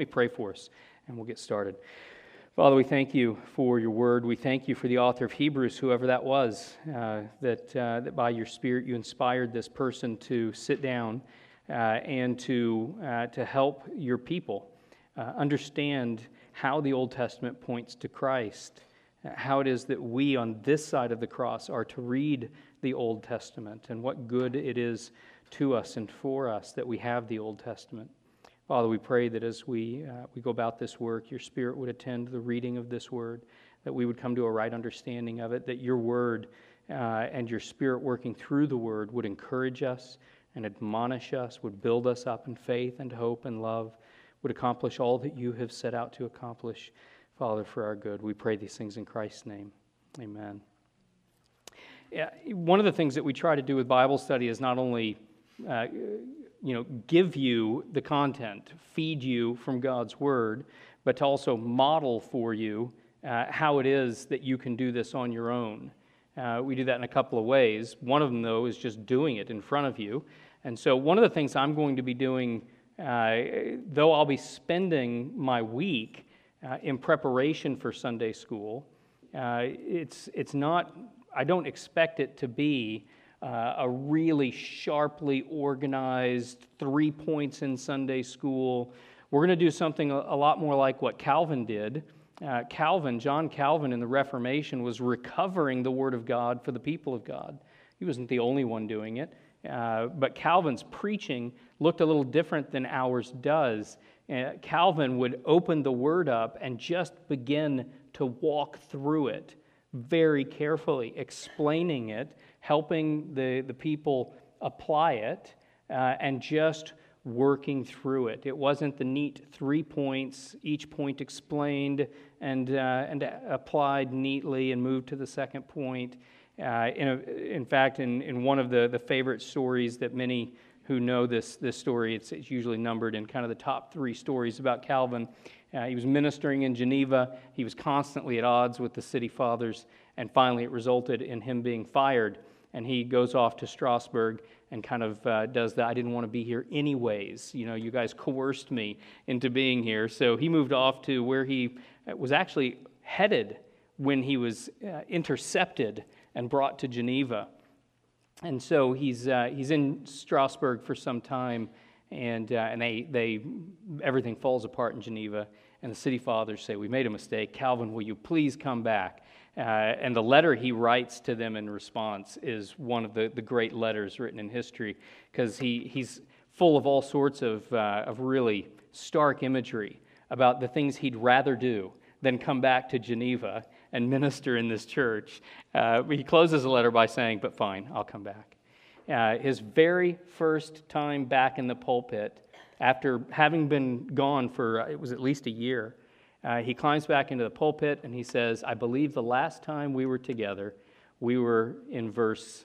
me 0.00 0.06
pray 0.06 0.28
for 0.28 0.50
us, 0.50 0.70
and 1.06 1.16
we'll 1.16 1.26
get 1.26 1.38
started. 1.38 1.76
Father, 2.56 2.74
we 2.74 2.84
thank 2.84 3.12
you 3.12 3.36
for 3.54 3.78
your 3.78 3.90
word. 3.90 4.24
We 4.24 4.34
thank 4.34 4.66
you 4.66 4.74
for 4.74 4.88
the 4.88 4.96
author 4.96 5.26
of 5.26 5.32
Hebrews, 5.32 5.76
whoever 5.76 6.06
that 6.06 6.24
was, 6.24 6.74
uh, 6.88 7.24
that, 7.42 7.76
uh, 7.76 8.00
that 8.00 8.16
by 8.16 8.30
your 8.30 8.46
Spirit 8.46 8.86
you 8.86 8.94
inspired 8.94 9.52
this 9.52 9.68
person 9.68 10.16
to 10.16 10.54
sit 10.54 10.80
down 10.80 11.20
uh, 11.68 11.72
and 11.72 12.38
to, 12.38 12.94
uh, 13.04 13.26
to 13.26 13.44
help 13.44 13.86
your 13.94 14.16
people 14.16 14.70
uh, 15.18 15.34
understand 15.36 16.22
how 16.52 16.80
the 16.80 16.94
Old 16.94 17.12
Testament 17.12 17.60
points 17.60 17.94
to 17.96 18.08
Christ, 18.08 18.80
uh, 19.26 19.30
how 19.36 19.60
it 19.60 19.66
is 19.66 19.84
that 19.84 20.02
we 20.02 20.34
on 20.34 20.58
this 20.62 20.82
side 20.82 21.12
of 21.12 21.20
the 21.20 21.26
cross 21.26 21.68
are 21.68 21.84
to 21.84 22.00
read 22.00 22.48
the 22.80 22.94
Old 22.94 23.22
Testament, 23.22 23.88
and 23.90 24.02
what 24.02 24.28
good 24.28 24.56
it 24.56 24.78
is 24.78 25.10
to 25.50 25.74
us 25.74 25.98
and 25.98 26.10
for 26.10 26.48
us 26.48 26.72
that 26.72 26.86
we 26.86 26.96
have 26.96 27.28
the 27.28 27.38
Old 27.38 27.58
Testament. 27.58 28.10
Father, 28.70 28.86
we 28.86 28.98
pray 28.98 29.28
that 29.28 29.42
as 29.42 29.66
we, 29.66 30.04
uh, 30.08 30.26
we 30.32 30.40
go 30.40 30.50
about 30.50 30.78
this 30.78 31.00
work, 31.00 31.28
your 31.28 31.40
Spirit 31.40 31.76
would 31.76 31.88
attend 31.88 32.28
the 32.28 32.38
reading 32.38 32.76
of 32.76 32.88
this 32.88 33.10
word, 33.10 33.42
that 33.82 33.92
we 33.92 34.06
would 34.06 34.16
come 34.16 34.36
to 34.36 34.44
a 34.44 34.50
right 34.50 34.72
understanding 34.72 35.40
of 35.40 35.52
it, 35.52 35.66
that 35.66 35.80
your 35.80 35.96
word 35.96 36.46
uh, 36.88 37.26
and 37.32 37.50
your 37.50 37.58
Spirit 37.58 38.00
working 38.00 38.32
through 38.32 38.68
the 38.68 38.76
word 38.76 39.10
would 39.10 39.26
encourage 39.26 39.82
us 39.82 40.18
and 40.54 40.64
admonish 40.64 41.34
us, 41.34 41.64
would 41.64 41.82
build 41.82 42.06
us 42.06 42.28
up 42.28 42.46
in 42.46 42.54
faith 42.54 43.00
and 43.00 43.10
hope 43.10 43.44
and 43.44 43.60
love, 43.60 43.96
would 44.44 44.52
accomplish 44.52 45.00
all 45.00 45.18
that 45.18 45.36
you 45.36 45.50
have 45.50 45.72
set 45.72 45.92
out 45.92 46.12
to 46.12 46.26
accomplish, 46.26 46.92
Father, 47.36 47.64
for 47.64 47.84
our 47.84 47.96
good. 47.96 48.22
We 48.22 48.34
pray 48.34 48.54
these 48.54 48.76
things 48.76 48.98
in 48.98 49.04
Christ's 49.04 49.46
name. 49.46 49.72
Amen. 50.20 50.60
Yeah, 52.12 52.30
one 52.52 52.78
of 52.78 52.84
the 52.84 52.92
things 52.92 53.16
that 53.16 53.24
we 53.24 53.32
try 53.32 53.56
to 53.56 53.62
do 53.62 53.74
with 53.74 53.88
Bible 53.88 54.16
study 54.16 54.46
is 54.46 54.60
not 54.60 54.78
only 54.78 55.18
uh, 55.68 55.86
you 56.62 56.74
know, 56.74 56.84
give 57.06 57.36
you 57.36 57.84
the 57.92 58.02
content, 58.02 58.70
feed 58.94 59.22
you 59.22 59.56
from 59.56 59.80
God's 59.80 60.20
Word, 60.20 60.64
but 61.04 61.16
to 61.18 61.24
also 61.24 61.56
model 61.56 62.20
for 62.20 62.52
you 62.54 62.92
uh, 63.26 63.46
how 63.50 63.78
it 63.78 63.86
is 63.86 64.26
that 64.26 64.42
you 64.42 64.58
can 64.58 64.76
do 64.76 64.92
this 64.92 65.14
on 65.14 65.32
your 65.32 65.50
own. 65.50 65.90
Uh, 66.36 66.60
we 66.62 66.74
do 66.74 66.84
that 66.84 66.96
in 66.96 67.04
a 67.04 67.08
couple 67.08 67.38
of 67.38 67.44
ways. 67.44 67.96
One 68.00 68.22
of 68.22 68.30
them, 68.30 68.42
though, 68.42 68.66
is 68.66 68.76
just 68.76 69.04
doing 69.06 69.36
it 69.36 69.50
in 69.50 69.60
front 69.60 69.86
of 69.86 69.98
you. 69.98 70.24
And 70.64 70.78
so, 70.78 70.96
one 70.96 71.18
of 71.18 71.22
the 71.22 71.30
things 71.30 71.56
I'm 71.56 71.74
going 71.74 71.96
to 71.96 72.02
be 72.02 72.14
doing, 72.14 72.62
uh, 72.98 73.36
though 73.92 74.12
I'll 74.12 74.26
be 74.26 74.36
spending 74.36 75.32
my 75.36 75.62
week 75.62 76.26
uh, 76.66 76.76
in 76.82 76.98
preparation 76.98 77.76
for 77.76 77.92
Sunday 77.92 78.32
school, 78.32 78.86
uh, 79.34 79.62
it's, 79.62 80.28
it's 80.34 80.54
not, 80.54 80.96
I 81.34 81.44
don't 81.44 81.66
expect 81.66 82.20
it 82.20 82.36
to 82.38 82.48
be 82.48 83.06
uh, 83.42 83.74
a 83.78 83.88
really 83.88 84.50
sharply 84.50 85.46
organized 85.50 86.66
three 86.78 87.10
points 87.10 87.62
in 87.62 87.76
Sunday 87.76 88.22
school. 88.22 88.92
We're 89.30 89.46
going 89.46 89.58
to 89.58 89.64
do 89.64 89.70
something 89.70 90.10
a, 90.10 90.36
lot 90.36 90.58
more 90.58 90.74
like 90.74 91.00
what 91.00 91.18
Calvin 91.18 91.64
did. 91.64 92.02
Uh, 92.44 92.64
Calvin, 92.68 93.18
John 93.18 93.48
Calvin 93.48 93.92
in 93.92 94.00
the 94.00 94.06
Reformation, 94.06 94.82
was 94.82 95.00
recovering 95.00 95.82
the 95.82 95.90
Word 95.90 96.14
of 96.14 96.24
God 96.24 96.62
for 96.64 96.72
the 96.72 96.80
people 96.80 97.14
of 97.14 97.24
God. 97.24 97.58
He 97.98 98.04
wasn't 98.04 98.28
the 98.28 98.38
only 98.38 98.64
one 98.64 98.86
doing 98.86 99.18
it, 99.18 99.32
uh, 99.68 100.06
but 100.06 100.34
Calvin's 100.34 100.82
preaching 100.90 101.52
looked 101.78 102.00
a 102.00 102.06
little 102.06 102.24
different 102.24 102.70
than 102.70 102.86
ours 102.86 103.32
does. 103.40 103.98
Uh, 104.30 104.52
Calvin 104.62 105.18
would 105.18 105.40
open 105.44 105.82
the 105.82 105.92
Word 105.92 106.28
up 106.28 106.58
and 106.60 106.78
just 106.78 107.14
begin 107.28 107.86
to 108.14 108.26
walk 108.26 108.78
through 108.90 109.28
it 109.28 109.54
very 109.92 110.44
carefully, 110.44 111.12
explaining 111.16 112.10
it 112.10 112.36
helping 112.60 113.34
the, 113.34 113.62
the 113.66 113.74
people 113.74 114.34
apply 114.60 115.12
it, 115.12 115.54
uh, 115.90 116.14
and 116.20 116.40
just 116.40 116.92
working 117.24 117.84
through 117.84 118.28
it. 118.28 118.42
It 118.44 118.56
wasn't 118.56 118.96
the 118.96 119.04
neat 119.04 119.46
three 119.52 119.82
points, 119.82 120.56
each 120.62 120.88
point 120.88 121.20
explained 121.20 122.06
and, 122.40 122.70
uh, 122.70 123.06
and 123.08 123.22
applied 123.48 124.12
neatly 124.12 124.72
and 124.72 124.82
moved 124.82 125.08
to 125.08 125.16
the 125.16 125.26
second 125.26 125.68
point. 125.68 126.16
Uh, 126.58 126.90
in, 126.96 127.08
a, 127.08 127.16
in, 127.30 127.64
fact, 127.66 128.00
in, 128.00 128.22
in 128.22 128.42
one 128.42 128.58
of 128.58 128.70
the, 128.70 128.88
the 128.88 128.98
favorite 128.98 129.42
stories 129.42 129.98
that 129.98 130.14
many 130.14 130.54
who 130.84 130.98
know 130.98 131.26
this, 131.26 131.56
this 131.56 131.76
story, 131.76 132.14
it's, 132.14 132.32
it's 132.32 132.50
usually 132.50 132.78
numbered 132.78 133.14
in 133.14 133.26
kind 133.26 133.44
of 133.44 133.48
the 133.48 133.54
top 133.54 133.92
three 133.92 134.14
stories 134.14 134.58
about 134.58 134.82
Calvin. 134.82 135.28
Uh, 135.72 135.84
he 135.84 135.94
was 135.94 136.06
ministering 136.06 136.62
in 136.62 136.74
Geneva. 136.74 137.38
He 137.52 137.64
was 137.64 137.74
constantly 137.74 138.38
at 138.38 138.44
odds 138.44 138.80
with 138.80 138.94
the 138.94 139.02
city 139.02 139.28
fathers, 139.28 139.86
and 140.16 140.30
finally 140.30 140.64
it 140.64 140.70
resulted 140.70 141.22
in 141.22 141.40
him 141.40 141.62
being 141.62 141.84
fired 141.84 142.38
and 142.72 142.86
he 142.86 143.04
goes 143.04 143.34
off 143.34 143.56
to 143.56 143.66
Strasbourg 143.66 144.42
and 144.70 144.82
kind 144.82 145.02
of 145.02 145.26
uh, 145.26 145.46
does 145.46 145.74
that. 145.74 145.86
I 145.86 145.94
didn't 145.94 146.12
want 146.12 146.24
to 146.24 146.30
be 146.30 146.44
here 146.44 146.66
anyways. 146.70 147.54
You 147.54 147.66
know, 147.66 147.74
you 147.74 147.90
guys 147.90 148.14
coerced 148.14 148.70
me 148.70 148.98
into 149.26 149.50
being 149.50 149.82
here. 149.82 150.08
So 150.08 150.36
he 150.36 150.48
moved 150.48 150.72
off 150.72 151.02
to 151.02 151.24
where 151.24 151.44
he 151.44 151.76
uh, 152.10 152.16
was 152.16 152.32
actually 152.32 152.78
headed 153.02 153.58
when 153.96 154.22
he 154.22 154.36
was 154.36 154.70
uh, 154.86 155.00
intercepted 155.08 156.04
and 156.34 156.48
brought 156.48 156.78
to 156.78 156.88
Geneva. 156.88 157.48
And 158.42 158.62
so 158.62 158.92
he's, 158.92 159.28
uh, 159.28 159.50
he's 159.52 159.70
in 159.70 160.06
Strasbourg 160.06 160.82
for 160.82 160.94
some 160.94 161.20
time, 161.20 161.68
and, 162.10 162.50
uh, 162.50 162.56
and 162.56 162.80
they, 162.80 163.06
they, 163.10 163.42
everything 164.02 164.36
falls 164.36 164.64
apart 164.64 164.94
in 164.94 165.02
Geneva. 165.02 165.46
And 165.82 165.92
the 165.92 165.96
city 165.96 166.18
fathers 166.18 166.62
say, 166.62 166.76
We 166.76 166.88
made 166.88 167.06
a 167.06 167.10
mistake. 167.10 167.52
Calvin, 167.52 167.92
will 167.92 168.02
you 168.02 168.14
please 168.14 168.56
come 168.56 168.82
back? 168.82 169.22
Uh, 169.56 169.60
and 169.60 170.14
the 170.14 170.22
letter 170.22 170.54
he 170.54 170.72
writes 170.72 171.20
to 171.20 171.34
them 171.34 171.56
in 171.56 171.68
response 171.68 172.38
is 172.42 172.78
one 172.78 173.04
of 173.04 173.14
the, 173.14 173.30
the 173.34 173.42
great 173.42 173.72
letters 173.72 174.20
written 174.20 174.38
in 174.38 174.48
history 174.48 174.96
because 175.30 175.58
he, 175.58 175.90
he's 175.92 176.20
full 176.52 176.76
of 176.76 176.86
all 176.86 177.02
sorts 177.02 177.42
of, 177.42 177.70
uh, 177.72 178.04
of 178.06 178.20
really 178.20 178.68
stark 178.92 179.42
imagery 179.42 180.00
about 180.30 180.60
the 180.60 180.68
things 180.68 180.96
he'd 180.96 181.16
rather 181.16 181.56
do 181.56 181.92
than 182.22 182.38
come 182.38 182.60
back 182.60 182.88
to 182.88 182.98
Geneva 182.98 183.64
and 183.92 184.08
minister 184.08 184.56
in 184.56 184.68
this 184.68 184.84
church. 184.84 185.42
Uh, 185.74 186.02
he 186.04 186.22
closes 186.22 186.62
the 186.62 186.70
letter 186.70 186.90
by 186.90 187.06
saying, 187.06 187.40
But 187.42 187.56
fine, 187.56 187.88
I'll 187.92 188.04
come 188.04 188.22
back. 188.22 188.56
Uh, 189.08 189.38
his 189.38 189.58
very 189.58 190.18
first 190.36 190.88
time 190.88 191.24
back 191.24 191.58
in 191.58 191.66
the 191.66 191.74
pulpit, 191.74 192.46
after 192.80 193.22
having 193.30 193.68
been 193.68 194.06
gone 194.06 194.48
for, 194.48 194.82
uh, 194.82 194.88
it 194.88 195.00
was 195.00 195.12
at 195.12 195.20
least 195.20 195.46
a 195.46 195.50
year, 195.50 195.96
uh, 196.42 196.58
he 196.58 196.72
climbs 196.72 197.06
back 197.06 197.30
into 197.30 197.44
the 197.44 197.50
pulpit 197.50 198.00
and 198.02 198.14
he 198.14 198.22
says, 198.22 198.64
I 198.64 198.74
believe 198.74 199.12
the 199.12 199.22
last 199.22 199.62
time 199.62 199.92
we 199.92 200.06
were 200.06 200.18
together, 200.18 200.74
we 201.20 201.36
were 201.36 201.76
in 201.90 202.10
verse 202.10 202.64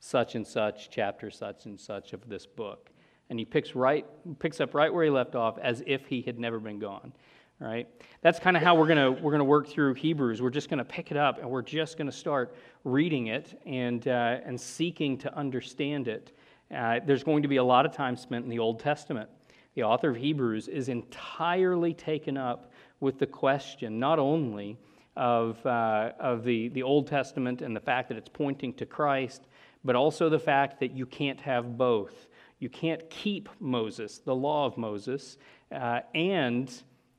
such 0.00 0.34
and 0.34 0.46
such, 0.46 0.90
chapter 0.90 1.30
such 1.30 1.66
and 1.66 1.78
such 1.78 2.12
of 2.12 2.28
this 2.28 2.46
book. 2.46 2.90
And 3.30 3.38
he 3.38 3.44
picks, 3.44 3.74
right, 3.76 4.04
picks 4.40 4.60
up 4.60 4.74
right 4.74 4.92
where 4.92 5.04
he 5.04 5.10
left 5.10 5.36
off 5.36 5.56
as 5.58 5.82
if 5.86 6.06
he 6.06 6.22
had 6.22 6.38
never 6.38 6.58
been 6.58 6.80
gone. 6.80 7.12
Right? 7.60 7.86
That's 8.22 8.40
kind 8.40 8.56
of 8.56 8.62
how 8.64 8.74
we're 8.74 8.88
going 8.88 9.14
to 9.14 9.22
we're 9.22 9.30
gonna 9.30 9.44
work 9.44 9.68
through 9.68 9.94
Hebrews. 9.94 10.42
We're 10.42 10.50
just 10.50 10.68
going 10.68 10.78
to 10.78 10.84
pick 10.84 11.12
it 11.12 11.16
up 11.16 11.38
and 11.38 11.48
we're 11.48 11.62
just 11.62 11.96
going 11.96 12.10
to 12.10 12.16
start 12.16 12.56
reading 12.82 13.28
it 13.28 13.60
and, 13.64 14.06
uh, 14.08 14.38
and 14.44 14.60
seeking 14.60 15.16
to 15.18 15.32
understand 15.36 16.08
it. 16.08 16.36
Uh, 16.74 16.98
there's 17.06 17.22
going 17.22 17.42
to 17.42 17.48
be 17.48 17.58
a 17.58 17.64
lot 17.64 17.86
of 17.86 17.92
time 17.92 18.16
spent 18.16 18.42
in 18.42 18.50
the 18.50 18.58
Old 18.58 18.80
Testament. 18.80 19.30
The 19.74 19.84
author 19.84 20.10
of 20.10 20.16
Hebrews 20.16 20.66
is 20.66 20.88
entirely 20.88 21.94
taken 21.94 22.36
up 22.36 22.71
with 23.02 23.18
the 23.18 23.26
question 23.26 23.98
not 23.98 24.20
only 24.20 24.78
of, 25.16 25.64
uh, 25.66 26.12
of 26.20 26.44
the, 26.44 26.68
the 26.68 26.84
Old 26.84 27.08
Testament 27.08 27.60
and 27.60 27.74
the 27.74 27.80
fact 27.80 28.08
that 28.08 28.16
it's 28.16 28.28
pointing 28.28 28.72
to 28.74 28.86
Christ, 28.86 29.42
but 29.84 29.96
also 29.96 30.28
the 30.28 30.38
fact 30.38 30.78
that 30.80 30.92
you 30.92 31.04
can't 31.04 31.40
have 31.40 31.76
both. 31.76 32.28
You 32.60 32.68
can't 32.68 33.10
keep 33.10 33.48
Moses, 33.58 34.18
the 34.18 34.36
law 34.36 34.66
of 34.66 34.78
Moses, 34.78 35.36
uh, 35.72 36.00
and 36.14 36.72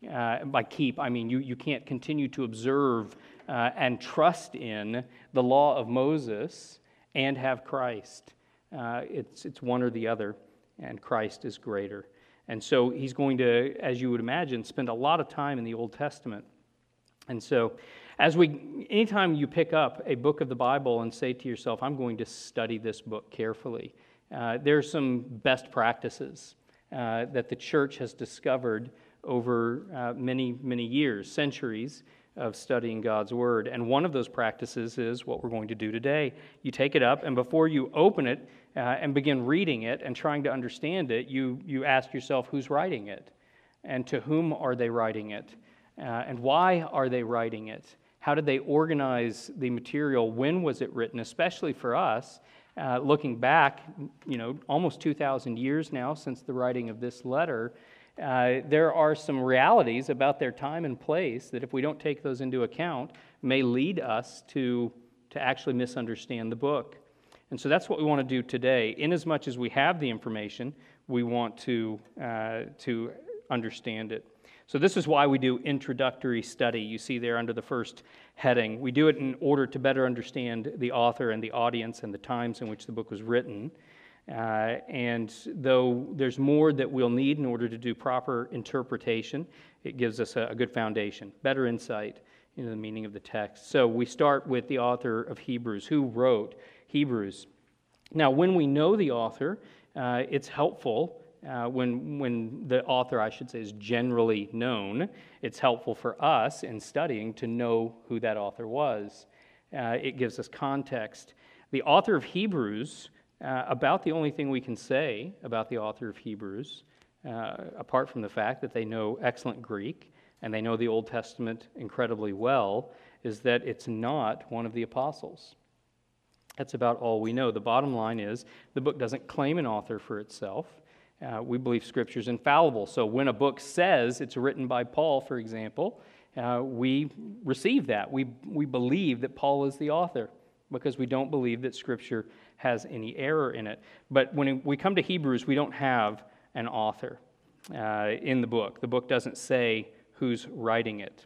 uh, 0.10 0.46
by 0.46 0.64
keep, 0.64 0.98
I 1.00 1.10
mean 1.10 1.30
you, 1.30 1.40
you 1.40 1.58
can't 1.58 1.86
continue 1.86 2.30
to 2.30 2.46
observe 2.46 3.18
uh, 3.50 3.72
and 3.76 4.00
trust 4.00 4.56
in 4.56 5.04
the 5.34 5.44
law 5.44 5.76
of 5.76 5.90
Moses 5.90 6.80
and 7.14 7.38
have 7.38 7.66
Christ. 7.66 8.34
Uh, 8.76 9.02
it's, 9.10 9.44
it's 9.44 9.62
one 9.62 9.84
or 9.84 9.90
the 9.90 10.08
other, 10.08 10.38
and 10.82 11.02
Christ 11.02 11.44
is 11.44 11.58
greater. 11.58 12.08
And 12.48 12.62
so 12.62 12.90
he's 12.90 13.14
going 13.14 13.38
to, 13.38 13.76
as 13.80 14.02
you 14.02 14.12
would 14.12 14.20
imagine, 14.20 14.64
spend 14.64 14.90
a 14.90 14.94
lot 14.94 15.20
of 15.20 15.30
time 15.30 15.58
in 15.58 15.64
the 15.64 15.73
Old 15.73 15.94
Testament. 15.94 16.44
And 17.29 17.41
so, 17.41 17.73
as 18.20 18.38
we, 18.38 18.85
anytime 18.90 19.34
you 19.34 19.47
pick 19.47 19.73
up 19.73 20.02
a 20.06 20.16
book 20.16 20.41
of 20.41 20.50
the 20.50 20.56
Bible 20.56 21.02
and 21.02 21.14
say 21.14 21.34
to 21.34 21.47
yourself, 21.47 21.82
I'm 21.82 21.96
going 21.96 22.17
to 22.17 22.26
study 22.26 22.78
this 22.78 23.02
book 23.02 23.32
carefully, 23.32 23.96
uh, 24.35 24.58
there's 24.62 24.91
some 24.91 25.22
best 25.22 25.72
practices 25.72 26.56
uh, 26.91 27.26
that 27.34 27.50
the 27.50 27.56
church 27.56 27.97
has 27.97 28.14
discovered 28.14 28.91
over 29.23 29.88
uh, 29.96 30.14
many, 30.16 30.58
many 30.62 30.85
years, 30.85 31.32
centuries 31.32 32.03
of 32.35 32.56
studying 32.56 33.02
God's 33.02 33.34
Word. 33.34 33.68
And 33.68 33.88
one 33.88 34.06
of 34.06 34.12
those 34.12 34.28
practices 34.28 34.97
is 34.97 35.26
what 35.26 35.44
we're 35.44 35.50
going 35.50 35.68
to 35.68 35.76
do 35.76 35.91
today. 35.91 36.34
You 36.62 36.72
take 36.72 36.96
it 36.96 37.03
up, 37.03 37.24
and 37.24 37.35
before 37.35 37.68
you 37.68 37.91
open 37.94 38.28
it, 38.28 38.47
uh, 38.76 38.80
and 38.80 39.14
begin 39.14 39.46
reading 39.46 39.84
it 39.84 40.02
and 40.03 40.16
trying 40.16 40.44
to 40.44 40.52
understand 40.52 41.12
it, 41.12 41.28
you, 41.28 41.59
you 41.66 41.85
ask 41.85 42.14
yourself 42.14 42.47
who's 42.50 42.70
writing 42.70 43.08
it 43.08 43.30
and 43.84 44.08
to 44.08 44.20
whom 44.22 44.52
are 44.53 44.76
they 44.76 44.90
writing 44.90 45.32
it 45.32 45.53
uh, 46.00 46.02
and 46.02 46.40
why 46.40 46.82
are 46.82 47.09
they 47.09 47.24
writing 47.24 47.68
it? 47.68 47.96
How 48.20 48.34
did 48.34 48.46
they 48.46 48.59
organize 48.59 49.52
the 49.58 49.70
material? 49.70 50.32
When 50.32 50.64
was 50.64 50.82
it 50.82 50.94
written? 50.94 51.20
Especially 51.20 51.74
for 51.74 51.96
us, 51.96 52.40
uh, 52.78 52.97
looking 53.00 53.38
back, 53.38 53.82
you 54.26 54.38
know, 54.38 54.58
almost 54.68 55.00
2,000 55.02 55.59
years 55.59 55.91
now 55.91 56.14
since 56.14 56.41
the 56.41 56.53
writing 56.53 56.90
of 56.90 57.00
this 57.00 57.26
letter, 57.26 57.74
uh, 58.22 58.62
there 58.68 58.94
are 58.94 59.16
some 59.16 59.42
realities 59.42 60.10
about 60.10 60.40
their 60.40 60.52
time 60.52 60.86
and 60.86 61.00
place 61.00 61.50
that, 61.50 61.64
if 61.64 61.74
we 61.74 61.82
don't 61.82 62.00
take 62.00 62.22
those 62.22 62.42
into 62.42 62.64
account, 62.64 63.12
may 63.42 63.64
lead 63.64 64.00
us 64.00 64.44
to, 64.50 64.92
to 65.32 65.42
actually 65.42 65.74
misunderstand 65.74 66.52
the 66.52 66.56
book. 66.56 66.98
And 67.50 67.60
so 67.60 67.70
that's 67.70 67.90
what 67.90 68.00
we 68.00 68.06
want 68.06 68.20
to 68.20 68.24
do 68.24 68.42
today. 68.42 68.96
Inasmuch 68.98 69.48
as 69.48 69.58
we 69.58 69.70
have 69.70 70.00
the 70.00 70.10
information, 70.10 70.74
we 71.08 71.24
want 71.24 71.58
to, 71.60 72.00
uh, 72.22 72.62
to 72.80 73.12
understand 73.50 74.12
it. 74.12 74.26
So, 74.66 74.80
this 74.80 74.96
is 74.96 75.08
why 75.08 75.28
we 75.28 75.38
do 75.38 75.60
introductory 75.60 76.42
study. 76.42 76.80
You 76.80 76.98
see 76.98 77.20
there 77.20 77.38
under 77.38 77.52
the 77.52 77.62
first 77.62 78.04
heading. 78.36 78.80
We 78.80 78.92
do 78.92 79.08
it 79.10 79.18
in 79.18 79.36
order 79.42 79.68
to 79.68 79.78
better 79.78 80.06
understand 80.06 80.72
the 80.78 80.92
author 80.92 81.32
and 81.32 81.44
the 81.44 81.52
audience 81.52 82.04
and 82.04 82.14
the 82.14 82.18
times 82.18 82.62
in 82.62 82.70
which 82.70 82.86
the 82.86 82.92
book 82.92 83.12
was 83.12 83.22
written. 83.22 83.72
Uh, 84.31 84.78
and 84.87 85.34
though 85.55 86.08
there's 86.14 86.40
more 86.40 86.72
that 86.72 86.90
we'll 86.90 87.09
need 87.09 87.40
in 87.40 87.46
order 87.46 87.67
to 87.67 87.78
do 87.78 87.93
proper 87.93 88.47
interpretation, 88.52 89.46
it 89.84 89.97
gives 89.97 90.20
us 90.20 90.35
a, 90.37 90.47
a 90.47 90.55
good 90.55 90.72
foundation, 90.72 91.31
better 91.41 91.67
insight 91.67 92.22
into 92.55 92.70
the 92.70 92.75
meaning 92.75 93.05
of 93.05 93.14
the 93.14 93.20
text. 93.20 93.70
So 93.70 93.87
we 93.87 94.05
start 94.05 94.47
with 94.47 94.67
the 94.67 94.79
author 94.79 95.23
of 95.23 95.37
Hebrews, 95.40 95.87
who 95.87 96.05
wrote 96.05 96.55
Hebrews. 96.87 97.47
Now, 98.14 98.31
when 98.31 98.55
we 98.55 98.67
know 98.67 98.96
the 98.96 99.11
author, 99.11 99.59
uh, 99.96 100.23
it's 100.29 100.47
helpful. 100.47 101.19
Uh, 101.47 101.66
when, 101.66 102.19
when 102.19 102.67
the 102.67 102.84
author, 102.85 103.19
I 103.19 103.29
should 103.29 103.49
say, 103.49 103.59
is 103.59 103.73
generally 103.73 104.49
known, 104.53 105.09
it's 105.41 105.59
helpful 105.59 105.96
for 105.96 106.23
us 106.23 106.64
in 106.64 106.79
studying 106.79 107.34
to 107.35 107.47
know 107.47 107.96
who 108.08 108.19
that 108.22 108.37
author 108.37 108.67
was. 108.67 109.26
Uh, 109.76 109.97
it 110.02 110.17
gives 110.17 110.40
us 110.40 110.47
context. 110.47 111.34
The 111.72 111.81
author 111.81 112.16
of 112.16 112.23
Hebrews 112.23 113.09
uh, 113.43 113.66
about 113.67 114.03
the 114.03 114.11
only 114.11 114.31
thing 114.31 114.49
we 114.49 114.61
can 114.61 114.75
say 114.75 115.34
about 115.43 115.69
the 115.69 115.78
author 115.78 116.09
of 116.09 116.17
Hebrews, 116.17 116.84
uh, 117.28 117.55
apart 117.78 118.09
from 118.09 118.22
the 118.22 118.29
fact 118.29 118.61
that 118.61 118.73
they 118.73 118.85
know 118.85 119.19
excellent 119.22 119.61
Greek 119.61 120.13
and 120.41 120.53
they 120.53 120.61
know 120.61 120.78
the 120.78 120.87
Old 120.87 121.07
Testament 121.07 121.67
incredibly 121.75 122.34
well, 122.34 122.91
is 123.23 123.40
that 123.41 123.66
it's 123.66 123.87
not 123.87 124.49
one 124.51 124.66
of 124.66 124.73
the 124.73 124.84
apostles. 124.84 125.55
That's 126.57 126.73
about 126.73 126.99
all 126.99 127.22
we 127.22 127.34
know. 127.34 127.51
The 127.51 127.59
bottom 127.59 127.93
line 127.95 128.19
is 128.19 128.45
the 128.73 128.81
book 128.81 128.99
doesn't 128.99 129.28
claim 129.28 129.57
an 129.57 129.66
author 129.66 129.99
for 129.99 130.19
itself. 130.19 130.67
Uh, 131.22 131.41
we 131.41 131.57
believe 131.57 131.85
Scripture 131.85 132.19
is 132.19 132.28
infallible. 132.28 132.85
So 132.85 133.05
when 133.05 133.28
a 133.28 133.34
book 133.34 133.59
says 133.59 134.22
it's 134.22 134.37
written 134.37 134.67
by 134.67 134.84
Paul, 134.84 135.22
for 135.22 135.37
example, 135.37 136.01
uh, 136.35 136.61
we 136.63 137.09
receive 137.43 137.87
that. 137.87 138.11
We, 138.11 138.25
we 138.45 138.66
believe 138.66 139.22
that 139.22 139.35
Paul 139.35 139.66
is 139.66 139.78
the 139.78 139.91
author 139.91 140.29
because 140.72 140.97
we 140.97 141.05
don't 141.05 141.31
believe 141.31 141.61
that 141.61 141.75
Scripture 141.75 142.25
has 142.58 142.85
any 142.90 143.16
error 143.17 143.52
in 143.52 143.67
it. 143.67 143.82
But 144.09 144.34
when 144.34 144.61
we 144.64 144.78
come 144.78 144.96
to 144.96 145.02
Hebrews, 145.02 145.46
we 145.47 145.55
don't 145.55 145.73
have 145.73 146.23
an 146.55 146.67
author 146.67 147.20
uh, 147.73 148.11
in 148.22 148.41
the 148.41 148.47
book. 148.47 148.79
The 148.82 148.88
book 148.88 149.08
doesn't 149.08 149.38
say 149.38 149.90
who's 150.14 150.47
writing 150.47 151.02
it. 151.02 151.26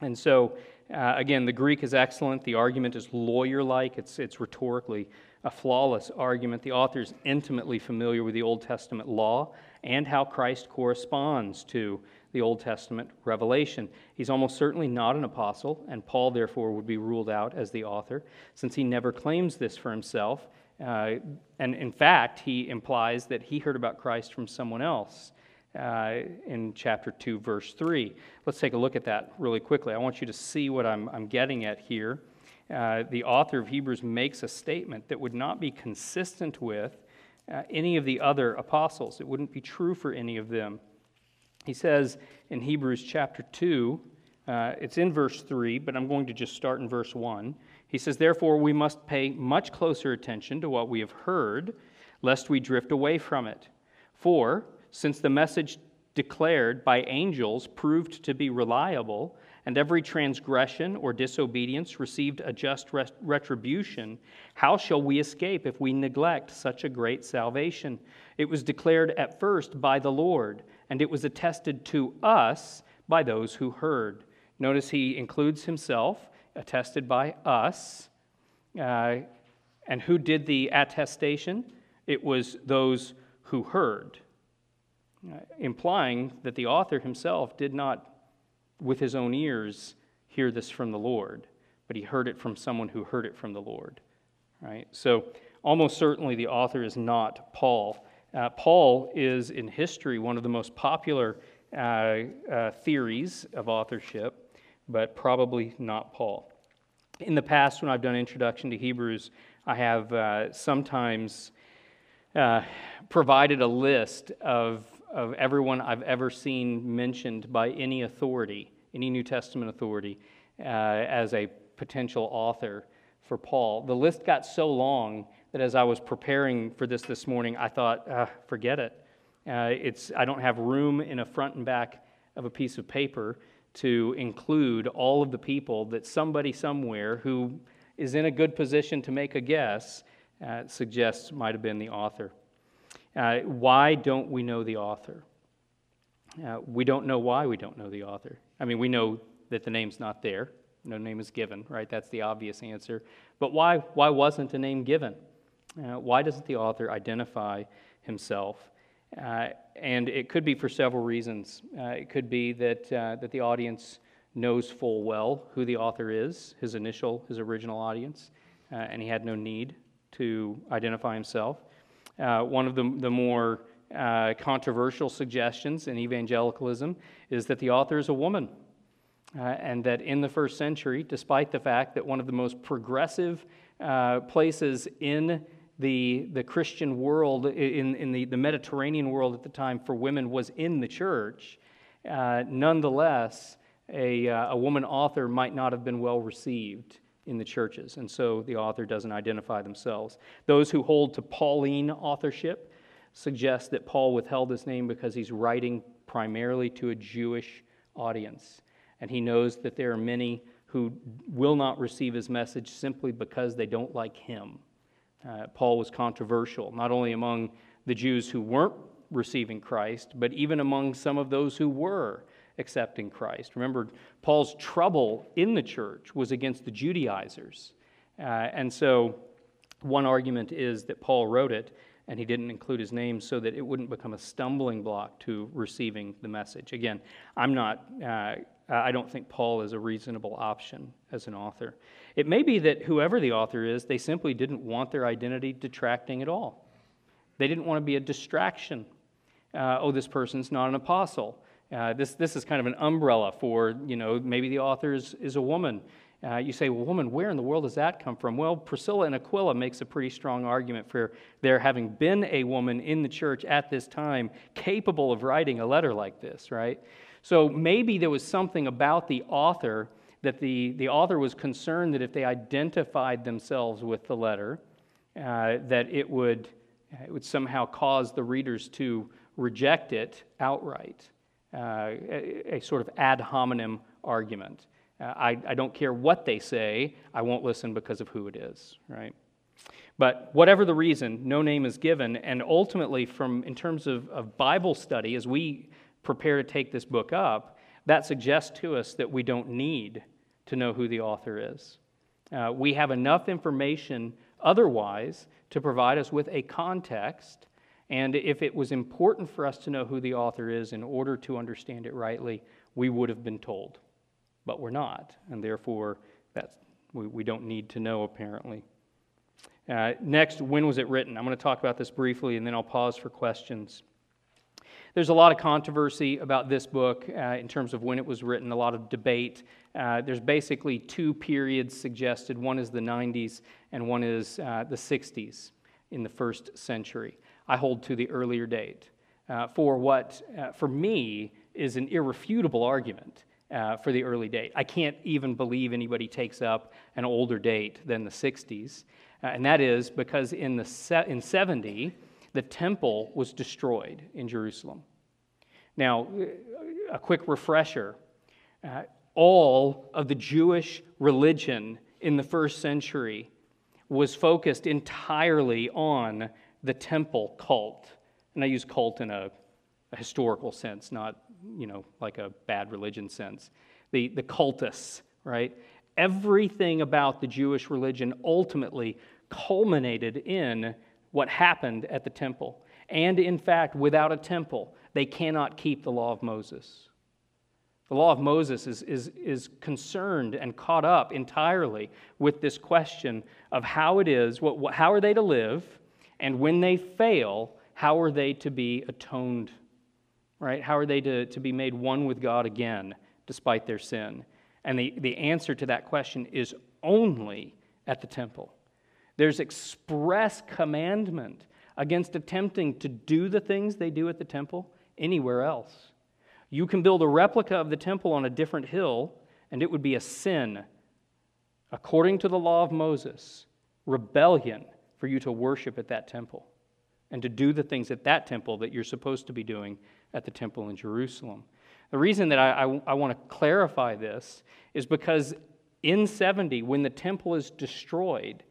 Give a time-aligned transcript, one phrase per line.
[0.00, 0.56] And so,
[0.92, 2.42] uh, again, the Greek is excellent.
[2.44, 5.08] The argument is lawyer like, it's, it's rhetorically
[5.44, 6.62] a flawless argument.
[6.62, 12.00] The author is intimately familiar with the Old Testament law and how Christ corresponds to
[12.32, 13.88] the Old Testament revelation.
[14.14, 17.84] He's almost certainly not an apostle, and Paul, therefore, would be ruled out as the
[17.84, 18.22] author,
[18.54, 20.46] since he never claims this for himself.
[20.84, 21.16] Uh,
[21.58, 25.32] and in fact, he implies that he heard about Christ from someone else
[25.78, 28.14] uh, in chapter 2, verse 3.
[28.46, 29.92] Let's take a look at that really quickly.
[29.92, 32.20] I want you to see what I'm, I'm getting at here.
[32.72, 36.96] Uh, the author of Hebrews makes a statement that would not be consistent with
[37.52, 39.20] uh, any of the other apostles.
[39.20, 40.80] It wouldn't be true for any of them.
[41.66, 42.18] He says
[42.48, 44.00] in Hebrews chapter 2,
[44.48, 47.54] uh, it's in verse 3, but I'm going to just start in verse 1.
[47.86, 51.74] He says, Therefore, we must pay much closer attention to what we have heard,
[52.22, 53.68] lest we drift away from it.
[54.14, 55.78] For, since the message
[56.14, 59.36] declared by angels proved to be reliable,
[59.66, 62.88] and every transgression or disobedience received a just
[63.20, 64.18] retribution,
[64.54, 67.98] how shall we escape if we neglect such a great salvation?
[68.38, 73.22] It was declared at first by the Lord and it was attested to us by
[73.22, 74.24] those who heard.
[74.58, 78.08] Notice he includes himself, attested by us.
[78.78, 79.18] Uh,
[79.86, 81.64] and who did the attestation?
[82.06, 83.14] It was those
[83.44, 84.18] who heard,
[85.32, 88.06] uh, implying that the author himself did not,
[88.80, 89.94] with his own ears,
[90.28, 91.46] hear this from the Lord,
[91.86, 94.00] but he heard it from someone who heard it from the Lord.
[94.60, 94.86] Right?
[94.92, 95.24] So,
[95.62, 98.04] almost certainly the author is not Paul.
[98.32, 101.38] Uh, Paul is, in history, one of the most popular
[101.76, 104.56] uh, uh, theories of authorship,
[104.88, 106.48] but probably not Paul.
[107.18, 109.30] In the past, when I've done Introduction to Hebrews,
[109.66, 111.50] I have uh, sometimes
[112.36, 112.62] uh,
[113.08, 119.24] provided a list of, of everyone I've ever seen mentioned by any authority, any New
[119.24, 120.20] Testament authority,
[120.60, 122.86] uh, as a potential author
[123.22, 123.84] for Paul.
[123.86, 127.68] The list got so long that as I was preparing for this this morning, I
[127.68, 128.92] thought, uh, forget it.
[129.46, 132.04] Uh, it's, I don't have room in a front and back
[132.36, 133.38] of a piece of paper
[133.74, 137.58] to include all of the people that somebody somewhere who
[137.96, 140.02] is in a good position to make a guess
[140.46, 142.32] uh, suggests might have been the author.
[143.16, 145.24] Uh, why don't we know the author?
[146.44, 148.38] Uh, we don't know why we don't know the author.
[148.60, 150.52] I mean, we know that the name's not there.
[150.84, 151.88] No name is given, right?
[151.88, 153.02] That's the obvious answer.
[153.38, 155.14] But why, why wasn't a name given?
[155.78, 157.62] Uh, why doesn't the author identify
[158.02, 158.70] himself?
[159.20, 161.62] Uh, and it could be for several reasons.
[161.78, 163.98] Uh, it could be that, uh, that the audience
[164.34, 168.30] knows full well who the author is, his initial, his original audience,
[168.72, 169.74] uh, and he had no need
[170.12, 171.58] to identify himself.
[172.18, 173.62] Uh, one of the, the more
[174.38, 176.94] controversial suggestions in evangelicalism
[177.28, 178.48] is that the author is a woman.
[179.36, 183.44] and that in the first century, despite the fact that one of the most progressive
[184.28, 185.44] places in
[185.80, 190.30] the, the Christian world, in, in the, the Mediterranean world at the time for women,
[190.30, 191.58] was in the church,
[192.08, 193.56] uh, nonetheless,
[193.92, 198.10] a, uh, a woman author might not have been well received in the churches, and
[198.10, 200.18] so the author doesn't identify themselves.
[200.46, 202.70] Those who hold to Pauline authorship,
[203.12, 208.62] suggests that Paul withheld his name because he's writing primarily to a Jewish audience.
[209.00, 210.92] And he knows that there are many who
[211.26, 214.58] will not receive his message simply because they don't like him.
[215.28, 217.50] Uh, Paul was controversial, not only among
[217.86, 218.74] the Jews who weren't
[219.10, 222.24] receiving Christ, but even among some of those who were
[222.58, 223.56] accepting Christ.
[223.56, 223.88] Remember,
[224.22, 227.72] Paul's trouble in the church was against the Judaizers.
[228.18, 229.20] Uh, and so,
[229.82, 231.74] one argument is that Paul wrote it
[232.06, 235.48] and he didn't include his name so that it wouldn't become a stumbling block to
[235.54, 236.72] receiving the message.
[236.72, 237.00] Again,
[237.36, 238.34] I'm not, uh,
[238.68, 241.76] I don't think Paul is a reasonable option as an author.
[242.20, 246.20] It may be that whoever the author is, they simply didn't want their identity detracting
[246.20, 246.66] at all.
[247.38, 248.84] They didn't want to be a distraction.
[249.54, 251.42] Uh, oh, this person's not an apostle.
[251.72, 255.14] Uh, this, this is kind of an umbrella for, you know, maybe the author is,
[255.14, 255.80] is a woman.
[256.22, 258.36] Uh, you say, well, woman, where in the world does that come from?
[258.36, 262.80] Well, Priscilla and Aquila makes a pretty strong argument for there having been a woman
[262.80, 266.78] in the church at this time capable of writing a letter like this, right?
[267.22, 269.88] So maybe there was something about the author
[270.22, 274.58] that the, the author was concerned that if they identified themselves with the letter,
[275.16, 276.48] uh, that it would,
[277.02, 281.08] it would somehow cause the readers to reject it outright,
[281.54, 284.66] uh, a, a sort of ad hominem argument.
[285.00, 288.36] Uh, I, I don't care what they say, I won't listen because of who it
[288.36, 289.14] is, right?
[289.98, 292.16] But whatever the reason, no name is given.
[292.16, 295.68] And ultimately, from in terms of, of Bible study, as we
[296.02, 297.58] prepare to take this book up,
[297.90, 300.02] that suggests to us that we don't need
[300.46, 301.78] to know who the author is.
[302.32, 307.46] Uh, we have enough information otherwise to provide us with a context.
[307.90, 311.16] And if it was important for us to know who the author is in order
[311.18, 312.42] to understand it rightly,
[312.74, 313.78] we would have been told
[314.46, 315.12] but we're not.
[315.30, 315.98] And therefore,
[316.34, 316.52] that's,
[316.92, 318.64] we, we don't need to know, apparently.
[319.68, 321.16] Uh, next, when was it written?
[321.16, 323.84] I'm going to talk about this briefly and then I'll pause for questions.
[324.92, 328.24] There's a lot of controversy about this book uh, in terms of when it was
[328.24, 329.44] written, a lot of debate.
[329.72, 334.74] Uh, there's basically two periods suggested one is the 90s, and one is uh, the
[334.74, 335.52] 60s
[335.92, 337.16] in the first century.
[337.46, 338.86] I hold to the earlier date
[339.28, 344.50] uh, for what, uh, for me, is an irrefutable argument uh, for the early date.
[344.56, 348.82] I can't even believe anybody takes up an older date than the 60s.
[349.22, 351.94] Uh, and that is because in, the se- in 70,
[352.32, 354.82] the temple was destroyed in Jerusalem.
[355.76, 356.08] Now,
[356.90, 357.96] a quick refresher
[358.62, 358.82] uh,
[359.14, 363.30] all of the Jewish religion in the first century
[363.88, 366.30] was focused entirely on
[366.62, 367.88] the temple cult.
[368.34, 369.30] And I use cult in a,
[369.92, 371.16] a historical sense, not
[371.56, 373.50] you know, like a bad religion sense.
[373.92, 375.56] The, the cultists, right?
[375.96, 380.74] Everything about the Jewish religion ultimately culminated in
[381.12, 382.62] what happened at the temple.
[382.88, 386.88] And in fact, without a temple, they cannot keep the law of Moses.
[387.88, 393.22] The law of Moses is, is, is concerned and caught up entirely with this question
[393.50, 395.64] of how it is, what, what, how are they to live,
[396.20, 399.50] and when they fail, how are they to be atoned
[400.40, 400.62] right?
[400.62, 402.94] How are they to, to be made one with God again
[403.26, 404.24] despite their sin?
[404.64, 407.54] And the, the answer to that question is only
[407.86, 408.52] at the temple.
[409.20, 411.44] There's express commandment
[411.76, 415.92] against attempting to do the things they do at the temple anywhere else.
[416.48, 419.12] You can build a replica of the temple on a different hill,
[419.50, 420.64] and it would be a sin,
[421.70, 423.44] according to the law of Moses,
[423.84, 424.64] rebellion
[424.96, 426.46] for you to worship at that temple
[427.10, 429.76] and to do the things at that temple that you're supposed to be doing
[430.14, 431.44] at the temple in Jerusalem.
[431.90, 435.34] The reason that I, I, I want to clarify this is because
[435.82, 438.44] in 70, when the temple is destroyed,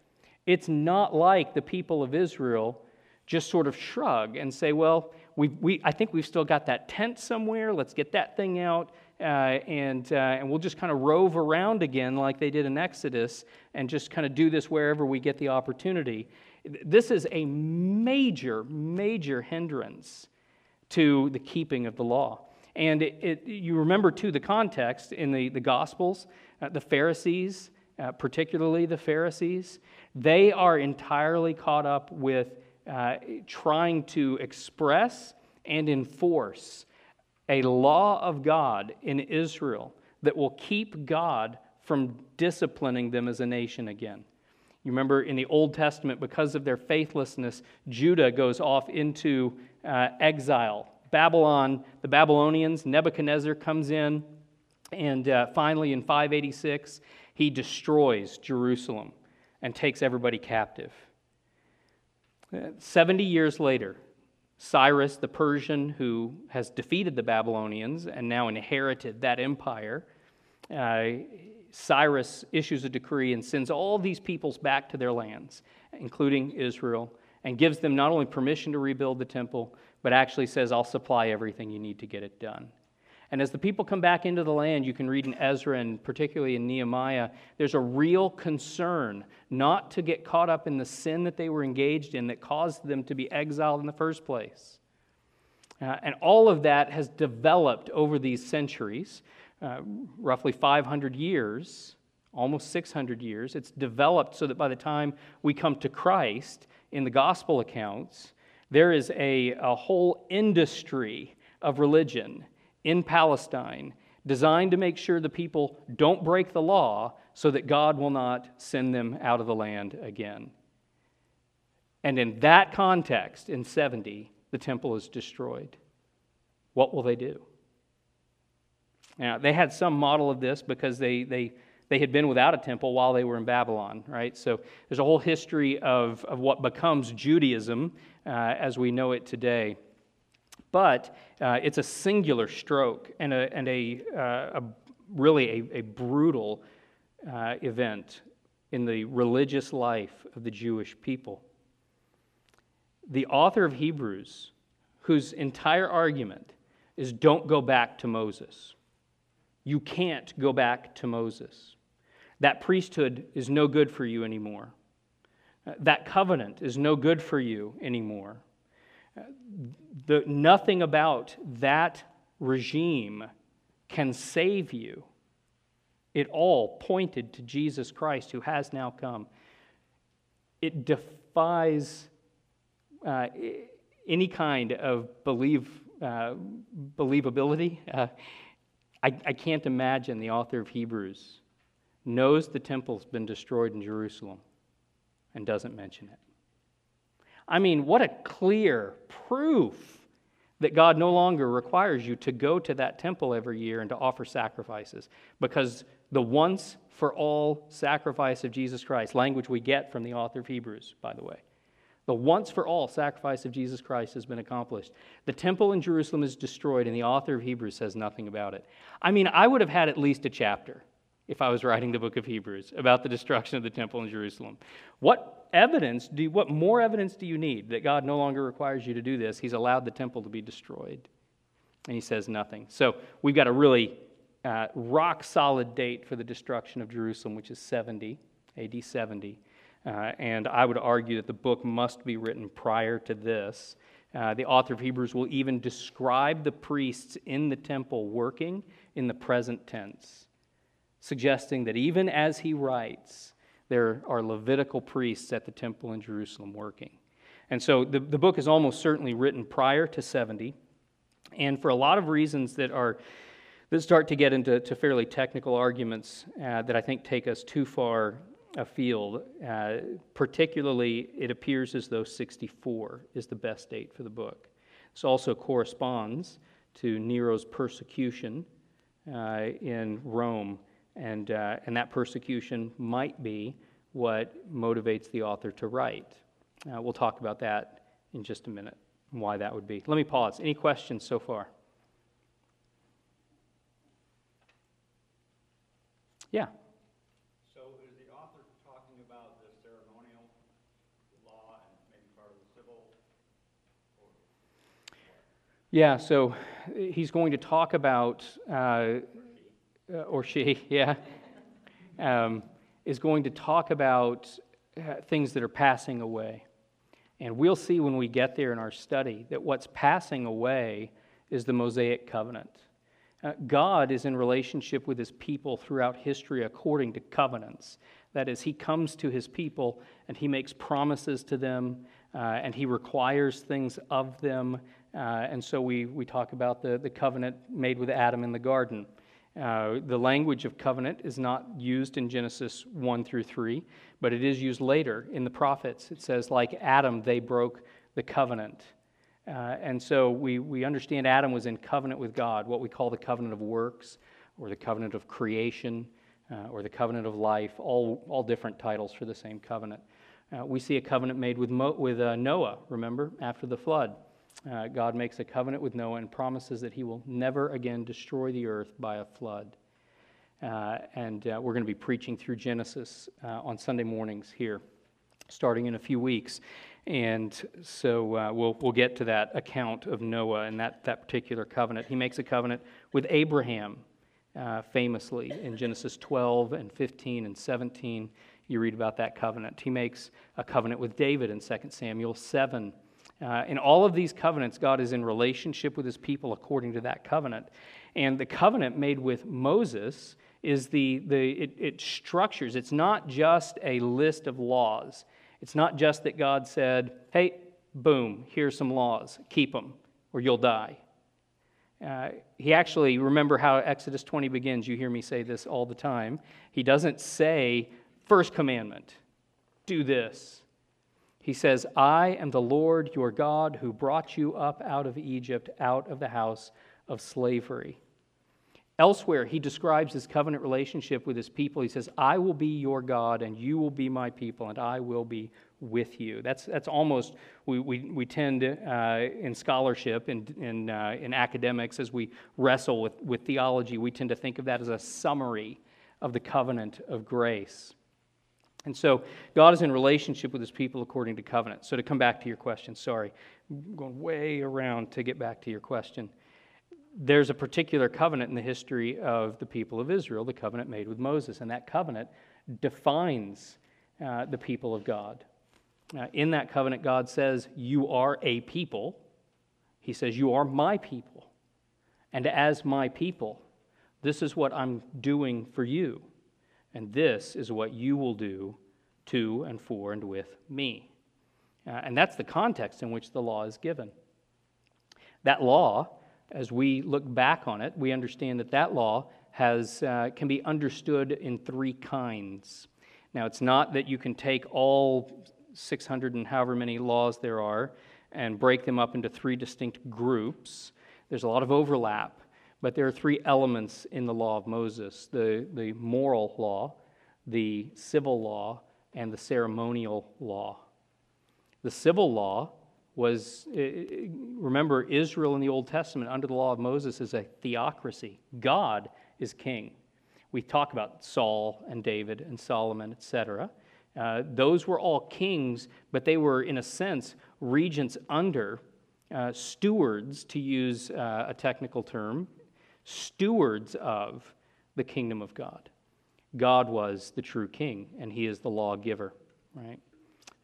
[0.46, 2.82] it's not like the people of Israel
[3.26, 6.90] just sort of shrug and say, well, we, we, I think we've still got that
[6.90, 7.72] tent somewhere.
[7.74, 8.92] Let's get that thing out.
[9.20, 12.78] Uh, and, uh, and we'll just kind of rove around again like they did in
[12.78, 16.28] Exodus and just kind of do this wherever we get the opportunity.
[16.86, 20.28] This is a major, major hindrance
[20.90, 22.46] to the keeping of the law.
[22.76, 26.28] And it, it, you remember, too, the context in the, the Gospels,
[26.62, 29.80] uh, the Pharisees, uh, particularly the Pharisees,
[30.16, 32.48] they are entirely caught up with
[32.90, 35.34] uh, trying to express
[35.66, 36.86] and enforce
[37.48, 43.46] a law of God in Israel that will keep God from disciplining them as a
[43.46, 44.24] nation again.
[44.84, 50.10] You remember in the Old Testament, because of their faithlessness, Judah goes off into uh,
[50.20, 50.92] exile.
[51.12, 54.24] Babylon, the Babylonians, Nebuchadnezzar comes in,
[54.92, 57.02] and uh, finally in 586,
[57.34, 59.12] he destroys Jerusalem
[59.62, 60.92] and takes everybody captive.
[62.54, 63.98] Uh, 70 years later,
[64.58, 70.06] Cyrus the Persian, who has defeated the Babylonians and now inherited that empire,
[70.76, 71.04] uh,
[71.72, 75.62] Cyrus issues a decree and sends all these peoples back to their lands,
[75.94, 77.14] including Israel,
[77.44, 81.30] and gives them not only permission to rebuild the temple, but actually says, I'll supply
[81.30, 82.70] everything you need to get it done.
[83.32, 86.02] And as the people come back into the land, you can read in Ezra and
[86.04, 91.24] particularly in Nehemiah, there's a real concern not to get caught up in the sin
[91.26, 94.80] that they were engaged in that caused them to be exiled in the first place.
[95.82, 99.22] Uh, and all of that has developed over these centuries,
[99.62, 99.80] uh,
[100.18, 101.96] roughly 500 years,
[102.34, 103.56] almost 600 years.
[103.56, 108.34] It's developed so that by the time we come to Christ in the gospel accounts,
[108.72, 112.46] there is a, a whole industry of religion
[112.84, 113.94] in Palestine
[114.26, 118.48] designed to make sure the people don't break the law so that God will not
[118.58, 120.52] send them out of the land again.
[122.04, 125.78] And in that context, in 70, the temple is destroyed.
[126.74, 127.42] What will they do?
[129.18, 131.54] Now, they had some model of this because they, they,
[131.90, 134.38] they had been without a temple while they were in Babylon, right?
[134.38, 137.92] So there's a whole history of, of what becomes Judaism
[138.26, 139.76] uh, as we know it today.
[140.72, 144.64] But uh, it's a singular stroke and a, and a, uh, a
[145.14, 146.64] really a, a brutal
[147.32, 148.22] uh, event
[148.72, 151.42] in the religious life of the Jewish people.
[153.10, 154.52] The author of Hebrews,
[155.00, 156.54] whose entire argument
[156.98, 158.76] is don't go back to Moses.
[159.64, 161.76] You can't go back to Moses.
[162.40, 164.72] That priesthood is no good for you anymore.
[165.80, 168.38] That covenant is no good for you anymore
[170.06, 172.04] the, nothing about that
[172.40, 173.26] regime
[173.88, 175.04] can save you.
[176.14, 179.28] It all pointed to Jesus Christ who has now come.
[180.62, 182.10] It defies
[183.06, 183.28] uh,
[184.08, 185.70] any kind of believe,
[186.02, 186.34] uh,
[186.98, 187.80] believability.
[187.94, 188.08] Uh,
[189.02, 191.42] I, I can't imagine the author of Hebrews
[192.06, 194.40] knows the temple's been destroyed in Jerusalem
[195.36, 196.29] and doesn't mention it.
[197.50, 198.94] I mean, what a clear
[199.28, 199.76] proof
[200.60, 203.98] that God no longer requires you to go to that temple every year and to
[203.98, 205.10] offer sacrifices
[205.40, 210.40] because the once for all sacrifice of Jesus Christ, language we get from the author
[210.40, 211.38] of Hebrews, by the way.
[212.06, 214.92] The once for all sacrifice of Jesus Christ has been accomplished.
[215.26, 218.66] The temple in Jerusalem is destroyed, and the author of Hebrews says nothing about it.
[219.02, 220.84] I mean, I would have had at least a chapter
[221.30, 224.10] if I was writing the book of Hebrews about the destruction of the temple in
[224.10, 224.58] Jerusalem.
[224.98, 228.86] What evidence do you, what more evidence do you need that God no longer requires
[228.86, 229.38] you to do this?
[229.38, 231.08] He's allowed the temple to be destroyed.
[231.88, 232.66] And he says nothing.
[232.68, 233.94] So we've got a really
[234.44, 238.18] uh, rock solid date for the destruction of Jerusalem, which is 70,
[238.58, 239.40] AD 70.
[239.86, 243.76] Uh, and I would argue that the book must be written prior to this.
[244.16, 248.64] Uh, the author of Hebrews will even describe the priests in the temple working
[248.96, 250.26] in the present tense
[251.00, 253.34] suggesting that even as he writes,
[253.70, 256.92] there are Levitical priests at the temple in Jerusalem working.
[257.50, 260.54] And so the, the book is almost certainly written prior to 70.
[261.38, 262.98] And for a lot of reasons that are
[263.70, 267.44] that start to get into to fairly technical arguments uh, that I think take us
[267.44, 268.16] too far
[268.58, 269.22] afield.
[269.48, 269.78] Uh,
[270.16, 274.48] particularly, it appears as though 64 is the best date for the book.
[274.94, 276.40] This also corresponds
[276.76, 278.44] to Nero's persecution
[279.14, 280.58] uh, in Rome
[281.00, 283.56] and, uh, and that persecution might be
[283.94, 286.14] what motivates the author to write.
[286.72, 287.82] Uh, we'll talk about that
[288.14, 288.78] in just a minute,
[289.12, 289.82] why that would be.
[289.88, 290.40] Let me pause.
[290.40, 291.48] Any questions so far?
[296.32, 296.48] Yeah.
[297.54, 300.28] So is the author talking about the ceremonial
[301.26, 302.84] law and maybe part of the civil?
[305.72, 306.36] Yeah, so
[306.76, 309.00] he's going to talk about uh,
[309.94, 310.96] uh, or she, yeah,
[311.98, 312.44] um,
[312.86, 314.30] is going to talk about
[314.78, 316.44] uh, things that are passing away.
[317.20, 320.92] And we'll see when we get there in our study that what's passing away
[321.30, 322.50] is the Mosaic covenant.
[323.22, 327.78] Uh, God is in relationship with his people throughout history according to covenants.
[328.14, 332.56] That is, he comes to his people and he makes promises to them uh, and
[332.56, 334.60] he requires things of them.
[334.96, 338.40] Uh, and so we, we talk about the, the covenant made with Adam in the
[338.40, 338.86] garden.
[339.40, 343.64] Uh, the language of covenant is not used in Genesis 1 through 3,
[344.02, 345.92] but it is used later in the prophets.
[345.92, 347.62] It says, like Adam, they broke
[347.96, 348.64] the covenant.
[349.28, 352.90] Uh, and so we, we understand Adam was in covenant with God, what we call
[352.90, 353.98] the covenant of works,
[354.38, 355.88] or the covenant of creation,
[356.32, 359.82] uh, or the covenant of life, all, all different titles for the same covenant.
[360.38, 363.96] Uh, we see a covenant made with, Mo, with uh, Noah, remember, after the flood.
[364.50, 368.32] Uh, God makes a covenant with Noah and promises that he will never again destroy
[368.32, 369.58] the earth by a flood.
[370.42, 374.62] Uh, and uh, we're going to be preaching through Genesis uh, on Sunday mornings here,
[375.28, 376.40] starting in a few weeks.
[376.88, 381.44] And so uh, we'll, we'll get to that account of Noah and that, that particular
[381.44, 381.88] covenant.
[381.88, 382.62] He makes a covenant
[382.94, 383.78] with Abraham,
[384.38, 388.10] uh, famously, in Genesis 12 and 15 and 17.
[388.48, 389.60] You read about that covenant.
[389.60, 392.72] He makes a covenant with David in 2 Samuel 7.
[393.22, 396.82] Uh, in all of these covenants, God is in relationship with his people according to
[396.82, 397.48] that covenant.
[397.96, 403.60] And the covenant made with Moses is the, the it, it structures, it's not just
[403.64, 405.04] a list of laws.
[405.42, 407.42] It's not just that God said, hey,
[407.74, 409.74] boom, here's some laws, keep them,
[410.14, 410.78] or you'll die.
[411.86, 414.68] Uh, he actually, remember how Exodus 20 begins.
[414.68, 416.20] You hear me say this all the time.
[416.52, 417.70] He doesn't say,
[418.06, 418.96] first commandment,
[419.66, 420.42] do this.
[421.30, 425.52] He says, I am the Lord your God who brought you up out of Egypt,
[425.60, 426.50] out of the house
[426.88, 427.78] of slavery.
[428.80, 431.62] Elsewhere, he describes his covenant relationship with his people.
[431.62, 434.80] He says, I will be your God, and you will be my people, and I
[434.80, 436.24] will be with you.
[436.24, 437.14] That's, that's almost,
[437.46, 442.82] we, we, we tend uh, in scholarship, in, in, uh, in academics, as we wrestle
[442.82, 445.60] with, with theology, we tend to think of that as a summary
[446.02, 447.76] of the covenant of grace.
[448.66, 449.04] And so
[449.36, 451.66] God is in relationship with his people according to covenant.
[451.66, 453.12] So to come back to your question, sorry,
[453.50, 456.10] I'm going way around to get back to your question
[456.96, 460.88] there's a particular covenant in the history of the people of Israel, the covenant made
[460.88, 462.10] with Moses, and that covenant
[462.62, 463.58] defines
[464.04, 465.24] uh, the people of God.
[465.98, 468.98] Uh, in that covenant, God says, You are a people.
[469.80, 471.28] He says, You are my people.
[472.12, 473.42] And as my people,
[474.02, 476.02] this is what I'm doing for you.
[476.74, 478.56] And this is what you will do
[479.08, 480.90] to and for and with me.
[481.68, 483.92] Uh, and that's the context in which the law is given.
[485.24, 486.00] That law
[486.32, 490.44] as we look back on it, we understand that that law has, uh, can be
[490.46, 492.68] understood in three kinds.
[493.14, 497.72] Now, it's not that you can take all 600 and however many laws there are
[498.12, 500.72] and break them up into three distinct groups.
[501.10, 502.19] There's a lot of overlap,
[502.62, 506.76] but there are three elements in the law of Moses the, the moral law,
[507.28, 508.62] the civil law,
[508.94, 510.60] and the ceremonial law.
[511.64, 512.54] The civil law
[512.96, 518.20] was remember Israel in the Old Testament under the law of Moses is a theocracy.
[518.40, 519.72] God is king.
[520.32, 523.50] We talk about Saul and David and Solomon, etc.
[524.00, 528.60] Uh, those were all kings, but they were, in a sense, regents under,
[529.14, 532.28] uh, stewards, to use uh, a technical term,
[532.90, 534.24] stewards of
[534.76, 535.70] the kingdom of God.
[536.38, 539.14] God was the true king, and he is the lawgiver,
[539.54, 539.80] right?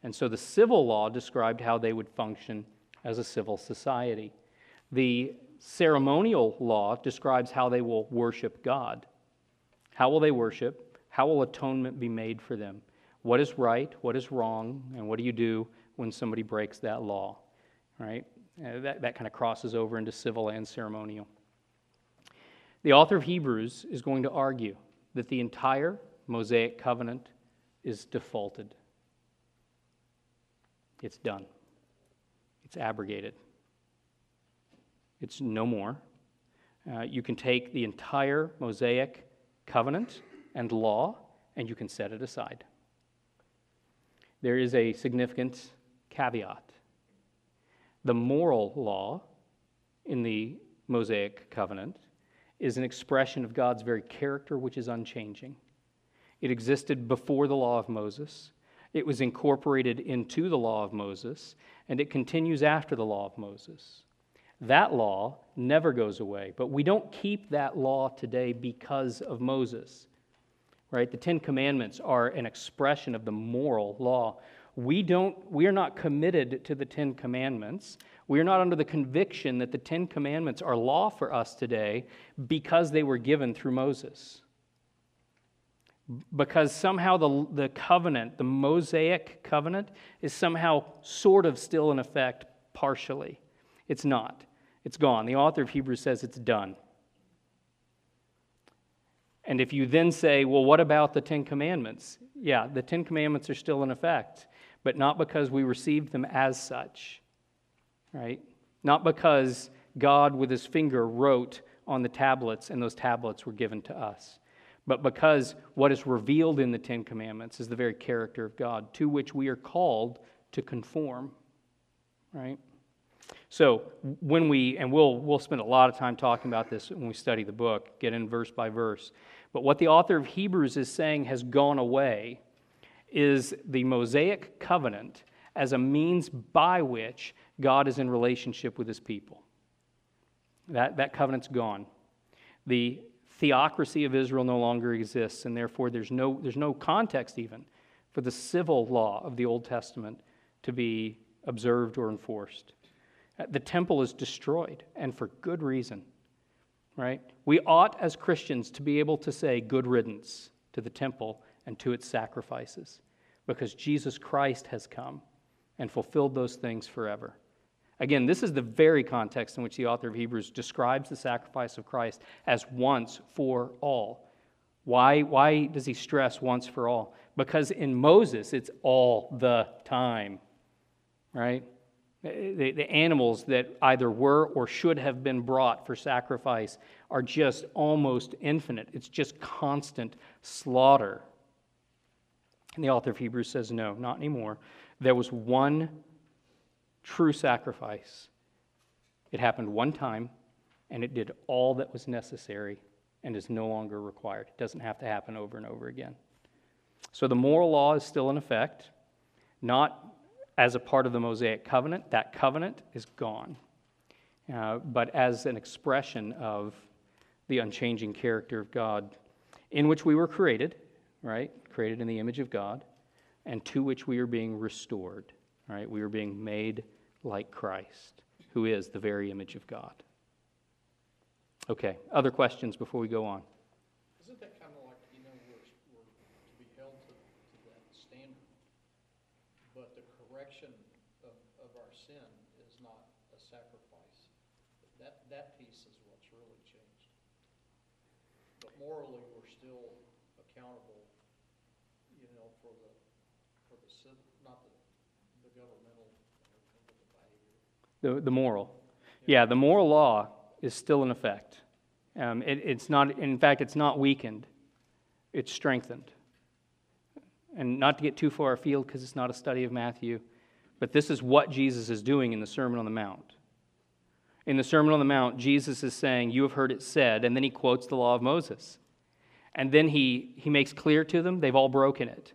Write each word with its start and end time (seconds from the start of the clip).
And 0.02 0.14
so 0.14 0.28
the 0.28 0.36
civil 0.36 0.86
law 0.86 1.08
described 1.08 1.60
how 1.60 1.78
they 1.78 1.92
would 1.92 2.08
function 2.08 2.64
as 3.04 3.18
a 3.18 3.24
civil 3.24 3.56
society. 3.56 4.32
The 4.92 5.34
ceremonial 5.58 6.56
law 6.60 6.96
describes 6.96 7.50
how 7.50 7.68
they 7.68 7.80
will 7.80 8.06
worship 8.10 8.62
God. 8.62 9.06
How 9.94 10.10
will 10.10 10.20
they 10.20 10.30
worship? 10.30 10.98
How 11.08 11.26
will 11.26 11.42
atonement 11.42 11.98
be 11.98 12.08
made 12.08 12.40
for 12.40 12.56
them? 12.56 12.82
What 13.22 13.40
is 13.40 13.58
right? 13.58 13.92
What 14.02 14.14
is 14.14 14.30
wrong? 14.30 14.82
And 14.96 15.08
what 15.08 15.18
do 15.18 15.24
you 15.24 15.32
do 15.32 15.66
when 15.96 16.12
somebody 16.12 16.42
breaks 16.42 16.78
that 16.78 17.02
law? 17.02 17.38
Right? 17.98 18.24
Uh, 18.64 18.80
that, 18.80 19.02
that 19.02 19.14
kind 19.14 19.26
of 19.26 19.32
crosses 19.32 19.74
over 19.74 19.98
into 19.98 20.12
civil 20.12 20.50
and 20.50 20.66
ceremonial. 20.66 21.26
The 22.86 22.92
author 22.92 23.16
of 23.16 23.24
Hebrews 23.24 23.84
is 23.90 24.00
going 24.00 24.22
to 24.22 24.30
argue 24.30 24.76
that 25.14 25.26
the 25.26 25.40
entire 25.40 25.98
Mosaic 26.28 26.78
covenant 26.78 27.30
is 27.82 28.04
defaulted. 28.04 28.76
It's 31.02 31.16
done, 31.16 31.46
it's 32.64 32.76
abrogated, 32.76 33.34
it's 35.20 35.40
no 35.40 35.66
more. 35.66 35.96
Uh, 36.88 37.00
you 37.00 37.22
can 37.22 37.34
take 37.34 37.72
the 37.72 37.82
entire 37.82 38.52
Mosaic 38.60 39.28
covenant 39.66 40.22
and 40.54 40.70
law 40.70 41.18
and 41.56 41.68
you 41.68 41.74
can 41.74 41.88
set 41.88 42.12
it 42.12 42.22
aside. 42.22 42.62
There 44.42 44.58
is 44.58 44.76
a 44.76 44.92
significant 44.92 45.72
caveat. 46.08 46.70
The 48.04 48.14
moral 48.14 48.74
law 48.76 49.24
in 50.04 50.22
the 50.22 50.58
Mosaic 50.86 51.50
covenant 51.50 51.96
is 52.58 52.76
an 52.76 52.84
expression 52.84 53.44
of 53.44 53.54
God's 53.54 53.82
very 53.82 54.02
character, 54.02 54.58
which 54.58 54.78
is 54.78 54.88
unchanging. 54.88 55.56
It 56.40 56.50
existed 56.50 57.08
before 57.08 57.48
the 57.48 57.56
law 57.56 57.78
of 57.78 57.88
Moses. 57.88 58.50
It 58.92 59.06
was 59.06 59.20
incorporated 59.20 60.00
into 60.00 60.48
the 60.48 60.58
law 60.58 60.84
of 60.84 60.92
Moses, 60.92 61.54
and 61.88 62.00
it 62.00 62.10
continues 62.10 62.62
after 62.62 62.96
the 62.96 63.04
law 63.04 63.26
of 63.26 63.36
Moses. 63.36 64.02
That 64.60 64.94
law 64.94 65.38
never 65.54 65.92
goes 65.92 66.20
away, 66.20 66.54
but 66.56 66.68
we 66.68 66.82
don't 66.82 67.10
keep 67.12 67.50
that 67.50 67.76
law 67.76 68.08
today 68.08 68.52
because 68.52 69.20
of 69.20 69.40
Moses. 69.40 70.06
Right? 70.90 71.10
The 71.10 71.16
10 71.16 71.40
commandments 71.40 72.00
are 72.00 72.28
an 72.28 72.46
expression 72.46 73.14
of 73.14 73.24
the 73.24 73.32
moral 73.32 73.96
law. 73.98 74.38
We 74.76 75.02
don't 75.02 75.50
we 75.50 75.66
are 75.66 75.72
not 75.72 75.96
committed 75.96 76.64
to 76.64 76.74
the 76.74 76.84
10 76.84 77.14
commandments. 77.14 77.98
We 78.28 78.40
are 78.40 78.44
not 78.44 78.60
under 78.60 78.76
the 78.76 78.84
conviction 78.84 79.58
that 79.58 79.70
the 79.70 79.78
10 79.78 80.08
commandments 80.08 80.62
are 80.62 80.76
law 80.76 81.10
for 81.10 81.32
us 81.32 81.54
today 81.54 82.06
because 82.48 82.90
they 82.90 83.02
were 83.02 83.18
given 83.18 83.54
through 83.54 83.72
Moses 83.72 84.42
because 86.34 86.72
somehow 86.72 87.16
the, 87.16 87.46
the 87.52 87.68
covenant, 87.70 88.38
the 88.38 88.44
Mosaic 88.44 89.42
covenant, 89.42 89.88
is 90.22 90.32
somehow 90.32 90.84
sort 91.02 91.46
of 91.46 91.58
still 91.58 91.90
in 91.90 91.98
effect 91.98 92.44
partially. 92.74 93.40
It's 93.88 94.04
not. 94.04 94.44
It's 94.84 94.96
gone. 94.96 95.26
The 95.26 95.36
author 95.36 95.62
of 95.62 95.70
Hebrews 95.70 96.00
says 96.00 96.22
it's 96.22 96.38
done. 96.38 96.76
And 99.44 99.60
if 99.60 99.72
you 99.72 99.86
then 99.86 100.12
say, 100.12 100.44
well, 100.44 100.64
what 100.64 100.80
about 100.80 101.12
the 101.12 101.20
Ten 101.20 101.44
Commandments? 101.44 102.18
Yeah, 102.34 102.66
the 102.66 102.82
Ten 102.82 103.04
Commandments 103.04 103.50
are 103.50 103.54
still 103.54 103.82
in 103.82 103.90
effect, 103.90 104.46
but 104.84 104.96
not 104.96 105.18
because 105.18 105.50
we 105.50 105.62
received 105.64 106.12
them 106.12 106.24
as 106.24 106.60
such, 106.60 107.20
right? 108.12 108.40
Not 108.82 109.04
because 109.04 109.70
God, 109.98 110.34
with 110.34 110.50
his 110.50 110.66
finger, 110.66 111.06
wrote 111.08 111.62
on 111.86 112.02
the 112.02 112.08
tablets 112.08 112.70
and 112.70 112.82
those 112.82 112.94
tablets 112.94 113.46
were 113.46 113.52
given 113.52 113.82
to 113.82 113.96
us 113.96 114.38
but 114.86 115.02
because 115.02 115.56
what 115.74 115.90
is 115.90 116.06
revealed 116.06 116.60
in 116.60 116.70
the 116.70 116.78
Ten 116.78 117.02
Commandments 117.02 117.58
is 117.58 117.68
the 117.68 117.76
very 117.76 117.94
character 117.94 118.44
of 118.44 118.56
God 118.56 118.92
to 118.94 119.08
which 119.08 119.34
we 119.34 119.48
are 119.48 119.56
called 119.56 120.20
to 120.52 120.62
conform. 120.62 121.32
Right? 122.32 122.58
So 123.48 123.82
when 124.20 124.48
we, 124.48 124.78
and 124.78 124.92
we'll, 124.92 125.18
we'll 125.18 125.40
spend 125.40 125.60
a 125.60 125.64
lot 125.64 125.88
of 125.88 125.96
time 125.96 126.14
talking 126.14 126.50
about 126.50 126.70
this 126.70 126.90
when 126.90 127.08
we 127.08 127.14
study 127.14 127.42
the 127.42 127.52
book, 127.52 127.98
get 127.98 128.12
in 128.12 128.28
verse 128.28 128.50
by 128.50 128.68
verse. 128.68 129.10
But 129.52 129.64
what 129.64 129.78
the 129.78 129.88
author 129.88 130.16
of 130.16 130.26
Hebrews 130.26 130.76
is 130.76 130.90
saying 130.90 131.24
has 131.24 131.42
gone 131.42 131.78
away 131.78 132.40
is 133.10 133.54
the 133.64 133.82
Mosaic 133.82 134.60
covenant 134.60 135.24
as 135.56 135.72
a 135.72 135.78
means 135.78 136.28
by 136.28 136.82
which 136.82 137.34
God 137.60 137.88
is 137.88 137.98
in 137.98 138.10
relationship 138.10 138.78
with 138.78 138.86
his 138.86 139.00
people. 139.00 139.42
That, 140.68 140.96
that 140.96 141.12
covenant's 141.12 141.48
gone. 141.48 141.86
The 142.66 143.00
theocracy 143.38 144.04
of 144.04 144.14
Israel 144.14 144.44
no 144.44 144.58
longer 144.58 144.94
exists, 144.94 145.44
and 145.44 145.56
therefore 145.56 145.90
there's 145.90 146.10
no, 146.10 146.38
there's 146.42 146.56
no 146.56 146.74
context 146.74 147.38
even 147.38 147.64
for 148.12 148.20
the 148.20 148.30
civil 148.30 148.86
law 148.86 149.22
of 149.24 149.36
the 149.36 149.46
Old 149.46 149.64
Testament 149.64 150.20
to 150.62 150.72
be 150.72 151.18
observed 151.46 151.98
or 151.98 152.10
enforced. 152.10 152.72
Uh, 153.38 153.44
the 153.50 153.60
temple 153.60 154.02
is 154.02 154.12
destroyed, 154.12 154.82
and 154.96 155.16
for 155.16 155.28
good 155.42 155.62
reason, 155.62 156.02
right? 156.96 157.20
We 157.44 157.60
ought, 157.60 158.00
as 158.00 158.16
Christians, 158.16 158.70
to 158.72 158.82
be 158.82 158.98
able 158.98 159.18
to 159.18 159.30
say 159.30 159.60
good 159.60 159.86
riddance 159.86 160.50
to 160.72 160.80
the 160.80 160.90
temple 160.90 161.42
and 161.66 161.78
to 161.78 161.92
its 161.92 162.06
sacrifices 162.08 163.00
because 163.46 163.74
Jesus 163.74 164.18
Christ 164.18 164.66
has 164.68 164.86
come 164.86 165.20
and 165.78 165.90
fulfilled 165.90 166.34
those 166.34 166.56
things 166.56 166.86
forever. 166.86 167.36
Again, 167.98 168.26
this 168.26 168.42
is 168.42 168.52
the 168.52 168.62
very 168.62 169.02
context 169.02 169.56
in 169.56 169.62
which 169.62 169.76
the 169.76 169.86
author 169.86 170.08
of 170.08 170.14
Hebrews 170.14 170.50
describes 170.50 171.08
the 171.08 171.16
sacrifice 171.16 171.78
of 171.78 171.86
Christ 171.86 172.20
as 172.46 172.66
once 172.70 173.20
for 173.34 173.72
all. 173.80 174.32
Why, 174.84 175.22
why 175.22 175.66
does 175.66 175.86
he 175.86 175.94
stress 175.94 176.40
once 176.40 176.66
for 176.66 176.88
all? 176.88 177.14
Because 177.36 177.70
in 177.70 177.94
Moses, 177.94 178.52
it's 178.52 178.70
all 178.82 179.36
the 179.40 179.66
time, 179.84 180.38
right? 181.32 181.64
The, 182.22 182.72
the 182.72 182.90
animals 182.90 183.44
that 183.44 183.76
either 183.82 184.10
were 184.10 184.46
or 184.48 184.66
should 184.66 184.98
have 184.98 185.22
been 185.22 185.40
brought 185.40 185.86
for 185.86 185.96
sacrifice 185.96 186.78
are 187.10 187.22
just 187.22 187.64
almost 187.74 188.34
infinite. 188.40 188.88
It's 188.92 189.08
just 189.08 189.40
constant 189.40 190.16
slaughter. 190.42 191.22
And 192.74 192.84
the 192.84 192.90
author 192.90 193.10
of 193.10 193.16
Hebrews 193.16 193.48
says, 193.48 193.72
no, 193.72 193.94
not 193.94 194.18
anymore. 194.18 194.58
There 195.00 195.14
was 195.14 195.32
one 195.32 195.88
true 197.06 197.32
sacrifice. 197.32 198.28
It 199.30 199.40
happened 199.40 199.68
one 199.68 199.92
time, 199.92 200.28
and 200.90 201.04
it 201.04 201.14
did 201.14 201.30
all 201.46 201.76
that 201.76 201.92
was 201.92 202.08
necessary 202.08 202.80
and 203.22 203.36
is 203.36 203.48
no 203.48 203.68
longer 203.68 204.02
required. 204.02 204.48
It 204.48 204.58
doesn't 204.58 204.80
have 204.80 204.98
to 204.98 205.06
happen 205.06 205.36
over 205.36 205.56
and 205.56 205.66
over 205.66 205.86
again. 205.86 206.16
So 207.12 207.28
the 207.28 207.34
moral 207.34 207.70
law 207.70 207.94
is 207.94 208.04
still 208.04 208.28
in 208.30 208.36
effect, 208.36 208.90
not 209.62 210.14
as 210.58 210.74
a 210.74 210.80
part 210.80 211.06
of 211.06 211.12
the 211.12 211.20
Mosaic 211.20 211.64
covenant. 211.64 212.10
That 212.10 212.32
covenant 212.32 212.82
is 212.92 213.04
gone, 213.04 213.56
uh, 214.52 214.78
but 214.78 215.14
as 215.14 215.46
an 215.46 215.56
expression 215.56 216.32
of 216.32 216.74
the 217.48 217.60
unchanging 217.60 218.14
character 218.14 218.60
of 218.60 218.70
God, 218.70 219.14
in 219.70 219.86
which 219.86 220.04
we 220.04 220.14
were 220.14 220.28
created, 220.28 220.74
right? 221.22 221.52
Created 221.72 222.00
in 222.00 222.08
the 222.08 222.18
image 222.18 222.40
of 222.40 222.50
God, 222.50 222.84
and 223.44 223.64
to 223.66 223.82
which 223.82 224.06
we 224.08 224.18
are 224.18 224.26
being 224.26 224.58
restored, 224.58 225.32
right? 225.68 225.88
We 225.88 226.00
are 226.02 226.08
being 226.08 226.42
made 226.42 226.82
like 227.24 227.50
Christ, 227.50 228.22
who 228.52 228.64
is 228.64 228.88
the 228.88 228.98
very 228.98 229.30
image 229.30 229.54
of 229.54 229.66
God. 229.66 229.94
Okay, 231.68 231.98
other 232.12 232.30
questions 232.30 232.76
before 232.76 233.00
we 233.00 233.08
go 233.08 233.26
on? 233.26 233.42
Isn't 234.22 234.38
that 234.38 234.54
kind 234.62 234.70
of 234.70 234.86
like, 234.86 235.02
you 235.10 235.18
know, 235.26 235.34
we're, 235.50 235.58
we're 235.90 236.06
to 236.06 236.54
be 236.54 236.70
held 236.78 236.94
to, 237.10 237.14
to 237.14 237.56
that 237.66 237.82
standard, 237.90 238.46
but 239.74 239.98
the 239.98 240.06
correction 240.14 240.70
of, 241.26 241.34
of 241.58 241.70
our 241.74 241.90
sin 241.90 242.22
is 242.62 242.78
not 242.78 243.10
a 243.34 243.38
sacrifice. 243.42 244.30
That, 245.02 245.26
that 245.30 245.58
piece 245.58 245.90
is 245.90 245.98
what's 246.06 246.30
really 246.30 246.60
changed. 246.62 247.10
But 248.62 248.70
morally, 248.78 249.26
we're 249.34 249.50
still 249.50 249.90
accountable, 250.38 251.02
you 252.22 252.30
know, 252.38 252.46
for 252.62 252.70
the, 252.78 252.94
for 253.66 253.74
the, 253.74 253.90
civ- 253.90 254.22
not 254.46 254.62
the, 254.62 254.70
the 255.42 255.52
governmental, 255.58 256.14
but 256.54 256.62
the 256.86 256.94
behavior. 256.94 257.58
The, 258.06 258.20
the 258.20 258.30
moral. 258.30 258.72
Yeah, 259.26 259.46
the 259.46 259.56
moral 259.56 259.88
law 259.88 260.28
is 260.62 260.74
still 260.74 261.02
in 261.02 261.10
effect. 261.10 261.56
Um, 262.16 262.40
it, 262.42 262.60
it's 262.64 262.88
not, 262.88 263.18
in 263.18 263.36
fact, 263.36 263.60
it's 263.60 263.74
not 263.74 263.98
weakened, 263.98 264.46
it's 265.32 265.50
strengthened. 265.50 266.12
And 267.56 267.80
not 267.80 267.98
to 267.98 268.04
get 268.04 268.16
too 268.16 268.30
far 268.30 268.52
afield 268.52 268.86
because 268.86 269.02
it's 269.02 269.16
not 269.16 269.28
a 269.28 269.34
study 269.34 269.64
of 269.64 269.72
Matthew, 269.72 270.20
but 270.78 270.92
this 270.92 271.10
is 271.10 271.20
what 271.20 271.50
Jesus 271.50 271.90
is 271.90 272.00
doing 272.00 272.32
in 272.32 272.38
the 272.38 272.46
Sermon 272.46 272.78
on 272.78 272.84
the 272.84 272.92
Mount. 272.92 273.34
In 274.46 274.56
the 274.56 274.62
Sermon 274.62 274.92
on 274.92 275.00
the 275.00 275.04
Mount, 275.04 275.36
Jesus 275.36 275.82
is 275.82 275.92
saying, 275.92 276.30
You 276.30 276.44
have 276.44 276.52
heard 276.52 276.70
it 276.70 276.82
said, 276.82 277.24
and 277.24 277.34
then 277.34 277.42
he 277.42 277.50
quotes 277.50 277.88
the 277.88 277.96
law 277.96 278.14
of 278.14 278.22
Moses. 278.22 278.78
And 279.52 279.72
then 279.72 279.88
he, 279.88 280.30
he 280.36 280.48
makes 280.48 280.72
clear 280.72 281.02
to 281.06 281.22
them 281.22 281.40
they've 281.40 281.56
all 281.56 281.68
broken 281.68 282.08
it. 282.08 282.34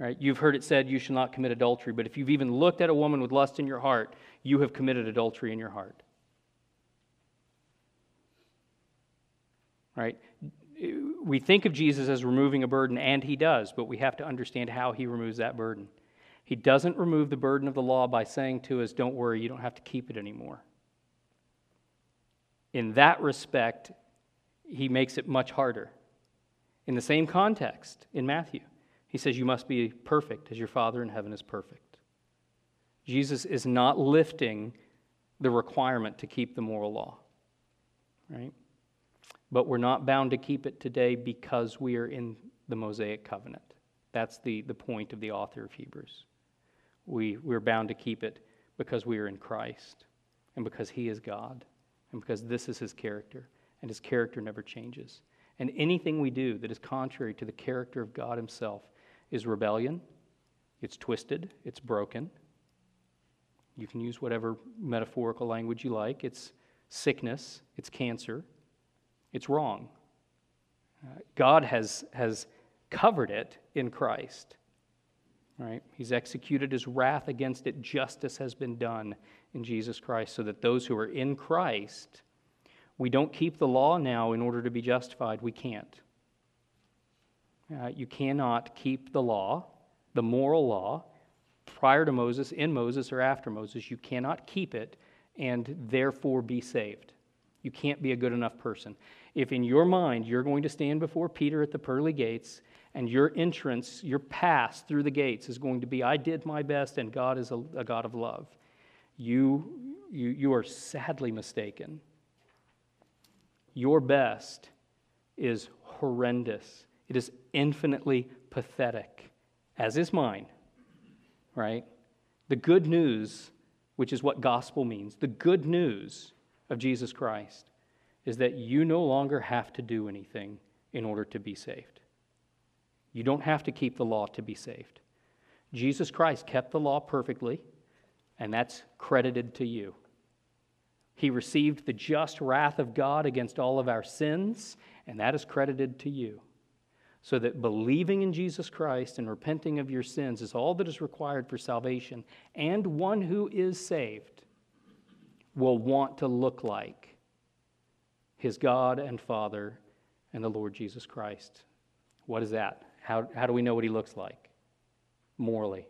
Right? 0.00 0.16
You've 0.18 0.38
heard 0.38 0.56
it 0.56 0.64
said, 0.64 0.88
You 0.88 0.98
shall 0.98 1.14
not 1.14 1.30
commit 1.30 1.52
adultery. 1.52 1.92
But 1.92 2.06
if 2.06 2.16
you've 2.16 2.30
even 2.30 2.50
looked 2.50 2.80
at 2.80 2.88
a 2.88 2.94
woman 2.94 3.20
with 3.20 3.32
lust 3.32 3.60
in 3.60 3.66
your 3.66 3.80
heart, 3.80 4.14
you 4.42 4.60
have 4.60 4.72
committed 4.72 5.06
adultery 5.06 5.52
in 5.52 5.58
your 5.58 5.68
heart. 5.68 6.02
Right? 9.94 10.18
We 11.22 11.38
think 11.38 11.66
of 11.66 11.74
Jesus 11.74 12.08
as 12.08 12.24
removing 12.24 12.62
a 12.62 12.66
burden, 12.66 12.96
and 12.96 13.22
he 13.22 13.36
does, 13.36 13.74
but 13.76 13.84
we 13.84 13.98
have 13.98 14.16
to 14.16 14.26
understand 14.26 14.70
how 14.70 14.92
he 14.92 15.06
removes 15.06 15.36
that 15.36 15.58
burden. 15.58 15.88
He 16.44 16.56
doesn't 16.56 16.96
remove 16.96 17.28
the 17.28 17.36
burden 17.36 17.68
of 17.68 17.74
the 17.74 17.82
law 17.82 18.06
by 18.06 18.24
saying 18.24 18.60
to 18.60 18.80
us, 18.80 18.94
Don't 18.94 19.14
worry, 19.14 19.42
you 19.42 19.50
don't 19.50 19.60
have 19.60 19.74
to 19.74 19.82
keep 19.82 20.08
it 20.08 20.16
anymore. 20.16 20.64
In 22.72 22.94
that 22.94 23.20
respect, 23.20 23.92
he 24.66 24.88
makes 24.88 25.18
it 25.18 25.28
much 25.28 25.50
harder. 25.50 25.90
In 26.86 26.94
the 26.94 27.02
same 27.02 27.26
context, 27.26 28.06
in 28.14 28.24
Matthew, 28.24 28.60
he 29.10 29.18
says, 29.18 29.36
You 29.36 29.44
must 29.44 29.68
be 29.68 29.88
perfect 29.88 30.50
as 30.50 30.58
your 30.58 30.68
Father 30.68 31.02
in 31.02 31.08
heaven 31.08 31.32
is 31.32 31.42
perfect. 31.42 31.98
Jesus 33.04 33.44
is 33.44 33.66
not 33.66 33.98
lifting 33.98 34.72
the 35.40 35.50
requirement 35.50 36.16
to 36.18 36.26
keep 36.26 36.54
the 36.54 36.62
moral 36.62 36.92
law, 36.92 37.18
right? 38.28 38.52
But 39.50 39.66
we're 39.66 39.78
not 39.78 40.06
bound 40.06 40.30
to 40.30 40.36
keep 40.36 40.64
it 40.64 40.78
today 40.78 41.16
because 41.16 41.80
we 41.80 41.96
are 41.96 42.06
in 42.06 42.36
the 42.68 42.76
Mosaic 42.76 43.24
covenant. 43.24 43.74
That's 44.12 44.38
the, 44.38 44.62
the 44.62 44.74
point 44.74 45.12
of 45.12 45.20
the 45.20 45.32
author 45.32 45.64
of 45.64 45.72
Hebrews. 45.72 46.24
We, 47.06 47.36
we're 47.38 47.58
bound 47.58 47.88
to 47.88 47.94
keep 47.94 48.22
it 48.22 48.44
because 48.78 49.06
we 49.06 49.18
are 49.18 49.26
in 49.26 49.38
Christ 49.38 50.04
and 50.54 50.64
because 50.64 50.88
He 50.88 51.08
is 51.08 51.18
God 51.18 51.64
and 52.12 52.20
because 52.20 52.44
this 52.44 52.68
is 52.68 52.78
His 52.78 52.92
character 52.92 53.48
and 53.82 53.90
His 53.90 53.98
character 53.98 54.40
never 54.40 54.62
changes. 54.62 55.22
And 55.58 55.72
anything 55.76 56.20
we 56.20 56.30
do 56.30 56.58
that 56.58 56.70
is 56.70 56.78
contrary 56.78 57.34
to 57.34 57.44
the 57.44 57.52
character 57.52 58.00
of 58.00 58.14
God 58.14 58.36
Himself 58.36 58.82
is 59.30 59.46
rebellion, 59.46 60.00
it's 60.82 60.96
twisted, 60.96 61.52
it's 61.64 61.80
broken. 61.80 62.30
You 63.76 63.86
can 63.86 64.00
use 64.00 64.20
whatever 64.20 64.56
metaphorical 64.78 65.46
language 65.46 65.84
you 65.84 65.90
like. 65.90 66.24
It's 66.24 66.52
sickness, 66.88 67.62
it's 67.76 67.88
cancer, 67.88 68.44
it's 69.32 69.48
wrong. 69.48 69.88
God 71.34 71.64
has, 71.64 72.04
has 72.12 72.46
covered 72.90 73.30
it 73.30 73.56
in 73.74 73.90
Christ. 73.90 74.56
Right? 75.58 75.82
He's 75.92 76.12
executed 76.12 76.72
his 76.72 76.86
wrath 76.86 77.28
against 77.28 77.66
it. 77.66 77.82
Justice 77.82 78.38
has 78.38 78.54
been 78.54 78.76
done 78.78 79.14
in 79.52 79.62
Jesus 79.62 80.00
Christ, 80.00 80.34
so 80.34 80.42
that 80.42 80.62
those 80.62 80.86
who 80.86 80.96
are 80.96 81.06
in 81.06 81.36
Christ, 81.36 82.22
we 82.98 83.10
don't 83.10 83.32
keep 83.32 83.58
the 83.58 83.68
law 83.68 83.98
now 83.98 84.32
in 84.32 84.40
order 84.40 84.62
to 84.62 84.70
be 84.70 84.80
justified. 84.80 85.42
We 85.42 85.52
can't. 85.52 86.00
Uh, 87.72 87.88
you 87.88 88.06
cannot 88.06 88.74
keep 88.74 89.12
the 89.12 89.22
law, 89.22 89.66
the 90.14 90.22
moral 90.22 90.66
law, 90.66 91.04
prior 91.66 92.04
to 92.04 92.12
Moses, 92.12 92.52
in 92.52 92.72
Moses, 92.72 93.12
or 93.12 93.20
after 93.20 93.50
Moses. 93.50 93.90
You 93.90 93.96
cannot 93.96 94.46
keep 94.46 94.74
it 94.74 94.96
and 95.38 95.76
therefore 95.88 96.42
be 96.42 96.60
saved. 96.60 97.12
You 97.62 97.70
can't 97.70 98.02
be 98.02 98.12
a 98.12 98.16
good 98.16 98.32
enough 98.32 98.58
person. 98.58 98.96
If 99.34 99.52
in 99.52 99.62
your 99.62 99.84
mind 99.84 100.26
you're 100.26 100.42
going 100.42 100.62
to 100.62 100.68
stand 100.68 101.00
before 101.00 101.28
Peter 101.28 101.62
at 101.62 101.70
the 101.70 101.78
pearly 101.78 102.12
gates 102.12 102.62
and 102.94 103.08
your 103.08 103.32
entrance, 103.36 104.02
your 104.02 104.18
pass 104.18 104.82
through 104.82 105.04
the 105.04 105.10
gates 105.10 105.48
is 105.48 105.58
going 105.58 105.80
to 105.80 105.86
be, 105.86 106.02
I 106.02 106.16
did 106.16 106.44
my 106.44 106.62
best 106.62 106.98
and 106.98 107.12
God 107.12 107.38
is 107.38 107.50
a, 107.52 107.62
a 107.76 107.84
God 107.84 108.04
of 108.04 108.14
love, 108.14 108.48
you, 109.16 109.94
you, 110.10 110.30
you 110.30 110.52
are 110.52 110.64
sadly 110.64 111.30
mistaken. 111.30 112.00
Your 113.74 114.00
best 114.00 114.70
is 115.36 115.68
horrendous, 115.82 116.86
it 117.10 117.16
is 117.16 117.32
infinitely 117.52 118.28
pathetic, 118.50 119.30
as 119.76 119.96
is 119.96 120.12
mine, 120.12 120.46
right? 121.56 121.84
The 122.48 122.56
good 122.56 122.86
news, 122.86 123.50
which 123.96 124.12
is 124.12 124.22
what 124.22 124.40
gospel 124.40 124.84
means, 124.84 125.16
the 125.16 125.26
good 125.26 125.66
news 125.66 126.32
of 126.70 126.78
Jesus 126.78 127.12
Christ 127.12 127.66
is 128.24 128.36
that 128.36 128.56
you 128.56 128.84
no 128.84 129.02
longer 129.02 129.40
have 129.40 129.72
to 129.72 129.82
do 129.82 130.08
anything 130.08 130.58
in 130.92 131.04
order 131.04 131.24
to 131.24 131.40
be 131.40 131.54
saved. 131.54 131.98
You 133.12 133.24
don't 133.24 133.42
have 133.42 133.64
to 133.64 133.72
keep 133.72 133.96
the 133.96 134.04
law 134.04 134.26
to 134.26 134.42
be 134.42 134.54
saved. 134.54 135.00
Jesus 135.74 136.12
Christ 136.12 136.46
kept 136.46 136.70
the 136.70 136.78
law 136.78 137.00
perfectly, 137.00 137.60
and 138.38 138.54
that's 138.54 138.84
credited 138.98 139.56
to 139.56 139.66
you. 139.66 139.96
He 141.16 141.30
received 141.30 141.86
the 141.86 141.92
just 141.92 142.40
wrath 142.40 142.78
of 142.78 142.94
God 142.94 143.26
against 143.26 143.58
all 143.58 143.80
of 143.80 143.88
our 143.88 144.04
sins, 144.04 144.76
and 145.08 145.18
that 145.18 145.34
is 145.34 145.44
credited 145.44 145.98
to 146.00 146.10
you. 146.10 146.40
So 147.22 147.38
that 147.38 147.60
believing 147.60 148.22
in 148.22 148.32
Jesus 148.32 148.70
Christ 148.70 149.18
and 149.18 149.28
repenting 149.28 149.78
of 149.78 149.90
your 149.90 150.02
sins 150.02 150.40
is 150.40 150.54
all 150.54 150.74
that 150.76 150.88
is 150.88 151.00
required 151.00 151.48
for 151.48 151.58
salvation, 151.58 152.24
and 152.54 152.86
one 152.86 153.20
who 153.20 153.48
is 153.52 153.84
saved 153.84 154.42
will 155.54 155.78
want 155.78 156.18
to 156.18 156.26
look 156.26 156.64
like 156.64 157.14
his 158.36 158.56
God 158.56 158.98
and 158.98 159.20
Father 159.20 159.78
and 160.32 160.42
the 160.42 160.48
Lord 160.48 160.72
Jesus 160.72 161.04
Christ. 161.04 161.64
What 162.26 162.42
is 162.42 162.50
that? 162.50 162.82
How, 163.02 163.28
how 163.34 163.46
do 163.46 163.52
we 163.52 163.60
know 163.60 163.74
what 163.74 163.84
he 163.84 163.90
looks 163.90 164.16
like? 164.16 164.48
Morally. 165.36 165.86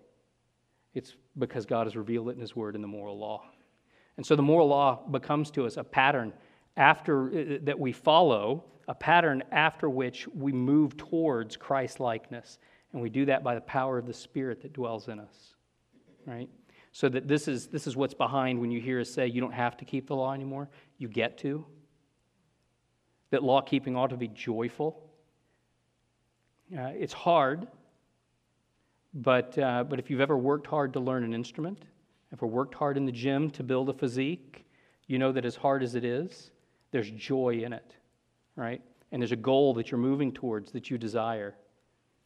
It's 0.95 1.15
because 1.39 1.67
God 1.67 1.87
has 1.87 1.97
revealed 1.97 2.29
it 2.29 2.33
in 2.33 2.41
his 2.41 2.57
word 2.57 2.75
in 2.75 2.83
the 2.83 2.89
moral 2.89 3.17
law. 3.17 3.45
And 4.17 4.27
so 4.27 4.35
the 4.35 4.43
moral 4.43 4.69
law 4.69 5.07
becomes 5.11 5.51
to 5.53 5.65
us 5.67 5.77
a 5.77 5.85
pattern 5.85 6.33
after 6.77 7.29
uh, 7.29 7.59
that 7.63 7.79
we 7.79 7.93
follow, 7.93 8.65
a 8.91 8.95
pattern 8.95 9.41
after 9.53 9.89
which 9.89 10.27
we 10.27 10.51
move 10.51 10.97
towards 10.97 11.57
Christ 11.57 12.01
likeness. 12.01 12.59
And 12.93 13.01
we 13.01 13.09
do 13.09 13.25
that 13.27 13.45
by 13.45 13.55
the 13.55 13.61
power 13.61 13.97
of 13.99 14.07
the 14.07 14.13
Spirit 14.13 14.63
that 14.63 14.73
dwells 14.73 15.07
in 15.07 15.21
us. 15.21 15.55
Right? 16.27 16.49
So 16.91 17.09
that 17.09 17.29
this 17.29 17.47
is 17.47 17.69
this 17.69 17.87
is 17.87 17.97
what's 17.97 18.15
behind 18.15 18.61
when 18.61 18.73
you 18.73 18.81
hear 18.81 19.01
us 19.01 19.09
say 19.09 19.29
you 19.29 19.41
don't 19.41 19.55
have 19.55 19.77
to 19.77 19.85
keep 19.85 20.09
the 20.09 20.17
law 20.17 20.35
anymore, 20.35 20.69
you 20.99 21.07
get 21.07 21.39
to. 21.39 21.65
That 23.31 23.45
law 23.45 23.61
keeping 23.61 23.95
ought 23.95 24.11
to 24.11 24.17
be 24.17 24.27
joyful. 24.27 25.09
Uh, 26.77 26.91
it's 26.99 27.13
hard, 27.13 27.69
but, 29.15 29.57
uh, 29.57 29.85
but 29.85 30.01
if 30.01 30.11
you've 30.11 30.21
ever 30.21 30.37
worked 30.37 30.67
hard 30.67 30.93
to 30.95 31.01
learn 31.01 31.23
an 31.23 31.33
instrument, 31.33 31.85
ever 32.33 32.47
worked 32.47 32.75
hard 32.75 32.97
in 32.97 33.07
the 33.07 33.13
gym 33.13 33.51
to 33.53 33.63
build 33.63 33.89
a 33.89 33.93
physique, 33.93 34.67
you 35.07 35.19
know 35.19 35.31
that 35.31 35.45
as 35.45 35.55
hard 35.55 35.85
as 35.85 35.95
it 35.95 36.05
is, 36.05 36.51
there's 36.91 37.11
joy 37.13 37.63
in 37.65 37.73
it, 37.73 37.95
right? 38.61 38.83
And 39.11 39.23
there's 39.23 39.33
a 39.33 39.37
goal 39.37 39.73
that 39.75 39.91
you're 39.91 39.99
moving 39.99 40.31
towards 40.31 40.71
that 40.73 40.91
you 40.91 40.99
desire. 40.99 41.57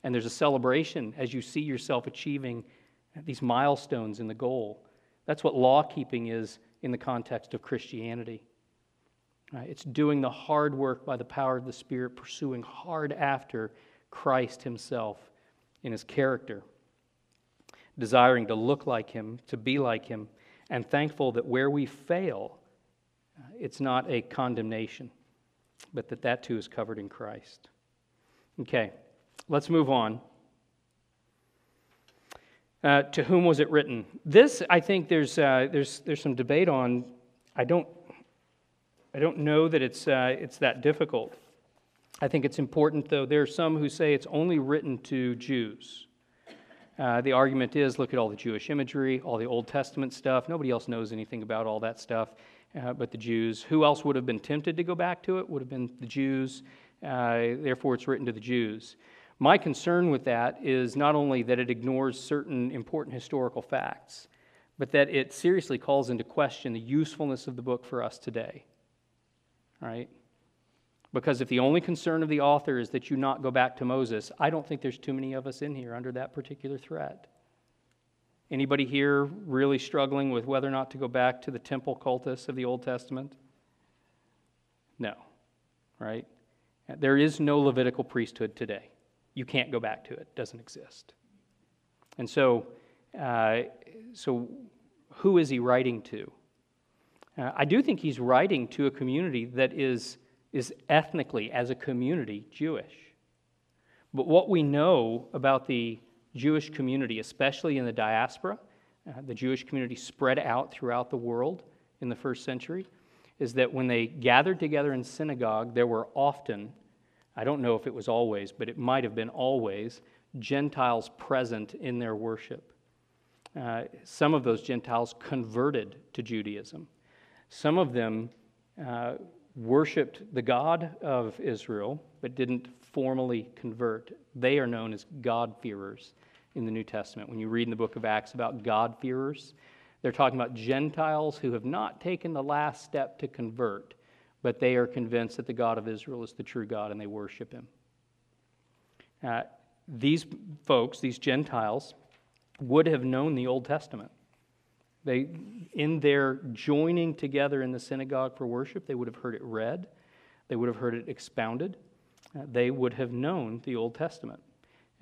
And 0.03 0.13
there's 0.13 0.27
a 0.27 0.31
celebration 0.31 1.15
as 1.17 1.33
you 1.33 1.41
see 1.41 1.61
yourself 1.61 2.07
achieving 2.07 2.65
these 3.25 3.41
milestones 3.41 4.19
in 4.19 4.27
the 4.27 4.35
goal. 4.35 4.85
That's 5.27 5.45
what 5.45 5.55
law 5.55 5.85
keeping 5.85 6.27
is 6.27 6.59
in 6.83 6.91
the 6.91 6.99
context 6.99 7.55
of 7.55 7.63
Christianity. 7.63 8.43
Right? 9.53 9.69
It's 9.69 9.85
doing 9.85 10.21
the 10.21 10.31
hard 10.31 10.75
work 10.75 11.07
by 11.07 11.17
the 11.17 11.25
power 11.25 11.57
of 11.57 11.65
the 11.65 11.73
Spirit, 11.73 12.17
pursuing 12.17 12.63
hard 12.63 13.13
after 13.13 13.71
Christ 14.11 14.63
Himself 14.63 15.19
in 15.85 15.93
His 15.93 16.03
character, 16.03 16.65
desiring 17.97 18.49
to 18.49 18.57
look 18.57 18.87
like 18.87 19.09
Him, 19.09 19.39
to 19.47 19.57
be 19.57 19.79
like 19.79 20.05
Him, 20.05 20.29
and 20.69 20.85
thankful 20.85 21.31
that 21.33 21.47
where 21.47 21.71
we 21.71 21.87
fail, 21.87 22.59
it's 23.59 23.81
not 23.81 24.11
a 24.11 24.23
condemnation, 24.23 25.11
but 25.93 26.09
that 26.09 26.23
that 26.23 26.43
too 26.43 26.57
is 26.57 26.69
covered 26.69 26.99
in 26.99 27.09
Christ. 27.09 27.69
Okay, 28.61 28.93
let's 29.49 29.69
move 29.69 29.91
on. 29.91 30.21
Uh, 32.83 33.03
to 33.03 33.25
whom 33.25 33.45
was 33.45 33.61
it 33.61 33.71
written? 33.71 34.05
This, 34.27 34.63
I 34.69 34.79
think, 34.79 35.09
there's, 35.09 35.39
uh, 35.39 35.69
there's, 35.73 36.01
there's 36.01 36.21
some 36.21 36.35
debate 36.35 36.69
on. 36.69 37.05
I 37.57 37.65
don't, 37.65 37.89
I 39.15 39.19
don't 39.19 39.39
know 39.39 39.69
that 39.69 39.81
it's, 39.81 40.07
uh, 40.07 40.37
it's 40.39 40.59
that 40.59 40.83
difficult. 40.83 41.35
I 42.21 42.29
think 42.29 42.45
it's 42.45 42.59
important, 42.59 43.09
though. 43.09 43.25
There 43.25 43.41
are 43.41 43.47
some 43.47 43.79
who 43.79 43.89
say 43.89 44.13
it's 44.13 44.27
only 44.31 44.59
written 44.59 44.99
to 44.99 45.35
Jews. 45.37 46.07
Uh, 46.99 47.23
the 47.23 47.33
argument 47.33 47.75
is 47.75 47.99
look 47.99 48.13
at 48.13 48.19
all 48.19 48.29
the 48.29 48.37
Jewish 48.37 48.71
imagery, 48.71 49.21
all 49.21 49.39
the 49.39 49.47
Old 49.47 49.67
Testament 49.67 50.13
stuff. 50.13 50.49
Nobody 50.49 50.71
else 50.71 50.87
knows 50.87 51.11
anything 51.11 51.43
about 51.43 51.67
all 51.67 51.81
that 51.81 51.99
stuff 51.99 52.31
uh, 52.81 52.93
but 52.93 53.11
the 53.11 53.19
Jews. 53.19 53.63
Who 53.63 53.85
else 53.85 54.05
would 54.05 54.17
have 54.17 54.27
been 54.27 54.41
tempted 54.41 54.77
to 54.77 54.85
go 54.85 54.95
back 54.95 55.23
to 55.25 55.39
it? 55.39 55.49
Would 55.49 55.63
have 55.63 55.69
been 55.69 55.91
the 56.01 56.07
Jews. 56.07 56.63
Uh, 57.03 57.57
therefore, 57.61 57.95
it's 57.95 58.09
written 58.09 58.27
to 58.27 58.33
the 58.33 58.41
Jews. 58.41 58.97
My 59.39 59.59
concern 59.59 60.11
with 60.11 60.25
that 60.25 60.59
is 60.63 60.97
not 60.97 61.15
only 61.15 61.43
that 61.43 61.59
it 61.59 61.71
ignores 61.71 62.19
certain 62.19 62.71
important 62.71 63.15
historical 63.15 63.63
facts, 63.63 64.29
but 64.79 64.91
that 64.93 65.09
it 65.11 65.33
seriously 65.33 65.79
calls 65.79 66.11
into 66.11 66.25
question 66.25 66.73
the 66.73 66.81
usefulness 66.81 67.47
of 67.47 67.57
the 67.57 67.63
book 67.63 67.85
for 67.85 68.03
us 68.03 68.19
today. 68.19 68.65
Right? 69.81 70.09
Because 71.13 71.41
if 71.41 71.49
the 71.49 71.61
only 71.61 71.81
concern 71.81 72.23
of 72.23 72.29
the 72.29 72.41
author 72.41 72.79
is 72.79 72.91
that 72.91 73.09
you 73.11 73.17
not 73.17 73.43
go 73.43 73.51
back 73.51 73.77
to 73.77 73.85
Moses, 73.85 74.33
I 74.41 74.51
don't 74.51 74.67
think 74.67 74.81
there's 74.81 74.99
too 74.99 75.13
many 75.13 75.35
of 75.35 75.47
us 75.47 75.63
in 75.63 75.75
here 75.75 75.95
under 75.95 76.11
that 76.13 76.33
particular 76.33 76.79
threat. 76.79 77.29
Anybody 78.51 78.85
here 78.85 79.25
really 79.25 79.79
struggling 79.79 80.31
with 80.31 80.45
whether 80.47 80.69
or 80.69 80.71
not 80.71 80.91
to 80.93 80.99
go 80.99 81.09
back 81.09 81.41
to 81.43 81.51
the 81.51 81.59
temple 81.59 81.95
cultus 81.97 82.49
of 82.49 82.57
the 82.57 82.65
Old 82.65 82.83
Testament? 82.83 83.35
No, 84.99 85.15
right? 85.99 86.27
There 86.99 87.17
is 87.17 87.41
no 87.41 87.61
Levitical 87.61 88.05
priesthood 88.05 88.55
today. 88.55 88.91
You 89.35 89.45
can't 89.45 89.73
go 89.73 89.81
back 89.81 90.05
to 90.05 90.13
it, 90.15 90.21
it 90.21 90.37
doesn't 90.37 90.61
exist. 90.61 91.15
And 92.19 92.29
so, 92.29 92.67
uh, 93.19 93.63
so 94.13 94.49
who 95.11 95.39
is 95.39 95.49
he 95.49 95.59
writing 95.59 96.03
to? 96.03 96.31
Uh, 97.37 97.51
I 97.57 97.65
do 97.65 97.83
think 97.83 97.99
he's 97.99 98.21
writing 98.21 98.69
to 98.69 98.87
a 98.87 98.91
community 98.91 99.47
that 99.47 99.73
is, 99.73 100.19
is 100.53 100.73
ethnically, 100.89 101.51
as 101.51 101.71
a 101.71 101.75
community, 101.75 102.47
Jewish. 102.53 102.95
But 104.13 104.29
what 104.29 104.49
we 104.49 104.63
know 104.63 105.27
about 105.33 105.67
the 105.67 105.99
Jewish 106.35 106.71
community, 106.71 107.21
especially 107.21 107.79
in 107.79 107.85
the 107.85 107.93
diaspora, 107.93 108.59
uh, 109.09 109.21
the 109.27 109.35
Jewish 109.35 109.65
community 109.65 109.95
spread 109.95 110.39
out 110.39 110.73
throughout 110.73 111.11
the 111.11 111.17
world 111.17 111.63
in 112.01 112.09
the 112.09 112.17
first 112.17 112.45
century, 112.45 112.87
is 113.39 113.55
that 113.55 113.73
when 113.73 113.87
they 113.87 114.07
gathered 114.07 114.59
together 114.61 114.93
in 114.93 115.05
synagogue, 115.05 115.75
there 115.75 115.87
were 115.87 116.09
often, 116.15 116.73
I 117.37 117.45
don't 117.45 117.61
know 117.61 117.75
if 117.75 117.87
it 117.87 117.95
was 117.95 118.09
always, 118.09 118.53
but 118.53 118.69
it 118.69 118.79
might 118.79 119.05
have 119.05 119.15
been 119.15 119.29
always, 119.29 120.01
Gentiles 120.39 121.11
present 121.19 121.75
in 121.75 121.99
their 121.99 122.17
worship. 122.17 122.73
Uh, 123.61 123.85
some 124.03 124.35
of 124.35 124.43
those 124.43 124.63
Gentiles 124.63 125.15
converted 125.21 125.97
to 126.13 126.23
Judaism. 126.23 126.89
Some 127.51 127.79
of 127.79 127.93
them 127.93 128.31
uh, 128.85 129.15
worshiped 129.55 130.23
the 130.33 130.43
God 130.43 130.97
of 131.01 131.39
Israel, 131.39 132.03
but 132.21 132.35
didn't 132.35 132.69
formally 132.81 133.49
convert. 133.55 134.11
They 134.35 134.59
are 134.59 134.67
known 134.67 134.93
as 134.93 135.07
God-fearers 135.21 136.15
in 136.55 136.65
the 136.65 136.71
New 136.71 136.85
Testament. 136.85 137.29
When 137.29 137.39
you 137.39 137.49
read 137.49 137.65
in 137.65 137.71
the 137.71 137.77
book 137.77 137.97
of 137.97 138.05
Acts 138.05 138.35
about 138.35 138.63
God-fearers, 138.63 139.55
they're 140.03 140.13
talking 140.13 140.39
about 140.39 140.55
Gentiles 140.55 141.39
who 141.39 141.53
have 141.53 141.65
not 141.65 142.01
taken 142.01 142.33
the 142.33 142.43
last 142.43 142.85
step 142.85 143.19
to 143.21 143.29
convert, 143.29 143.95
but 144.43 144.61
they 144.61 144.77
are 144.77 144.87
convinced 144.87 145.37
that 145.39 145.47
the 145.47 145.53
God 145.53 145.79
of 145.79 145.89
Israel 145.89 146.23
is 146.23 146.33
the 146.33 146.43
true 146.43 146.67
God 146.67 146.91
and 146.91 147.01
they 147.01 147.07
worship 147.07 147.53
him. 147.53 147.67
Uh, 149.23 149.43
these 149.89 150.27
folks, 150.65 151.01
these 151.01 151.19
Gentiles, 151.19 151.95
would 152.61 152.87
have 152.87 153.05
known 153.05 153.35
the 153.35 153.47
Old 153.47 153.65
Testament. 153.65 154.11
They, 155.05 155.29
in 155.73 156.01
their 156.01 156.41
joining 156.53 157.15
together 157.15 157.63
in 157.63 157.73
the 157.73 157.81
synagogue 157.81 158.37
for 158.37 158.47
worship, 158.47 158.87
they 158.87 158.95
would 158.95 159.09
have 159.09 159.17
heard 159.17 159.35
it 159.35 159.43
read, 159.43 159.87
they 160.49 160.57
would 160.57 160.69
have 160.69 160.77
heard 160.77 160.95
it 160.95 161.09
expounded, 161.09 161.77
uh, 162.39 162.43
they 162.51 162.71
would 162.71 162.95
have 162.95 163.13
known 163.13 163.61
the 163.65 163.77
Old 163.77 163.95
Testament. 163.95 164.41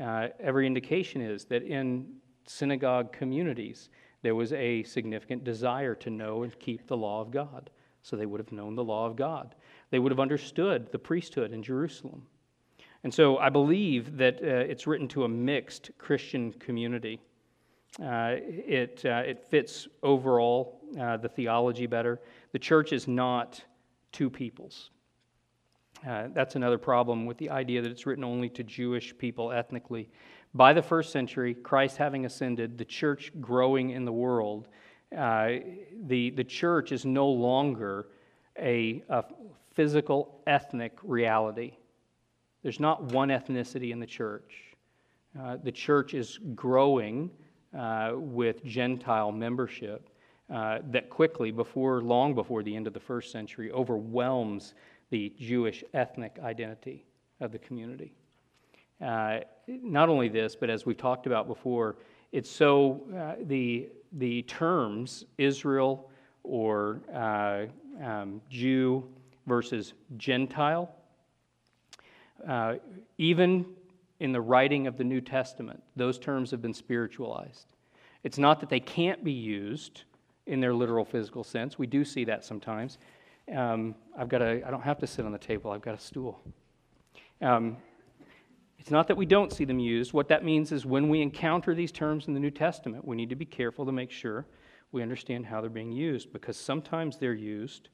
Uh, 0.01 0.29
every 0.41 0.67
indication 0.67 1.21
is 1.21 1.45
that 1.47 1.63
in 1.63 2.07
synagogue 2.47 3.13
communities, 3.13 3.89
there 4.23 4.35
was 4.35 4.53
a 4.53 4.83
significant 4.85 5.45
desire 5.45 5.95
to 5.97 6.11
know 6.11 6.43
and 6.43 6.59
keep 6.59 6.87
the 6.87 6.97
law 6.97 7.21
of 7.21 7.31
God. 7.31 7.71
So 8.03 8.17
they 8.17 8.27
would 8.27 8.41
have 8.41 8.53
known 8.53 8.75
the 8.75 8.85
law 8.85 9.07
of 9.07 9.17
God. 9.17 9.55
They 9.91 9.99
would 9.99 10.11
have 10.13 10.21
understood 10.21 10.91
the 10.91 10.99
priesthood 10.99 11.53
in 11.53 11.63
Jerusalem. 11.63 12.27
And 13.05 13.13
so 13.13 13.39
I 13.39 13.49
believe 13.49 14.17
that 14.17 14.37
uh, 14.37 14.47
it's 14.47 14.87
written 14.87 15.09
to 15.09 15.25
a 15.25 15.29
mixed 15.29 15.91
Christian 15.99 16.53
community. 16.53 17.21
Uh, 18.01 18.37
it, 18.39 19.03
uh, 19.05 19.23
it 19.27 19.45
fits 19.45 19.89
overall 20.03 20.81
uh, 20.99 21.17
the 21.17 21.29
theology 21.29 21.87
better. 21.87 22.21
The 22.53 22.59
church 22.59 22.93
is 22.93 23.07
not 23.09 23.63
two 24.13 24.31
peoples. 24.31 24.91
Uh, 26.07 26.29
that's 26.35 26.57
another 26.57 26.79
problem 26.79 27.27
with 27.27 27.39
the 27.39 27.51
idea 27.51 27.81
that 27.81 27.91
it's 27.91 28.07
written 28.07 28.25
only 28.25 28.49
to 28.49 28.65
Jewish 28.65 29.17
people 29.17 29.53
ethnically. 29.53 30.09
By 30.55 30.73
the 30.73 30.83
first 30.83 31.13
century, 31.13 31.55
Christ 31.55 31.97
having 31.97 32.27
ascended, 32.27 32.77
the 32.77 32.85
church 32.85 33.31
growing 33.41 33.91
in 33.91 34.05
the 34.05 34.13
world, 34.13 34.69
uh, 35.17 35.53
the, 36.07 36.31
the 36.31 36.45
church 36.45 36.91
is 36.91 37.05
no 37.05 37.29
longer 37.29 38.09
a, 38.59 39.03
a, 39.09 39.25
physical 39.75 40.43
ethnic 40.47 40.99
reality. 41.03 41.73
There's 42.63 42.81
not 42.81 43.05
one 43.05 43.29
ethnicity 43.29 43.91
in 43.91 44.01
the 44.01 44.07
church. 44.07 44.77
Uh, 45.41 45.57
the 45.63 45.73
church 45.73 46.13
is 46.13 46.39
growing 46.55 47.31
uh, 47.79 48.13
with 48.15 48.63
Gentile 48.65 49.33
membership 49.33 50.11
uh, 50.53 50.81
that 50.91 51.09
quickly, 51.09 51.51
before 51.51 52.03
long 52.03 52.35
before 52.35 52.63
the 52.63 52.77
end 52.77 52.87
of 52.87 52.93
the 52.93 53.01
first 53.01 53.33
century, 53.33 53.73
overwhelms 53.73 54.75
the 55.13 55.31
Jewish 55.39 55.85
ethnic 55.93 56.39
identity 56.43 57.05
of 57.41 57.53
the 57.53 57.59
community. 57.59 58.15
Uh, 58.99 59.41
not 59.69 60.09
only 60.09 60.29
this, 60.29 60.57
but 60.57 60.71
as 60.71 60.87
we've 60.87 60.97
talked 60.97 61.27
about 61.27 61.47
before, 61.47 61.97
it's 62.33 62.51
so 62.51 63.03
uh, 63.15 63.35
the 63.45 63.91
the 64.15 64.43
terms 64.43 65.25
Israel 65.37 66.11
or 66.45 67.03
uh, 67.15 67.65
um, 68.03 68.41
Jew 68.49 69.05
versus 69.47 69.93
Gentile, 70.17 70.91
uh, 72.49 72.75
even 73.19 73.67
in 74.21 74.33
the 74.33 74.41
writing 74.41 74.87
of 74.87 74.97
the 74.97 75.05
New 75.05 75.21
Testament, 75.21 75.83
those 75.95 76.19
terms 76.19 76.51
have 76.51 76.63
been 76.63 76.75
spiritualized. 76.75 77.67
It's 78.25 78.39
not 78.39 78.61
that 78.61 78.71
they 78.71 78.81
can't 78.81 79.23
be 79.23 79.33
used 79.33 80.05
in 80.47 80.61
their 80.61 80.73
literal 80.73 81.05
physical 81.05 81.45
sense. 81.45 81.79
We 81.79 81.87
do 81.87 82.05
see 82.05 82.25
that 82.25 82.45
sometimes. 82.45 82.99
Um, 83.51 83.95
I've 84.17 84.29
got 84.29 84.43
a, 84.43 84.63
I 84.67 84.71
don't 84.71 84.83
have 84.83 84.99
to 84.99 85.07
sit 85.07 85.25
on 85.25 85.33
the 85.33 85.39
table, 85.39 85.71
I've 85.71 85.83
got 85.83 85.95
a 85.95 85.99
stool. 85.99 86.41
Um, 87.41 87.77
it's 88.79 88.91
not 88.91 89.07
that 89.09 89.17
we 89.17 89.27
don't 89.27 89.53
see 89.53 89.65
them 89.65 89.79
used. 89.79 90.13
What 90.13 90.29
that 90.29 90.45
means 90.45 90.73
is 90.73 90.85
when 90.85 91.09
we 91.09 91.23
encounter 91.23 91.75
these 91.75 91.93
terms 91.93 92.27
in 92.27 92.35
the 92.35 92.41
New 92.41 92.51
Testament, 92.51 93.07
we 93.07 93.17
need 93.17 93.31
to 93.31 93.37
be 93.37 93.45
careful 93.45 93.87
to 93.87 93.93
make 93.93 94.11
sure 94.11 94.47
we 94.91 95.03
understand 95.03 95.47
how 95.47 95.61
they're 95.61 95.71
being 95.71 95.93
used 95.93 96.33
because 96.33 96.57
sometimes 96.57 97.17
they're 97.17 97.33
used 97.33 97.89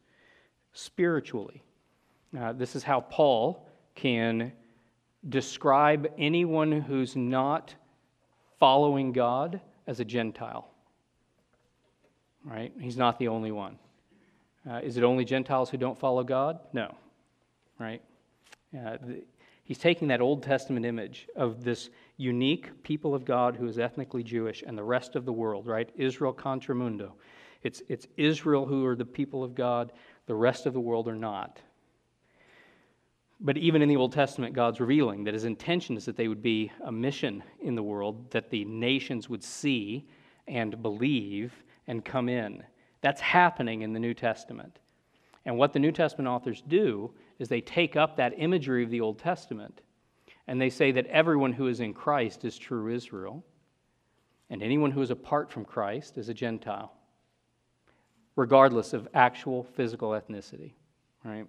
spiritually. 0.73 1.63
Uh, 2.39 2.53
this 2.53 2.75
is 2.75 2.83
how 2.83 3.01
Paul 3.01 3.67
can 3.95 4.53
describe 5.29 6.11
anyone 6.19 6.73
who's 6.73 7.17
not 7.17 7.75
following 8.59 9.13
God 9.13 9.61
as 9.87 10.01
a 10.01 10.05
Gentile. 10.05 10.71
Right? 12.45 12.73
He's 12.81 12.97
not 12.97 13.19
the 13.19 13.29
only 13.29 13.53
one. 13.53 13.79
Uh, 14.69 14.81
is 14.83 14.97
it 14.97 15.05
only 15.05 15.25
Gentiles 15.25 15.71
who 15.71 15.77
don't 15.77 15.99
follow 15.99 16.25
God? 16.25 16.61
No. 16.73 16.95
Right? 17.79 18.03
Uh, 18.75 18.97
the, 19.03 19.25
he's 19.65 19.79
taking 19.79 20.09
that 20.09 20.21
Old 20.21 20.43
Testament 20.43 20.87
image 20.87 21.29
of 21.37 21.65
this 21.65 21.91
unique 22.17 22.83
people 22.83 23.15
of 23.15 23.25
God 23.25 23.57
who 23.57 23.69
is 23.69 23.79
ethnically 23.79 24.23
Jewish 24.23 24.63
and 24.67 24.77
the 24.77 24.83
rest 24.83 25.17
of 25.17 25.25
the 25.25 25.33
world, 25.33 25.67
right? 25.67 25.91
Israel 25.97 26.33
contra 26.33 26.75
mundo. 26.75 27.15
It's, 27.63 27.83
it's 27.89 28.07
Israel 28.17 28.67
who 28.67 28.85
are 28.87 28.97
the 28.97 29.05
people 29.05 29.45
of 29.45 29.55
God, 29.55 29.93
the 30.27 30.35
rest 30.35 30.67
of 30.67 30.73
the 30.73 30.81
world 30.81 31.09
are 31.09 31.15
not. 31.15 31.61
But 33.41 33.57
even 33.57 33.83
in 33.83 33.89
the 33.89 33.97
Old 33.97 34.13
Testament, 34.13 34.55
God's 34.55 34.81
revealing 34.81 35.25
that 35.25 35.35
his 35.35 35.45
intention 35.45 35.97
is 35.97 36.05
that 36.07 36.17
they 36.17 36.29
would 36.29 36.43
be 36.43 36.73
a 36.85 36.91
mission 36.91 37.43
in 37.61 37.75
the 37.75 37.83
world, 37.83 38.31
that 38.33 38.51
the 38.51 38.65
nations 38.65 39.29
would 39.29 39.45
see 39.45 40.09
and 40.49 40.83
believe 40.83 41.53
and 41.87 42.05
come 42.05 42.29
in. 42.29 42.65
That's 43.01 43.21
happening 43.21 43.83
in 43.83 43.93
the 43.93 44.01
New 44.01 44.15
Testament. 44.15 44.79
And 45.45 45.57
what 45.57 45.73
the 45.73 45.79
New 45.79 45.93
Testament 45.93 46.29
authors 46.29 46.63
do 46.67 47.11
is 47.39 47.49
they 47.49 47.61
take 47.61 47.97
up 47.97 48.17
that 48.17 48.35
imagery 48.37 48.83
of 48.83 48.91
the 48.91 49.01
Old 49.01 49.19
Testament 49.19 49.81
and 50.49 50.61
they 50.61 50.71
say 50.71 50.91
that 50.93 51.07
everyone 51.07 51.53
who 51.53 51.69
is 51.69 51.81
in 51.81 51.93
Christ 51.93 52.45
is 52.45 52.57
true 52.57 52.93
Israel, 52.93 53.45
and 54.49 54.63
anyone 54.63 54.91
who 54.91 55.03
is 55.03 55.11
apart 55.11 55.53
from 55.53 55.65
Christ 55.65 56.17
is 56.17 56.31
a 56.31 56.35
Gentile, 56.35 56.91
regardless 58.35 58.95
of 58.95 59.07
actual 59.13 59.63
physical 59.63 60.11
ethnicity, 60.11 60.73
right? 61.23 61.47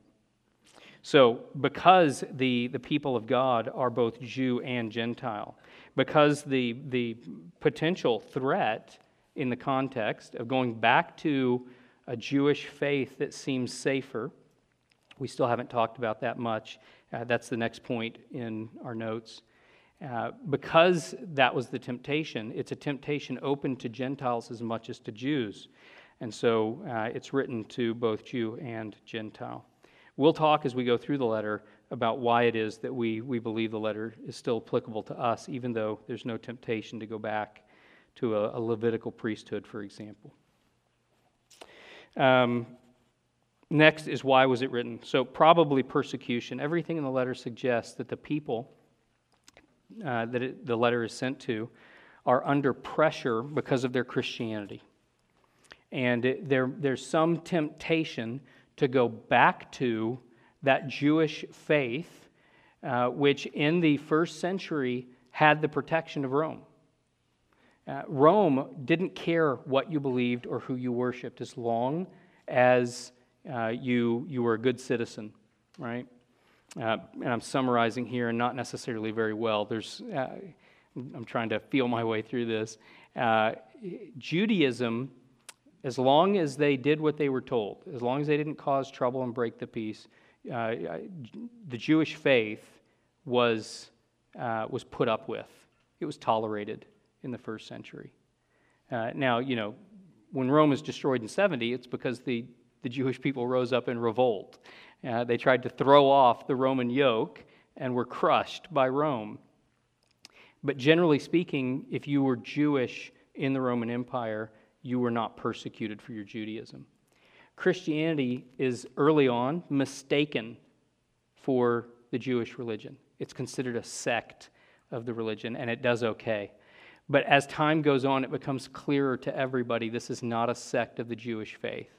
So, 1.02 1.46
because 1.62 2.26
the, 2.34 2.68
the 2.68 2.80
people 2.80 3.16
of 3.16 3.26
God 3.26 3.70
are 3.74 3.90
both 3.90 4.20
Jew 4.20 4.60
and 4.62 4.92
Gentile, 4.92 5.58
because 5.96 6.44
the, 6.44 6.76
the 6.90 7.16
potential 7.62 8.20
threat 8.20 9.00
in 9.40 9.50
the 9.50 9.56
context 9.56 10.36
of 10.36 10.50
going 10.50 10.74
back 10.74 11.16
to 11.16 11.66
a 12.08 12.18
Jewish 12.18 12.66
faith 12.66 13.18
that 13.20 13.34
seems 13.34 13.74
safer, 13.74 14.32
we 15.18 15.30
still 15.30 15.48
haven't 15.48 15.70
talked 15.70 15.98
about 15.98 16.20
that 16.22 16.38
much. 16.38 16.78
Uh, 17.14 17.24
that's 17.24 17.48
the 17.48 17.58
next 17.58 17.82
point 17.84 18.18
in 18.32 18.68
our 18.84 18.94
notes. 18.94 19.42
Uh, 20.06 20.32
because 20.50 21.16
that 21.22 21.54
was 21.56 21.68
the 21.68 21.80
temptation, 21.80 22.52
it's 22.54 22.74
a 22.74 22.76
temptation 22.76 23.40
open 23.42 23.76
to 23.78 23.88
Gentiles 23.88 24.52
as 24.52 24.62
much 24.62 24.90
as 24.90 25.00
to 25.00 25.12
Jews. 25.12 25.70
And 26.20 26.34
so 26.34 26.82
uh, 26.90 27.10
it's 27.16 27.34
written 27.34 27.64
to 27.66 27.94
both 27.94 28.26
Jew 28.26 28.58
and 28.62 28.96
Gentile. 29.06 29.66
We'll 30.18 30.34
talk 30.34 30.66
as 30.66 30.76
we 30.76 30.84
go 30.84 30.98
through 30.98 31.18
the 31.18 31.26
letter 31.26 31.64
about 31.92 32.20
why 32.20 32.44
it 32.44 32.56
is 32.56 32.78
that 32.80 32.94
we, 32.94 33.22
we 33.22 33.40
believe 33.40 33.72
the 33.72 33.80
letter 33.80 34.14
is 34.28 34.36
still 34.36 34.62
applicable 34.66 35.04
to 35.04 35.18
us, 35.18 35.48
even 35.48 35.72
though 35.72 36.00
there's 36.08 36.26
no 36.26 36.36
temptation 36.36 37.00
to 37.00 37.06
go 37.06 37.18
back 37.18 37.64
to 38.20 38.36
a, 38.36 38.58
a 38.58 38.62
Levitical 38.62 39.12
priesthood, 39.12 39.68
for 39.68 39.82
example. 39.82 40.34
Um, 42.18 42.68
next 43.70 44.08
is 44.08 44.24
why 44.24 44.46
was 44.46 44.62
it 44.62 44.72
written? 44.72 45.00
So, 45.04 45.24
probably 45.24 45.84
persecution. 45.84 46.60
Everything 46.60 46.98
in 46.98 47.04
the 47.04 47.10
letter 47.10 47.34
suggests 47.34 47.94
that 47.96 48.08
the 48.08 48.18
people 48.18 48.72
uh, 50.06 50.26
that 50.28 50.42
it, 50.42 50.66
the 50.66 50.76
letter 50.76 51.04
is 51.04 51.14
sent 51.14 51.40
to 51.40 51.70
are 52.26 52.46
under 52.46 52.74
pressure 52.74 53.42
because 53.42 53.84
of 53.84 53.92
their 53.92 54.04
Christianity. 54.04 54.84
And 55.92 56.26
it, 56.26 56.48
there, 56.48 56.72
there's 56.78 57.06
some 57.06 57.40
temptation 57.40 58.42
to 58.78 58.88
go 58.88 59.08
back 59.08 59.72
to 59.74 60.20
that 60.62 60.88
Jewish 60.88 61.44
faith, 61.52 62.30
uh, 62.84 63.08
which 63.08 63.48
in 63.48 63.80
the 63.80 63.98
first 63.98 64.40
century 64.40 65.08
had 65.32 65.62
the 65.62 65.70
protection 65.70 66.24
of 66.24 66.32
Rome. 66.32 66.62
Uh, 67.90 68.04
Rome 68.08 68.68
didn't 68.86 69.16
care 69.16 69.56
what 69.56 69.92
you 69.92 70.00
believed 70.00 70.46
or 70.46 70.60
who 70.60 70.76
you 70.76 70.92
worshiped 70.92 71.42
as 71.42 71.58
long 71.58 72.06
as 72.48 73.12
uh, 73.52 73.68
you, 73.68 74.28
you 74.30 74.44
were 74.44 74.54
a 74.54 74.60
good 74.60 74.80
citizen, 74.80 75.34
right? 75.80 76.06
Uh, 76.80 76.98
and 77.14 77.30
I'm 77.30 77.42
summarizing 77.42 78.06
here 78.06 78.30
and 78.30 78.38
not 78.38 78.56
necessarily 78.56 79.10
very 79.10 79.34
well. 79.34 79.66
There's, 79.66 80.02
uh, 80.14 80.28
I'm 80.96 81.26
trying 81.26 81.50
to 81.50 81.60
feel 81.60 81.88
my 81.88 82.04
way 82.04 82.22
through 82.22 82.46
this. 82.46 82.78
Uh, 83.16 83.54
Judaism 84.20 85.10
as 85.84 85.98
long 85.98 86.38
as 86.38 86.58
they 86.58 86.78
did 86.78 87.00
what 87.00 87.18
they 87.18 87.30
were 87.30 87.42
told, 87.42 87.78
as 87.96 88.02
long 88.04 88.22
as 88.22 88.28
they 88.28 88.38
didn't 88.38 88.56
cause 88.56 88.92
trouble 88.92 89.24
and 89.24 89.34
break 89.34 89.58
the 89.58 89.66
peace, 89.66 90.10
uh, 90.54 90.76
the 91.70 91.78
Jewish 91.78 92.16
faith 92.16 92.64
was, 93.26 93.90
was 94.36 94.84
put 94.84 95.08
up 95.08 95.28
with. 95.28 95.48
It 96.02 96.06
was 96.06 96.18
tolerated 96.18 96.86
in 97.24 97.32
the 97.32 97.38
first 97.38 97.68
century. 97.68 98.12
Uh, 98.92 99.12
now, 99.14 99.40
you 99.40 99.56
know, 99.56 99.76
when 100.32 100.50
Rome 100.50 100.70
was 100.70 100.82
destroyed 100.82 101.22
in 101.22 101.28
70, 101.28 101.74
it's 101.74 101.88
because 101.88 102.20
the, 102.20 102.46
the 102.82 102.90
Jewish 102.90 103.20
people 103.20 103.48
rose 103.48 103.74
up 103.74 103.88
in 103.88 103.98
revolt. 103.98 104.60
Uh, 105.08 105.24
they 105.24 105.38
tried 105.38 105.64
to 105.64 105.70
throw 105.70 106.10
off 106.10 106.48
the 106.48 106.56
Roman 106.56 106.90
yoke 106.90 107.44
and 107.78 107.94
were 107.94 108.06
crushed 108.06 108.72
by 108.74 108.88
Rome. 108.88 109.40
But 110.64 110.78
generally 110.78 111.20
speaking, 111.20 111.86
if 111.90 112.08
you 112.08 112.22
were 112.22 112.36
Jewish 112.36 113.12
in 113.36 113.54
the 113.54 113.62
Roman 113.62 113.90
Empire, 113.90 114.52
you 114.82 115.00
were 115.00 115.12
not 115.12 115.38
persecuted 115.38 116.02
for 116.02 116.12
your 116.12 116.26
Judaism. 116.26 116.86
Christianity 117.56 118.46
is 118.58 118.88
early 118.98 119.28
on 119.28 119.64
mistaken 119.70 120.58
for 121.36 121.90
the 122.12 122.20
Jewish 122.20 122.58
religion. 122.58 122.98
It's 123.20 123.34
considered 123.34 123.76
a 123.76 123.84
sect 123.84 124.50
of 124.92 125.06
the 125.06 125.14
religion, 125.14 125.56
and 125.56 125.70
it 125.70 125.82
does 125.82 126.04
okay. 126.04 126.52
But 127.10 127.24
as 127.24 127.48
time 127.48 127.82
goes 127.82 128.06
on, 128.06 128.24
it 128.24 128.32
becomes 128.32 128.68
clearer 128.68 129.18
to 129.18 129.36
everybody 129.36 129.90
this 129.90 130.10
is 130.10 130.22
not 130.22 130.50
a 130.50 130.56
sect 130.56 131.00
of 131.00 131.10
the 131.10 131.16
Jewish 131.16 131.56
faith. 131.56 131.92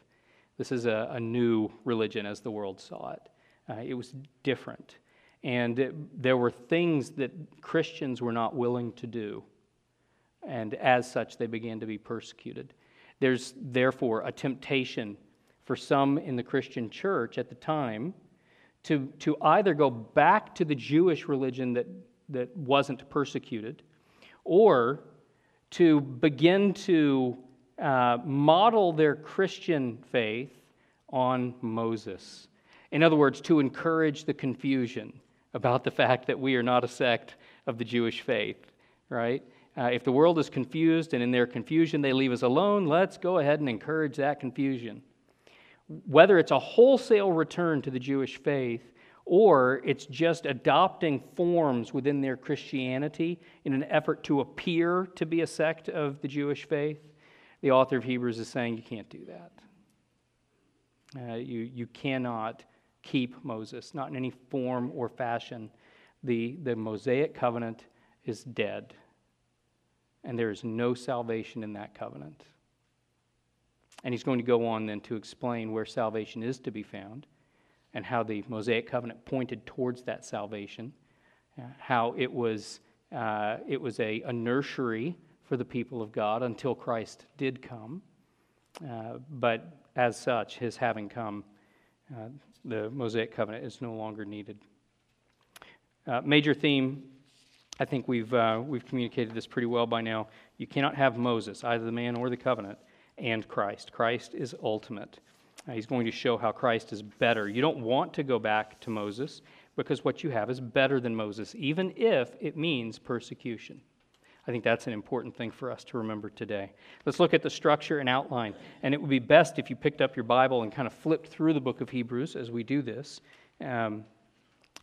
This 0.57 0.71
is 0.71 0.87
a, 0.87 1.09
a 1.13 1.21
new 1.21 1.71
religion 1.85 2.27
as 2.27 2.41
the 2.41 2.51
world 2.51 2.81
saw 2.81 3.13
it. 3.13 3.29
Uh, 3.69 3.83
it 3.85 3.95
was 3.95 4.15
different. 4.43 4.99
And 5.43 5.79
it, 5.79 6.23
there 6.23 6.37
were 6.37 6.51
things 6.51 7.11
that 7.13 7.33
Christians 7.61 8.23
were 8.23 8.33
not 8.33 8.55
willing 8.55 8.93
to 8.93 9.07
do 9.07 9.43
and 10.47 10.75
as 10.75 11.11
such 11.11 11.37
they 11.37 11.47
began 11.47 11.81
to 11.81 11.87
be 11.87 11.99
persecuted. 11.99 12.73
There's 13.19 13.55
therefore 13.61 14.23
a 14.23 14.33
temptation 14.33 15.17
for 15.65 15.77
some 15.77 16.19
in 16.19 16.37
the 16.37 16.43
Christian 16.43 16.89
church 16.89 17.37
at 17.37 17.49
the 17.49 17.55
time 17.57 18.15
to, 18.85 19.13
to 19.21 19.37
either 19.43 19.75
go 19.75 19.91
back 19.91 20.55
to 20.55 20.65
the 20.65 20.75
Jewish 20.75 21.29
religion 21.29 21.75
that, 21.75 21.87
that 22.31 22.57
wasn't 22.57 23.09
persecuted 23.11 23.83
or 24.45 25.01
to 25.71 26.01
begin 26.01 26.75
to 26.75 27.37
uh, 27.81 28.19
model 28.25 28.93
their 28.93 29.15
Christian 29.15 29.99
faith 30.11 30.51
on 31.09 31.55
Moses. 31.61 32.49
In 32.91 33.03
other 33.03 33.17
words, 33.17 33.41
to 33.43 33.61
encourage 33.61 34.25
the 34.25 34.35
confusion 34.35 35.13
about 35.55 35.85
the 35.85 35.91
fact 35.91 36.27
that 36.27 36.39
we 36.39 36.57
are 36.57 36.63
not 36.63 36.85
a 36.85 36.89
sect 36.89 37.37
of 37.67 37.79
the 37.79 37.85
Jewish 37.85 38.21
faith, 38.21 38.73
right? 39.09 39.43
Uh, 39.77 39.85
if 39.85 40.05
the 40.05 40.13
world 40.13 40.39
is 40.39 40.51
confused 40.51 41.15
and 41.15 41.23
in 41.23 41.31
their 41.31 41.47
confusion 41.47 42.01
they 42.01 42.13
leave 42.13 42.33
us 42.33 42.43
alone, 42.43 42.87
let's 42.87 43.17
go 43.17 43.39
ahead 43.39 43.61
and 43.61 43.69
encourage 43.69 44.17
that 44.17 44.41
confusion. 44.41 45.03
Whether 46.07 46.39
it's 46.39 46.51
a 46.51 46.59
wholesale 46.59 47.33
return 47.33 47.83
to 47.83 47.91
the 47.91 47.99
Jewish 47.99 48.39
faith 48.39 48.83
or 49.33 49.81
it's 49.85 50.07
just 50.07 50.45
adopting 50.45 51.23
forms 51.37 51.95
within 51.95 52.21
their 52.21 52.37
Christianity 52.37 53.39
in 53.65 53.73
an 53.73 53.85
effort 53.85 54.25
to 54.25 54.41
appear 54.41 55.07
to 55.15 55.25
be 55.25 55.43
a 55.43 55.47
sect 55.47 55.89
of 55.89 56.21
the 56.21 56.27
Jewish 56.27 56.67
faith, 56.67 56.99
the 57.61 57.71
author 57.71 57.97
of 57.97 58.03
Hebrews 58.03 58.41
is 58.41 58.49
saying 58.49 58.77
you 58.77 58.83
can't 58.83 59.09
do 59.09 59.25
that. 59.27 59.53
Uh, 61.17 61.35
you, 61.37 61.61
you 61.61 61.87
cannot 61.87 62.65
keep 63.05 63.37
Moses, 63.45 63.95
not 63.95 64.09
in 64.09 64.17
any 64.17 64.31
form 64.31 64.91
or 64.97 65.09
fashion. 65.09 65.71
The, 66.25 66.59
the 66.65 66.75
Mosaic 66.75 67.33
covenant 67.33 67.85
is 68.25 68.43
dead 68.43 68.95
and 70.25 70.37
there 70.37 70.51
is 70.51 70.65
no 70.65 70.93
salvation 70.93 71.63
in 71.63 71.73
that 71.75 71.95
covenant. 71.95 72.47
And 74.03 74.13
he's 74.13 74.25
going 74.25 74.41
to 74.41 74.45
go 74.45 74.67
on 74.67 74.87
then 74.87 75.01
to 75.03 75.15
explain 75.15 75.71
where 75.71 75.87
salvation 75.87 76.43
is 76.43 76.59
to 76.59 76.73
be 76.73 76.83
found 76.83 77.29
and 77.95 78.05
how 78.05 78.23
the 78.23 78.45
Mosaic 78.49 78.89
covenant 78.89 79.25
pointed 79.25 79.67
towards 79.67 80.03
that 80.03 80.25
salvation, 80.25 80.93
uh, 81.59 81.63
how 81.79 82.15
it 82.17 82.33
was, 82.33 82.81
uh, 83.15 83.57
it 83.69 83.81
was 83.81 83.99
a, 84.01 84.23
a 84.23 84.33
nursery 84.33 85.17
for 85.43 85.57
the 85.57 85.65
people 85.65 86.01
of 86.01 86.13
God 86.13 86.43
until 86.43 86.75
Christ 86.75 87.27
did 87.37 87.61
come. 87.61 88.03
Uh, 88.89 89.19
but 89.29 89.77
as 89.97 90.17
such, 90.17 90.59
his 90.59 90.77
having 90.77 91.09
come, 91.09 91.45
uh, 92.15 92.29
the 92.65 92.91
Mosaic 92.91 93.35
covenant 93.35 93.65
is 93.65 93.81
no 93.81 93.95
longer 93.95 94.25
needed. 94.25 94.59
Uh, 96.07 96.21
major 96.25 96.55
theme, 96.55 97.03
I 97.81 97.85
think 97.85 98.07
we've, 98.07 98.33
uh, 98.33 98.61
we've 98.65 98.85
communicated 98.85 99.35
this 99.35 99.47
pretty 99.47 99.67
well 99.67 99.87
by 99.87 100.03
now. 100.03 100.29
You 100.59 100.67
cannot 100.67 100.95
have 100.95 101.17
Moses, 101.17 101.65
either 101.65 101.85
the 101.85 101.93
man 101.93 102.17
or 102.17 102.31
the 102.31 102.37
covenant, 102.37 102.79
and 103.19 103.47
Christ. 103.49 103.93
Christ 103.93 104.35
is 104.35 104.55
ultimate. 104.63 105.19
Uh, 105.69 105.73
he's 105.73 105.87
going 105.87 106.07
to 106.07 106.13
show 106.13 106.37
how 106.37 106.53
Christ 106.53 106.93
is 106.93 107.03
better. 107.03 107.49
You 107.49 107.61
don't 107.61 107.81
want 107.81 108.13
to 108.15 108.23
go 108.23 108.39
back 108.39 108.81
to 108.81 108.91
Moses 108.91 109.43
because 109.77 110.05
what 110.05 110.25
you 110.25 110.31
have 110.31 110.51
is 110.51 110.61
better 110.61 111.01
than 111.01 111.15
Moses, 111.15 111.55
even 111.57 111.93
if 111.97 112.35
it 112.41 112.57
means 112.57 112.99
persecution. 112.99 113.81
I 114.47 114.51
think 114.51 114.65
that's 114.65 114.87
an 114.87 114.93
important 114.93 115.37
thing 115.37 115.51
for 115.51 115.71
us 115.71 115.85
to 115.85 115.99
remember 115.99 116.31
today. 116.31 116.73
Let's 117.05 117.21
look 117.21 117.35
at 117.35 117.43
the 117.43 117.51
structure 117.51 117.99
and 117.99 118.09
outline. 118.09 118.55
And 118.83 118.95
it 118.95 119.01
would 119.01 119.11
be 119.11 119.19
best 119.19 119.59
if 119.59 119.69
you 119.69 119.77
picked 119.77 120.01
up 120.01 120.17
your 120.17 120.25
Bible 120.25 120.63
and 120.63 120.73
kind 120.73 120.87
of 120.87 120.95
flipped 120.95 121.29
through 121.29 121.53
the 121.53 121.61
book 121.61 121.81
of 121.81 121.91
Hebrews 121.91 122.37
as 122.37 122.51
we 122.51 122.63
do 122.63 122.83
this. 122.83 123.21
Um, 123.61 124.05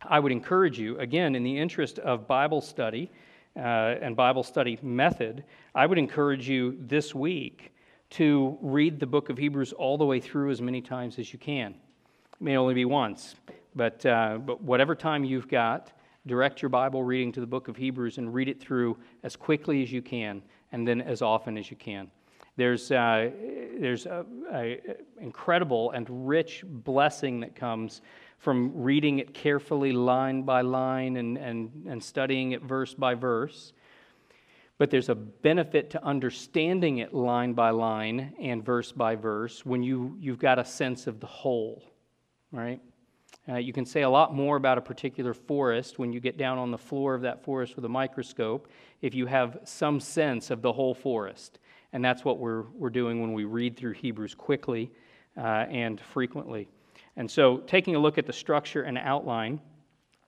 I 0.02 0.20
would 0.20 0.30
encourage 0.30 0.78
you, 0.78 0.98
again, 1.00 1.34
in 1.34 1.42
the 1.42 1.58
interest 1.58 1.98
of 1.98 2.28
Bible 2.28 2.60
study 2.60 3.10
uh, 3.56 3.96
and 4.00 4.14
Bible 4.14 4.44
study 4.44 4.78
method, 4.80 5.42
I 5.74 5.86
would 5.86 5.98
encourage 5.98 6.48
you 6.48 6.78
this 6.80 7.14
week 7.14 7.72
to 8.10 8.58
read 8.60 8.98
the 9.00 9.06
book 9.06 9.28
of 9.28 9.38
Hebrews 9.38 9.72
all 9.72 9.98
the 9.98 10.04
way 10.04 10.20
through 10.20 10.50
as 10.50 10.60
many 10.60 10.80
times 10.80 11.18
as 11.18 11.32
you 11.32 11.38
can. 11.38 11.72
It 11.72 12.40
may 12.40 12.56
only 12.56 12.74
be 12.74 12.84
once, 12.84 13.34
but, 13.74 14.04
uh, 14.06 14.38
but 14.38 14.62
whatever 14.62 14.94
time 14.94 15.24
you've 15.24 15.48
got, 15.48 15.92
direct 16.26 16.62
your 16.62 16.68
Bible 16.68 17.02
reading 17.02 17.32
to 17.32 17.40
the 17.40 17.46
book 17.46 17.68
of 17.68 17.76
Hebrews 17.76 18.18
and 18.18 18.32
read 18.32 18.48
it 18.48 18.60
through 18.60 18.96
as 19.22 19.36
quickly 19.36 19.82
as 19.82 19.92
you 19.92 20.02
can 20.02 20.42
and 20.72 20.86
then 20.86 21.00
as 21.00 21.22
often 21.22 21.56
as 21.58 21.70
you 21.70 21.76
can. 21.76 22.10
There's, 22.56 22.90
uh, 22.90 23.30
there's 23.78 24.06
an 24.06 24.78
incredible 25.20 25.92
and 25.92 26.28
rich 26.28 26.64
blessing 26.66 27.40
that 27.40 27.54
comes 27.54 28.00
from 28.38 28.72
reading 28.74 29.18
it 29.20 29.32
carefully, 29.32 29.92
line 29.92 30.42
by 30.42 30.62
line, 30.62 31.16
and, 31.16 31.38
and, 31.38 31.86
and 31.88 32.02
studying 32.02 32.52
it 32.52 32.62
verse 32.62 32.94
by 32.94 33.14
verse. 33.14 33.72
But 34.78 34.90
there's 34.90 35.08
a 35.08 35.14
benefit 35.14 35.90
to 35.90 36.04
understanding 36.04 36.98
it 36.98 37.12
line 37.12 37.52
by 37.52 37.70
line 37.70 38.32
and 38.40 38.64
verse 38.64 38.92
by 38.92 39.16
verse 39.16 39.66
when 39.66 39.82
you, 39.82 40.16
you've 40.20 40.38
got 40.38 40.58
a 40.58 40.64
sense 40.64 41.08
of 41.08 41.18
the 41.18 41.26
whole, 41.26 41.82
right? 42.52 42.80
Uh, 43.48 43.56
you 43.56 43.72
can 43.72 43.84
say 43.84 44.02
a 44.02 44.10
lot 44.10 44.34
more 44.34 44.56
about 44.56 44.78
a 44.78 44.80
particular 44.80 45.34
forest 45.34 45.98
when 45.98 46.12
you 46.12 46.20
get 46.20 46.36
down 46.36 46.58
on 46.58 46.70
the 46.70 46.78
floor 46.78 47.14
of 47.14 47.22
that 47.22 47.42
forest 47.42 47.76
with 47.76 47.84
a 47.84 47.88
microscope 47.88 48.68
if 49.02 49.14
you 49.14 49.26
have 49.26 49.58
some 49.64 49.98
sense 49.98 50.50
of 50.50 50.62
the 50.62 50.72
whole 50.72 50.94
forest. 50.94 51.58
And 51.92 52.04
that's 52.04 52.24
what 52.24 52.38
we're, 52.38 52.62
we're 52.74 52.90
doing 52.90 53.20
when 53.20 53.32
we 53.32 53.44
read 53.44 53.76
through 53.76 53.92
Hebrews 53.92 54.34
quickly 54.34 54.92
uh, 55.36 55.66
and 55.70 56.00
frequently. 56.00 56.68
And 57.16 57.28
so, 57.28 57.58
taking 57.58 57.96
a 57.96 57.98
look 57.98 58.18
at 58.18 58.26
the 58.26 58.32
structure 58.32 58.82
and 58.82 58.98
outline, 58.98 59.60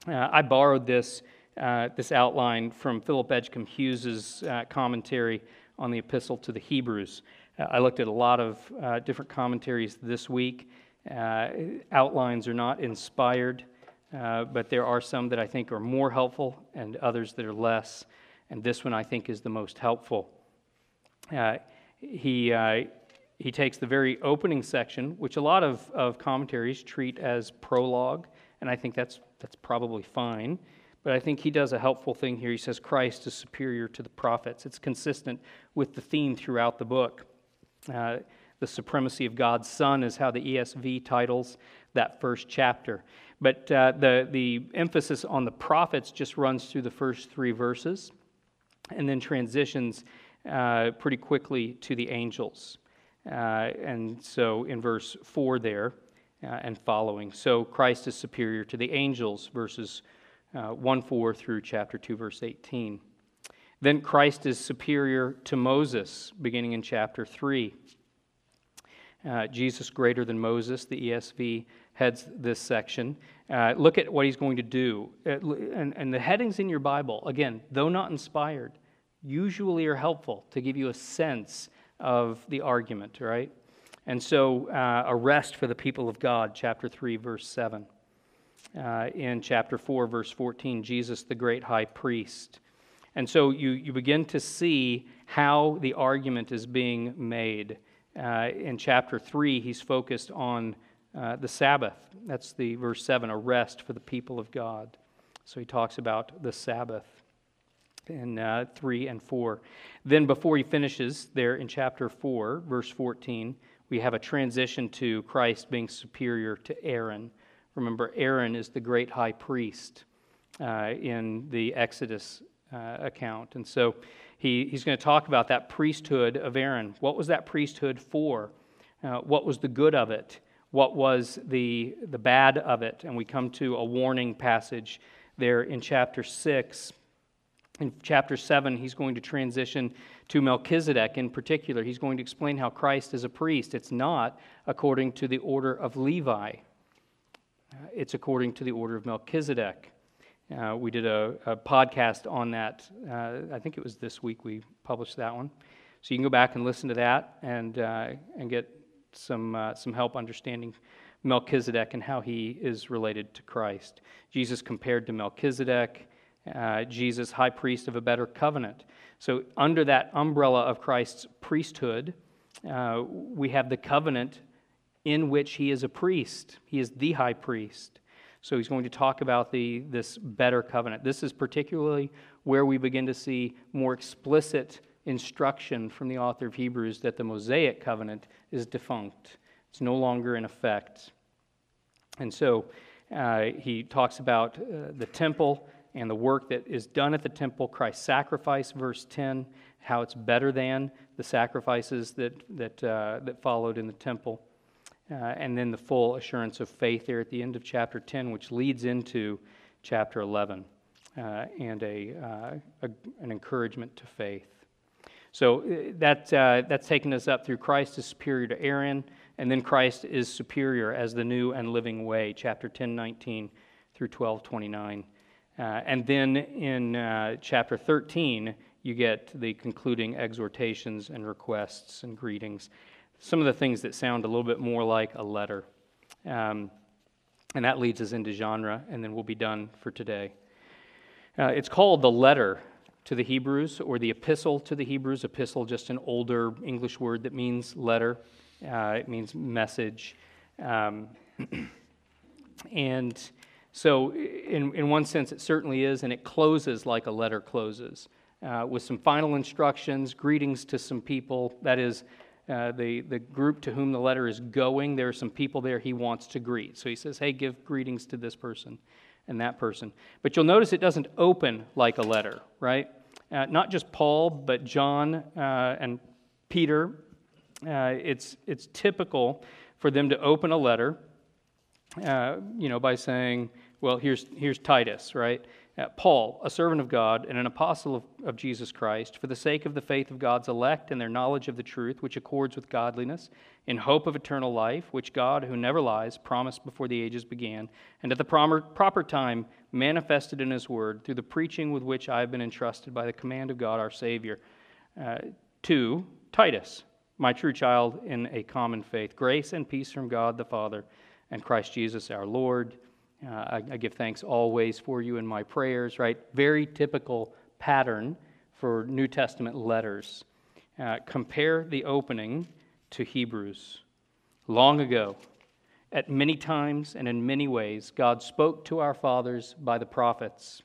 uh, 0.09 0.29
I 0.33 0.43
borrowed 0.43 0.87
this, 0.87 1.23
uh, 1.57 1.89
this 1.97 2.13
outline 2.13 2.71
from 2.71 3.01
Philip 3.01 3.29
Edgcumbe 3.29 3.69
Hughes's 3.69 4.43
uh, 4.43 4.65
commentary 4.69 5.43
on 5.79 5.91
the 5.91 5.99
Epistle 5.99 6.37
to 6.39 6.53
the 6.53 6.61
Hebrews. 6.61 7.23
Uh, 7.59 7.67
I 7.71 7.79
looked 7.79 8.01
at 8.01 8.09
a 8.09 8.13
lot 8.13 8.41
of 8.41 8.73
uh, 8.83 8.99
different 9.01 9.29
commentaries 9.29 9.99
this 10.03 10.29
week. 10.29 10.71
Uh, 11.11 11.49
outlines 11.93 12.47
are 12.47 12.55
not 12.55 12.81
inspired, 12.81 13.65
but 14.13 14.69
there 14.69 14.85
are 14.85 15.01
some 15.01 15.29
that 15.31 15.39
I 15.39 15.47
think 15.47 15.73
are 15.73 15.81
more 15.81 16.11
helpful 16.11 16.57
and 16.75 16.97
others 16.97 17.33
that 17.35 17.45
are 17.45 17.53
less. 17.53 18.05
And 18.51 18.63
this 18.63 18.85
one 18.85 18.93
I 18.93 19.03
think 19.03 19.29
is 19.29 19.41
the 19.41 19.51
most 19.51 19.79
helpful. 19.79 20.31
he 22.01 22.53
he 23.41 23.51
takes 23.51 23.79
the 23.79 23.87
very 23.87 24.21
opening 24.21 24.63
section, 24.63 25.13
which 25.13 25.39
a 25.39 25.41
lot 25.41 25.65
of, 25.65 25.91
of 25.93 26.19
commentaries 26.19 26.83
treat 26.83 27.19
as 27.19 27.51
prologue, 27.51 28.27
and 28.61 28.69
I 28.69 28.77
think 28.77 28.95
that's, 28.95 29.19
that's 29.39 29.57
probably 29.57 30.03
fine. 30.03 30.59
But 31.03 31.15
I 31.15 31.21
think 31.21 31.41
he 31.41 31.51
does 31.51 31.73
a 31.73 31.79
helpful 31.79 32.15
thing 32.15 32.37
here. 32.37 32.51
He 32.51 32.59
says 32.59 32.79
Christ 32.79 33.27
is 33.27 33.35
superior 33.35 33.89
to 33.89 34.03
the 34.03 34.11
prophets. 34.11 34.67
It's 34.67 34.79
consistent 34.79 35.41
with 35.75 35.95
the 35.95 36.01
theme 36.01 36.37
throughout 36.37 36.79
the 36.79 36.85
book. 36.85 37.27
Uh, 37.93 38.19
the 38.59 38.67
supremacy 38.67 39.25
of 39.25 39.35
God's 39.35 39.69
Son 39.69 40.03
is 40.03 40.19
how 40.19 40.31
the 40.31 40.41
ESV 40.57 41.05
titles 41.05 41.57
that 41.95 42.21
first 42.21 42.49
chapter. 42.49 43.03
But 43.41 43.71
uh, 43.73 43.93
the, 43.99 44.29
the 44.31 44.67
emphasis 44.75 45.25
on 45.25 45.47
the 45.47 45.51
prophets 45.51 46.11
just 46.11 46.37
runs 46.37 46.67
through 46.67 46.83
the 46.83 46.91
first 46.91 47.31
three 47.31 47.53
verses 47.53 48.13
and 48.91 49.09
then 49.09 49.19
transitions 49.19 50.05
uh, 50.49 50.91
pretty 50.93 51.17
quickly 51.17 51.75
to 51.75 51.97
the 51.97 52.11
angels. 52.11 52.79
Uh, 53.27 53.71
and 53.83 54.23
so 54.23 54.65
in 54.65 54.81
verse 54.81 55.17
4 55.25 55.59
there 55.59 55.95
uh, 56.43 56.47
and 56.63 56.79
following. 56.79 57.33
So 57.33 57.65
Christ 57.65 58.07
is 58.09 58.15
superior 58.15 58.65
to 58.65 58.77
the 58.77 58.91
angels, 58.93 59.51
verses 59.55 60.03
uh, 60.55 60.69
1 60.69 61.03
4 61.03 61.35
through 61.35 61.61
chapter 61.61 61.99
2, 61.99 62.17
verse 62.17 62.43
18. 62.43 63.01
Then 63.81 64.01
Christ 64.01 64.47
is 64.47 64.59
superior 64.59 65.37
to 65.45 65.57
Moses, 65.57 66.33
beginning 66.41 66.73
in 66.73 66.83
chapter 66.83 67.25
3. 67.25 67.75
Uh, 69.29 69.47
Jesus 69.47 69.91
greater 69.91 70.25
than 70.25 70.39
Moses, 70.39 70.85
the 70.85 71.11
ESV 71.11 71.67
heads 71.93 72.27
this 72.37 72.59
section. 72.59 73.17
Uh, 73.51 73.75
look 73.77 73.99
at 73.99 74.11
what 74.11 74.25
he's 74.25 74.37
going 74.37 74.57
to 74.57 74.63
do. 74.63 75.11
Uh, 75.27 75.39
and, 75.75 75.97
and 75.97 76.13
the 76.13 76.19
headings 76.19 76.59
in 76.59 76.69
your 76.69 76.79
Bible, 76.79 77.27
again, 77.27 77.61
though 77.71 77.89
not 77.89 78.11
inspired, 78.11 78.73
usually 79.23 79.87
are 79.87 79.97
helpful 79.97 80.47
to 80.51 80.61
give 80.61 80.77
you 80.77 80.89
a 80.89 80.95
sense 80.95 81.69
of 81.99 82.45
the 82.49 82.63
argument, 82.63 83.19
right? 83.21 83.53
And 84.07 84.23
so, 84.23 84.71
uh, 84.71 85.05
a 85.07 85.15
rest 85.15 85.57
for 85.57 85.67
the 85.67 85.75
people 85.75 86.09
of 86.09 86.19
God, 86.19 86.53
chapter 86.55 86.89
3, 86.89 87.17
verse 87.17 87.47
7. 87.47 87.87
Uh, 88.79 89.09
in 89.15 89.41
chapter 89.41 89.77
4, 89.77 90.07
verse 90.07 90.31
14, 90.31 90.83
Jesus, 90.83 91.25
the 91.25 91.35
great 91.35 91.65
high 91.65 91.85
priest. 91.85 92.61
And 93.17 93.29
so, 93.29 93.51
you, 93.51 93.71
you 93.71 93.93
begin 93.93 94.25
to 94.27 94.39
see 94.39 95.09
how 95.27 95.79
the 95.81 95.95
argument 95.95 96.53
is 96.53 96.67
being 96.67 97.13
made. 97.17 97.79
Uh, 98.17 98.51
in 98.55 98.79
chapter 98.79 99.19
3, 99.19 99.61
he's 99.61 99.81
focused 99.81 100.31
on 100.31 100.77
uh, 101.19 101.37
the 101.37 101.49
Sabbath. 101.49 101.97
That's 102.27 102.53
the 102.53 102.77
verse 102.77 103.05
7, 103.05 103.29
a 103.29 103.37
rest 103.37 103.83
for 103.83 103.93
the 103.93 104.01
people 104.01 104.39
of 104.39 104.53
God. 104.53 104.97
So, 105.45 105.59
he 105.59 105.67
talks 105.67 105.99
about 105.99 106.41
the 106.41 106.53
Sabbath 106.53 107.07
in 108.07 108.39
uh, 108.39 108.67
3 108.77 109.09
and 109.09 109.21
4. 109.21 109.61
Then, 110.05 110.27
before 110.27 110.57
he 110.57 110.63
finishes 110.63 111.29
there 111.35 111.57
in 111.57 111.67
chapter 111.67 112.09
4, 112.09 112.63
verse 112.69 112.89
14, 112.89 113.57
we 113.89 113.99
have 113.99 114.15
a 114.15 114.19
transition 114.19 114.89
to 114.91 115.23
Christ 115.25 115.69
being 115.71 115.89
superior 115.89 116.57
to 116.57 116.85
Aaron. 116.85 117.31
Remember, 117.75 118.13
Aaron 118.17 118.57
is 118.57 118.69
the 118.69 118.81
great 118.81 119.11
high 119.11 119.33
priest 119.33 120.05
uh, 120.61 120.93
in 121.01 121.49
the 121.51 121.75
Exodus 121.75 122.43
uh, 122.73 122.97
account. 123.01 123.55
And 123.55 123.67
so 123.67 123.95
he, 124.39 124.67
he's 124.71 124.85
going 124.85 124.97
to 124.97 125.03
talk 125.03 125.29
about 125.29 125.49
that 125.49 125.69
priesthood 125.69 126.37
of 126.37 126.57
Aaron. 126.57 126.95
What 127.01 127.17
was 127.17 127.27
that 127.29 127.47
priesthood 127.47 128.01
for? 128.01 128.51
Uh, 129.03 129.19
what 129.19 129.45
was 129.45 129.59
the 129.59 129.69
good 129.69 129.95
of 129.95 130.11
it? 130.11 130.41
What 130.71 130.95
was 130.95 131.39
the, 131.47 131.97
the 132.09 132.19
bad 132.19 132.59
of 132.59 132.83
it? 132.83 133.03
And 133.05 133.17
we 133.17 133.25
come 133.25 133.51
to 133.51 133.77
a 133.77 133.85
warning 133.85 134.35
passage 134.35 135.01
there 135.39 135.63
in 135.63 135.81
chapter 135.81 136.23
6 136.23 136.93
in 137.81 137.93
chapter 138.03 138.37
7, 138.37 138.77
he's 138.77 138.95
going 138.95 139.15
to 139.15 139.21
transition 139.21 139.93
to 140.29 140.43
Melchizedek 140.43 141.17
in 141.17 141.31
particular. 141.31 141.83
He's 141.83 141.99
going 141.99 142.19
to 142.19 142.21
explain 142.21 142.59
how 142.59 142.69
Christ 142.69 143.15
is 143.15 143.25
a 143.25 143.29
priest. 143.29 143.75
It's 143.75 143.91
not 143.91 144.39
according 144.67 145.13
to 145.13 145.27
the 145.27 145.39
order 145.39 145.73
of 145.73 145.97
Levi, 145.97 146.53
it's 147.93 148.15
according 148.15 148.53
to 148.55 148.65
the 148.65 148.73
order 148.73 148.97
of 148.97 149.07
Melchizedek. 149.07 149.93
Uh, 150.57 150.77
we 150.77 150.91
did 150.91 151.07
a, 151.07 151.37
a, 151.47 151.57
podcast 151.57 152.31
on 152.31 152.51
that. 152.51 152.89
Uh, 153.09 153.55
I 153.55 153.59
think 153.59 153.79
it 153.79 153.85
was 153.85 153.97
this 153.97 154.23
week 154.23 154.45
we 154.45 154.63
published 154.83 155.17
that 155.17 155.35
one. 155.35 155.51
So 156.03 156.15
you 156.15 156.19
can 156.19 156.25
go 156.25 156.31
back 156.31 156.57
and 156.57 156.65
listen 156.65 156.89
to 156.89 156.95
that 156.95 157.39
and, 157.43 157.79
uh, 157.79 158.09
and 158.39 158.51
get 158.51 158.69
some, 159.13 159.55
uh, 159.55 159.75
some 159.75 159.93
help 159.93 160.17
understanding 160.17 160.75
Melchizedek 161.23 161.95
and 161.95 162.03
how 162.03 162.21
he 162.21 162.59
is 162.61 162.91
related 162.91 163.33
to 163.35 163.43
Christ. 163.43 164.01
Jesus 164.33 164.63
compared 164.63 165.07
to 165.07 165.13
Melchizedek 165.13 166.09
uh, 166.55 166.85
Jesus, 166.85 167.31
high 167.31 167.51
priest 167.51 167.89
of 167.89 167.97
a 167.97 168.01
better 168.01 168.27
covenant. 168.27 168.85
So, 169.19 169.45
under 169.57 169.85
that 169.85 170.11
umbrella 170.15 170.63
of 170.63 170.81
Christ's 170.81 171.27
priesthood, 171.41 172.15
uh, 172.69 173.03
we 173.09 173.51
have 173.51 173.69
the 173.69 173.77
covenant 173.77 174.41
in 175.05 175.31
which 175.31 175.53
he 175.53 175.71
is 175.71 175.83
a 175.83 175.89
priest. 175.89 176.59
He 176.65 176.79
is 176.79 176.91
the 176.91 177.13
high 177.13 177.33
priest. 177.33 178.01
So, 178.43 178.57
he's 178.57 178.69
going 178.69 178.85
to 178.85 178.91
talk 178.91 179.21
about 179.21 179.53
the, 179.53 179.81
this 179.91 180.17
better 180.17 180.63
covenant. 180.63 181.05
This 181.05 181.23
is 181.23 181.33
particularly 181.33 182.11
where 182.45 182.65
we 182.65 182.79
begin 182.79 183.07
to 183.07 183.15
see 183.15 183.55
more 183.73 183.93
explicit 183.93 184.81
instruction 185.07 185.91
from 185.91 186.09
the 186.09 186.19
author 186.19 186.47
of 186.47 186.55
Hebrews 186.55 187.01
that 187.01 187.17
the 187.17 187.25
Mosaic 187.25 187.81
covenant 187.81 188.29
is 188.51 188.67
defunct, 188.67 189.39
it's 189.71 189.81
no 189.81 189.97
longer 189.97 190.37
in 190.37 190.45
effect. 190.45 191.13
And 192.19 192.33
so 192.33 192.67
uh, 193.15 193.47
he 193.59 193.83
talks 193.83 194.19
about 194.19 194.57
uh, 194.59 194.93
the 194.97 195.07
temple 195.07 195.69
and 195.95 196.09
the 196.09 196.15
work 196.15 196.49
that 196.51 196.67
is 196.67 196.87
done 196.87 197.15
at 197.15 197.23
the 197.23 197.29
temple, 197.29 197.67
Christ's 197.67 198.05
sacrifice, 198.05 198.73
verse 198.73 199.07
10, 199.11 199.47
how 199.81 200.03
it's 200.03 200.15
better 200.15 200.53
than 200.53 200.91
the 201.17 201.23
sacrifices 201.23 202.13
that, 202.13 202.33
that, 202.57 202.85
uh, 202.85 203.21
that 203.25 203.43
followed 203.43 203.79
in 203.79 203.87
the 203.87 203.93
temple. 203.95 204.41
Uh, 205.11 205.35
and 205.37 205.59
then 205.59 205.71
the 205.71 205.79
full 205.79 206.17
assurance 206.17 206.61
of 206.61 206.69
faith 206.69 207.07
there 207.07 207.21
at 207.21 207.31
the 207.31 207.43
end 207.43 207.57
of 207.57 207.65
chapter 207.65 207.99
10, 207.99 208.31
which 208.31 208.53
leads 208.53 208.85
into 208.85 209.39
chapter 209.83 210.21
11 210.21 210.65
uh, 211.19 211.47
and 211.59 211.83
a, 211.83 212.15
uh, 212.23 212.87
a, 212.87 212.91
an 213.21 213.33
encouragement 213.33 213.95
to 213.97 214.07
faith. 214.07 214.47
So 215.33 215.61
uh, 215.61 215.93
that, 215.99 216.33
uh, 216.33 216.63
that's 216.69 216.87
taken 216.87 217.13
us 217.13 217.27
up 217.27 217.45
through 217.45 217.57
Christ 217.57 217.99
is 217.99 218.07
superior 218.07 218.47
to 218.49 218.63
Aaron, 218.63 219.03
and 219.39 219.51
then 219.51 219.63
Christ 219.63 220.05
is 220.05 220.33
superior 220.33 220.93
as 220.93 221.13
the 221.13 221.25
new 221.25 221.53
and 221.53 221.73
living 221.73 222.05
way, 222.07 222.33
chapter 222.33 222.69
10, 222.69 222.95
19 222.95 223.51
through 223.95 224.09
12, 224.09 224.43
29. 224.43 225.05
Uh, 225.59 225.63
and 225.63 226.07
then 226.07 226.37
in 226.37 227.39
chapter 227.41 227.77
13, 227.77 228.55
you 228.83 228.95
get 228.95 229.31
the 229.35 229.55
concluding 229.55 230.17
exhortations 230.17 231.11
and 231.11 231.27
requests 231.27 232.03
and 232.03 232.17
greetings. 232.17 232.71
Some 233.23 233.39
of 233.39 233.45
the 233.45 233.53
things 233.53 233.83
that 233.83 233.95
sound 233.95 234.25
a 234.25 234.29
little 234.29 234.43
bit 234.43 234.59
more 234.59 234.83
like 234.83 235.15
a 235.15 235.23
letter. 235.23 235.65
Um, 236.25 236.71
and 237.55 237.67
that 237.67 237.79
leads 237.79 238.01
us 238.01 238.13
into 238.13 238.33
genre, 238.33 238.83
and 238.91 239.05
then 239.05 239.15
we'll 239.15 239.25
be 239.25 239.35
done 239.35 239.69
for 239.81 239.91
today. 239.91 240.33
Uh, 241.39 241.49
it's 241.49 241.69
called 241.69 242.01
the 242.01 242.11
letter 242.11 242.61
to 243.05 243.15
the 243.15 243.23
Hebrews 243.23 243.79
or 243.79 243.99
the 243.99 244.09
epistle 244.09 244.59
to 244.61 244.75
the 244.75 244.87
Hebrews. 244.87 245.25
Epistle, 245.25 245.67
just 245.67 245.91
an 245.91 245.99
older 246.07 246.55
English 246.65 246.99
word 246.99 247.23
that 247.25 247.35
means 247.35 247.77
letter, 247.77 248.17
uh, 248.67 248.95
it 248.99 249.07
means 249.07 249.35
message. 249.35 250.17
Um, 250.59 251.09
and 252.73 253.23
so, 253.73 254.15
in, 254.15 254.75
in 254.75 254.89
one 254.89 255.05
sense, 255.05 255.31
it 255.31 255.43
certainly 255.43 255.85
is, 255.85 256.05
and 256.05 256.13
it 256.13 256.25
closes 256.25 256.87
like 256.87 257.07
a 257.07 257.11
letter 257.11 257.43
closes, 257.43 258.09
uh, 258.43 258.65
with 258.67 258.83
some 258.83 258.97
final 258.97 259.35
instructions, 259.35 260.15
greetings 260.15 260.65
to 260.65 260.79
some 260.79 261.03
people. 261.03 261.53
That 261.61 261.79
is, 261.79 262.05
uh, 262.51 262.73
the, 262.73 263.01
the 263.03 263.19
group 263.19 263.61
to 263.63 263.73
whom 263.73 263.93
the 263.93 264.01
letter 264.01 264.27
is 264.27 264.41
going, 264.41 264.97
there 264.97 265.09
are 265.09 265.13
some 265.13 265.31
people 265.31 265.61
there 265.61 265.79
he 265.79 265.93
wants 265.93 266.27
to 266.29 266.41
greet. 266.41 266.77
So 266.77 266.89
he 266.89 266.97
says, 266.97 267.19
hey, 267.19 267.33
give 267.33 267.65
greetings 267.65 268.07
to 268.07 268.17
this 268.17 268.35
person 268.35 268.79
and 269.29 269.41
that 269.41 269.59
person. 269.59 269.93
But 270.23 270.35
you'll 270.35 270.45
notice 270.45 270.73
it 270.73 270.81
doesn't 270.81 271.07
open 271.17 271.65
like 271.77 271.99
a 271.99 272.03
letter, 272.03 272.41
right? 272.59 272.89
Uh, 273.31 273.47
not 273.47 273.71
just 273.71 273.91
Paul, 273.93 274.31
but 274.31 274.65
John 274.65 275.15
uh, 275.15 275.77
and 275.79 276.01
Peter. 276.49 277.05
Uh, 277.67 277.95
it's, 278.03 278.37
it's 278.47 278.69
typical 278.73 279.45
for 279.79 279.91
them 279.91 280.09
to 280.09 280.21
open 280.21 280.51
a 280.51 280.57
letter 280.57 280.99
uh, 282.05 282.37
you 282.57 282.69
know, 282.69 282.79
by 282.79 282.95
saying, 282.95 283.51
well, 283.81 283.97
here's, 283.97 284.27
here's 284.37 284.59
Titus, 284.59 285.15
right? 285.15 285.45
Paul, 285.97 286.41
a 286.45 286.51
servant 286.51 286.81
of 286.81 286.89
God 286.89 287.27
and 287.29 287.39
an 287.39 287.47
apostle 287.47 287.95
of, 287.95 288.03
of 288.25 288.37
Jesus 288.37 288.73
Christ, 288.73 289.19
for 289.19 289.27
the 289.27 289.37
sake 289.37 289.67
of 289.67 289.75
the 289.75 289.81
faith 289.81 290.11
of 290.11 290.19
God's 290.19 290.49
elect 290.49 290.91
and 290.91 291.01
their 291.01 291.09
knowledge 291.09 291.49
of 291.49 291.57
the 291.57 291.63
truth, 291.63 292.03
which 292.03 292.17
accords 292.17 292.57
with 292.57 292.69
godliness, 292.69 293.31
in 293.67 293.77
hope 293.77 294.07
of 294.07 294.17
eternal 294.17 294.53
life, 294.53 294.85
which 294.91 295.13
God, 295.13 295.45
who 295.45 295.57
never 295.57 295.81
lies, 295.81 296.19
promised 296.19 296.65
before 296.65 296.89
the 296.89 297.01
ages 297.01 297.25
began, 297.25 297.69
and 298.03 298.13
at 298.13 298.19
the 298.19 298.25
proper, 298.25 298.61
proper 298.61 299.03
time 299.03 299.47
manifested 299.73 300.41
in 300.41 300.51
his 300.51 300.69
word, 300.69 301.05
through 301.05 301.15
the 301.15 301.23
preaching 301.23 301.73
with 301.73 301.83
which 301.83 302.09
I 302.09 302.21
have 302.21 302.31
been 302.31 302.43
entrusted 302.43 302.93
by 302.93 303.07
the 303.07 303.13
command 303.13 303.51
of 303.51 303.59
God 303.59 303.81
our 303.81 303.91
Savior. 303.91 304.41
Uh, 305.01 305.19
to 305.63 306.05
Titus, 306.33 306.85
my 307.19 307.33
true 307.33 307.53
child 307.53 308.01
in 308.05 308.29
a 308.33 308.43
common 308.43 308.83
faith, 308.83 309.15
grace 309.15 309.53
and 309.53 309.69
peace 309.69 309.93
from 309.93 310.09
God 310.09 310.37
the 310.37 310.45
Father 310.45 310.85
and 311.31 311.45
Christ 311.45 311.73
Jesus 311.73 312.11
our 312.11 312.27
Lord. 312.27 312.77
Uh, 313.27 313.31
I, 313.31 313.63
I, 313.73 313.77
give 313.77 313.95
thanks 313.95 314.23
always 314.23 314.79
for 314.79 315.03
you 315.03 315.19
in 315.19 315.27
my 315.27 315.43
prayers, 315.43 315.99
right? 315.99 316.19
Very 316.33 316.65
typical 316.65 317.35
pattern 317.59 318.17
for 318.55 318.87
New 318.89 319.07
Testament 319.07 319.57
letters. 319.57 320.25
Uh, 320.79 320.99
compare 321.05 321.65
the 321.65 321.85
opening 321.85 322.49
to 322.91 323.05
Hebrews. 323.05 323.81
Long 324.47 324.81
ago, 324.81 325.17
at 325.93 326.09
many 326.09 326.37
times 326.37 326.95
and 326.97 327.07
in 327.07 327.25
many 327.27 327.47
ways, 327.47 327.93
God 327.95 328.23
spoke 328.23 328.65
to 328.67 328.79
our 328.79 328.95
fathers 328.95 329.55
by 329.61 329.77
the 329.77 329.87
prophets. 329.87 330.63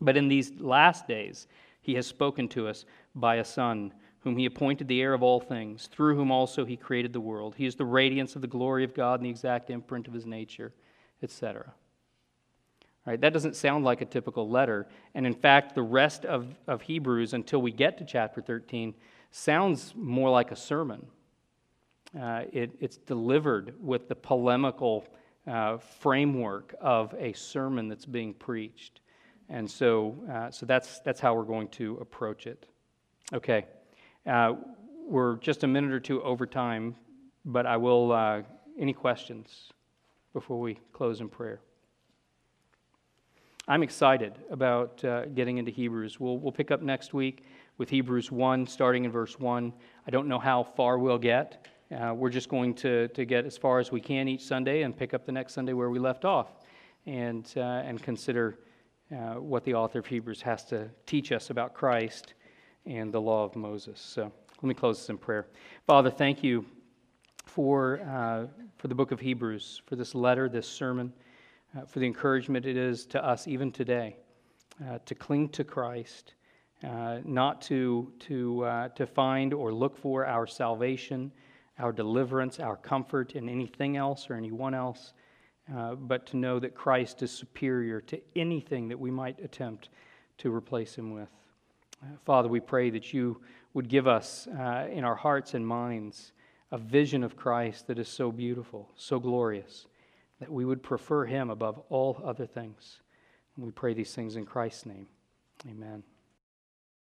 But 0.00 0.16
in 0.16 0.28
these 0.28 0.52
last 0.60 1.08
days, 1.08 1.48
He 1.80 1.94
has 1.94 2.06
spoken 2.06 2.46
to 2.50 2.68
us 2.68 2.84
by 3.14 3.36
a 3.36 3.44
Son 3.44 3.92
whom 4.20 4.36
he 4.36 4.46
appointed 4.46 4.88
the 4.88 5.00
heir 5.00 5.14
of 5.14 5.22
all 5.22 5.40
things, 5.40 5.88
through 5.92 6.16
whom 6.16 6.30
also 6.30 6.64
he 6.64 6.76
created 6.76 7.12
the 7.12 7.20
world. 7.20 7.54
He 7.56 7.66
is 7.66 7.76
the 7.76 7.84
radiance 7.84 8.36
of 8.36 8.42
the 8.42 8.48
glory 8.48 8.84
of 8.84 8.94
God 8.94 9.20
and 9.20 9.26
the 9.26 9.30
exact 9.30 9.70
imprint 9.70 10.08
of 10.08 10.14
his 10.14 10.26
nature, 10.26 10.72
etc. 11.22 11.72
Right, 13.06 13.20
that 13.20 13.32
doesn't 13.32 13.56
sound 13.56 13.84
like 13.84 14.02
a 14.02 14.04
typical 14.04 14.50
letter. 14.50 14.86
And 15.14 15.26
in 15.26 15.32
fact, 15.32 15.74
the 15.74 15.82
rest 15.82 16.26
of, 16.26 16.46
of 16.66 16.82
Hebrews, 16.82 17.32
until 17.32 17.62
we 17.62 17.72
get 17.72 17.96
to 17.98 18.04
chapter 18.04 18.42
13, 18.42 18.94
sounds 19.30 19.94
more 19.96 20.28
like 20.28 20.50
a 20.50 20.56
sermon. 20.56 21.06
Uh, 22.18 22.42
it, 22.52 22.72
it's 22.80 22.98
delivered 22.98 23.74
with 23.80 24.08
the 24.08 24.14
polemical 24.14 25.06
uh, 25.46 25.78
framework 25.78 26.74
of 26.80 27.14
a 27.18 27.32
sermon 27.32 27.88
that's 27.88 28.04
being 28.04 28.34
preached. 28.34 29.00
And 29.48 29.70
so, 29.70 30.14
uh, 30.30 30.50
so 30.50 30.66
that's, 30.66 31.00
that's 31.00 31.20
how 31.20 31.34
we're 31.34 31.44
going 31.44 31.68
to 31.68 31.96
approach 32.02 32.46
it. 32.46 32.66
Okay. 33.32 33.64
Uh, 34.26 34.54
we're 35.06 35.36
just 35.36 35.64
a 35.64 35.66
minute 35.66 35.92
or 35.92 36.00
two 36.00 36.22
over 36.22 36.46
time, 36.46 36.94
but 37.46 37.64
I 37.64 37.78
will. 37.78 38.12
Uh, 38.12 38.42
any 38.78 38.92
questions 38.92 39.72
before 40.32 40.60
we 40.60 40.78
close 40.92 41.20
in 41.20 41.28
prayer? 41.28 41.60
I'm 43.66 43.82
excited 43.82 44.38
about 44.50 45.04
uh, 45.04 45.26
getting 45.26 45.58
into 45.58 45.70
Hebrews. 45.70 46.18
We'll, 46.18 46.38
we'll 46.38 46.52
pick 46.52 46.70
up 46.70 46.80
next 46.80 47.12
week 47.12 47.44
with 47.76 47.90
Hebrews 47.90 48.32
1, 48.32 48.66
starting 48.66 49.04
in 49.04 49.10
verse 49.10 49.38
1. 49.38 49.72
I 50.06 50.10
don't 50.10 50.26
know 50.26 50.38
how 50.38 50.62
far 50.62 50.98
we'll 50.98 51.18
get. 51.18 51.66
Uh, 51.94 52.14
we're 52.14 52.30
just 52.30 52.48
going 52.48 52.74
to, 52.74 53.08
to 53.08 53.24
get 53.24 53.44
as 53.44 53.58
far 53.58 53.78
as 53.78 53.92
we 53.92 54.00
can 54.00 54.26
each 54.26 54.42
Sunday 54.42 54.82
and 54.82 54.96
pick 54.96 55.12
up 55.12 55.26
the 55.26 55.32
next 55.32 55.52
Sunday 55.52 55.74
where 55.74 55.90
we 55.90 55.98
left 55.98 56.24
off 56.24 56.48
and, 57.06 57.52
uh, 57.56 57.60
and 57.60 58.02
consider 58.02 58.58
uh, 59.12 59.34
what 59.34 59.64
the 59.64 59.74
author 59.74 59.98
of 59.98 60.06
Hebrews 60.06 60.42
has 60.42 60.64
to 60.66 60.88
teach 61.06 61.32
us 61.32 61.50
about 61.50 61.74
Christ 61.74 62.34
and 62.86 63.12
the 63.12 63.20
law 63.20 63.44
of 63.44 63.54
Moses. 63.56 64.00
So 64.00 64.32
let 64.62 64.68
me 64.68 64.74
close 64.74 64.98
this 64.98 65.10
in 65.10 65.18
prayer. 65.18 65.46
Father, 65.86 66.10
thank 66.10 66.42
you 66.42 66.64
for, 67.48 68.00
uh, 68.00 68.46
for 68.76 68.88
the 68.88 68.94
book 68.94 69.10
of 69.10 69.20
Hebrews, 69.20 69.82
for 69.86 69.96
this 69.96 70.14
letter, 70.14 70.48
this 70.48 70.68
sermon, 70.68 71.12
uh, 71.76 71.84
for 71.86 71.98
the 71.98 72.06
encouragement 72.06 72.66
it 72.66 72.76
is 72.76 73.06
to 73.06 73.24
us 73.24 73.48
even 73.48 73.72
today 73.72 74.16
uh, 74.86 74.98
to 75.06 75.14
cling 75.14 75.48
to 75.50 75.64
Christ, 75.64 76.34
uh, 76.84 77.18
not 77.24 77.60
to, 77.62 78.12
to, 78.20 78.64
uh, 78.64 78.88
to 78.90 79.06
find 79.06 79.52
or 79.52 79.72
look 79.72 79.96
for 79.96 80.26
our 80.26 80.46
salvation, 80.46 81.32
our 81.78 81.90
deliverance, 81.90 82.60
our 82.60 82.76
comfort 82.76 83.32
in 83.32 83.48
anything 83.48 83.96
else 83.96 84.30
or 84.30 84.34
anyone 84.34 84.74
else. 84.74 85.14
Uh, 85.74 85.94
but 85.94 86.26
to 86.26 86.36
know 86.36 86.58
that 86.58 86.74
Christ 86.74 87.22
is 87.22 87.30
superior 87.30 88.00
to 88.02 88.20
anything 88.36 88.88
that 88.88 88.98
we 88.98 89.10
might 89.10 89.38
attempt 89.40 89.90
to 90.38 90.54
replace 90.54 90.94
him 90.94 91.12
with. 91.12 91.28
Father, 92.24 92.48
we 92.48 92.60
pray 92.60 92.88
that 92.90 93.12
you 93.12 93.40
would 93.74 93.88
give 93.88 94.06
us 94.06 94.46
in 94.46 95.04
our 95.04 95.16
hearts 95.16 95.54
and 95.54 95.66
minds 95.66 96.32
a 96.70 96.78
vision 96.78 97.24
of 97.24 97.36
Christ 97.36 97.86
that 97.86 97.98
is 97.98 98.08
so 98.08 98.30
beautiful, 98.30 98.90
so 98.96 99.18
glorious, 99.18 99.86
that 100.40 100.52
we 100.52 100.64
would 100.64 100.82
prefer 100.82 101.24
him 101.24 101.50
above 101.50 101.80
all 101.88 102.20
other 102.24 102.46
things. 102.46 103.00
And 103.56 103.64
we 103.64 103.72
pray 103.72 103.94
these 103.94 104.14
things 104.14 104.36
in 104.36 104.44
Christ's 104.44 104.86
name. 104.86 105.06
Amen. 105.68 106.02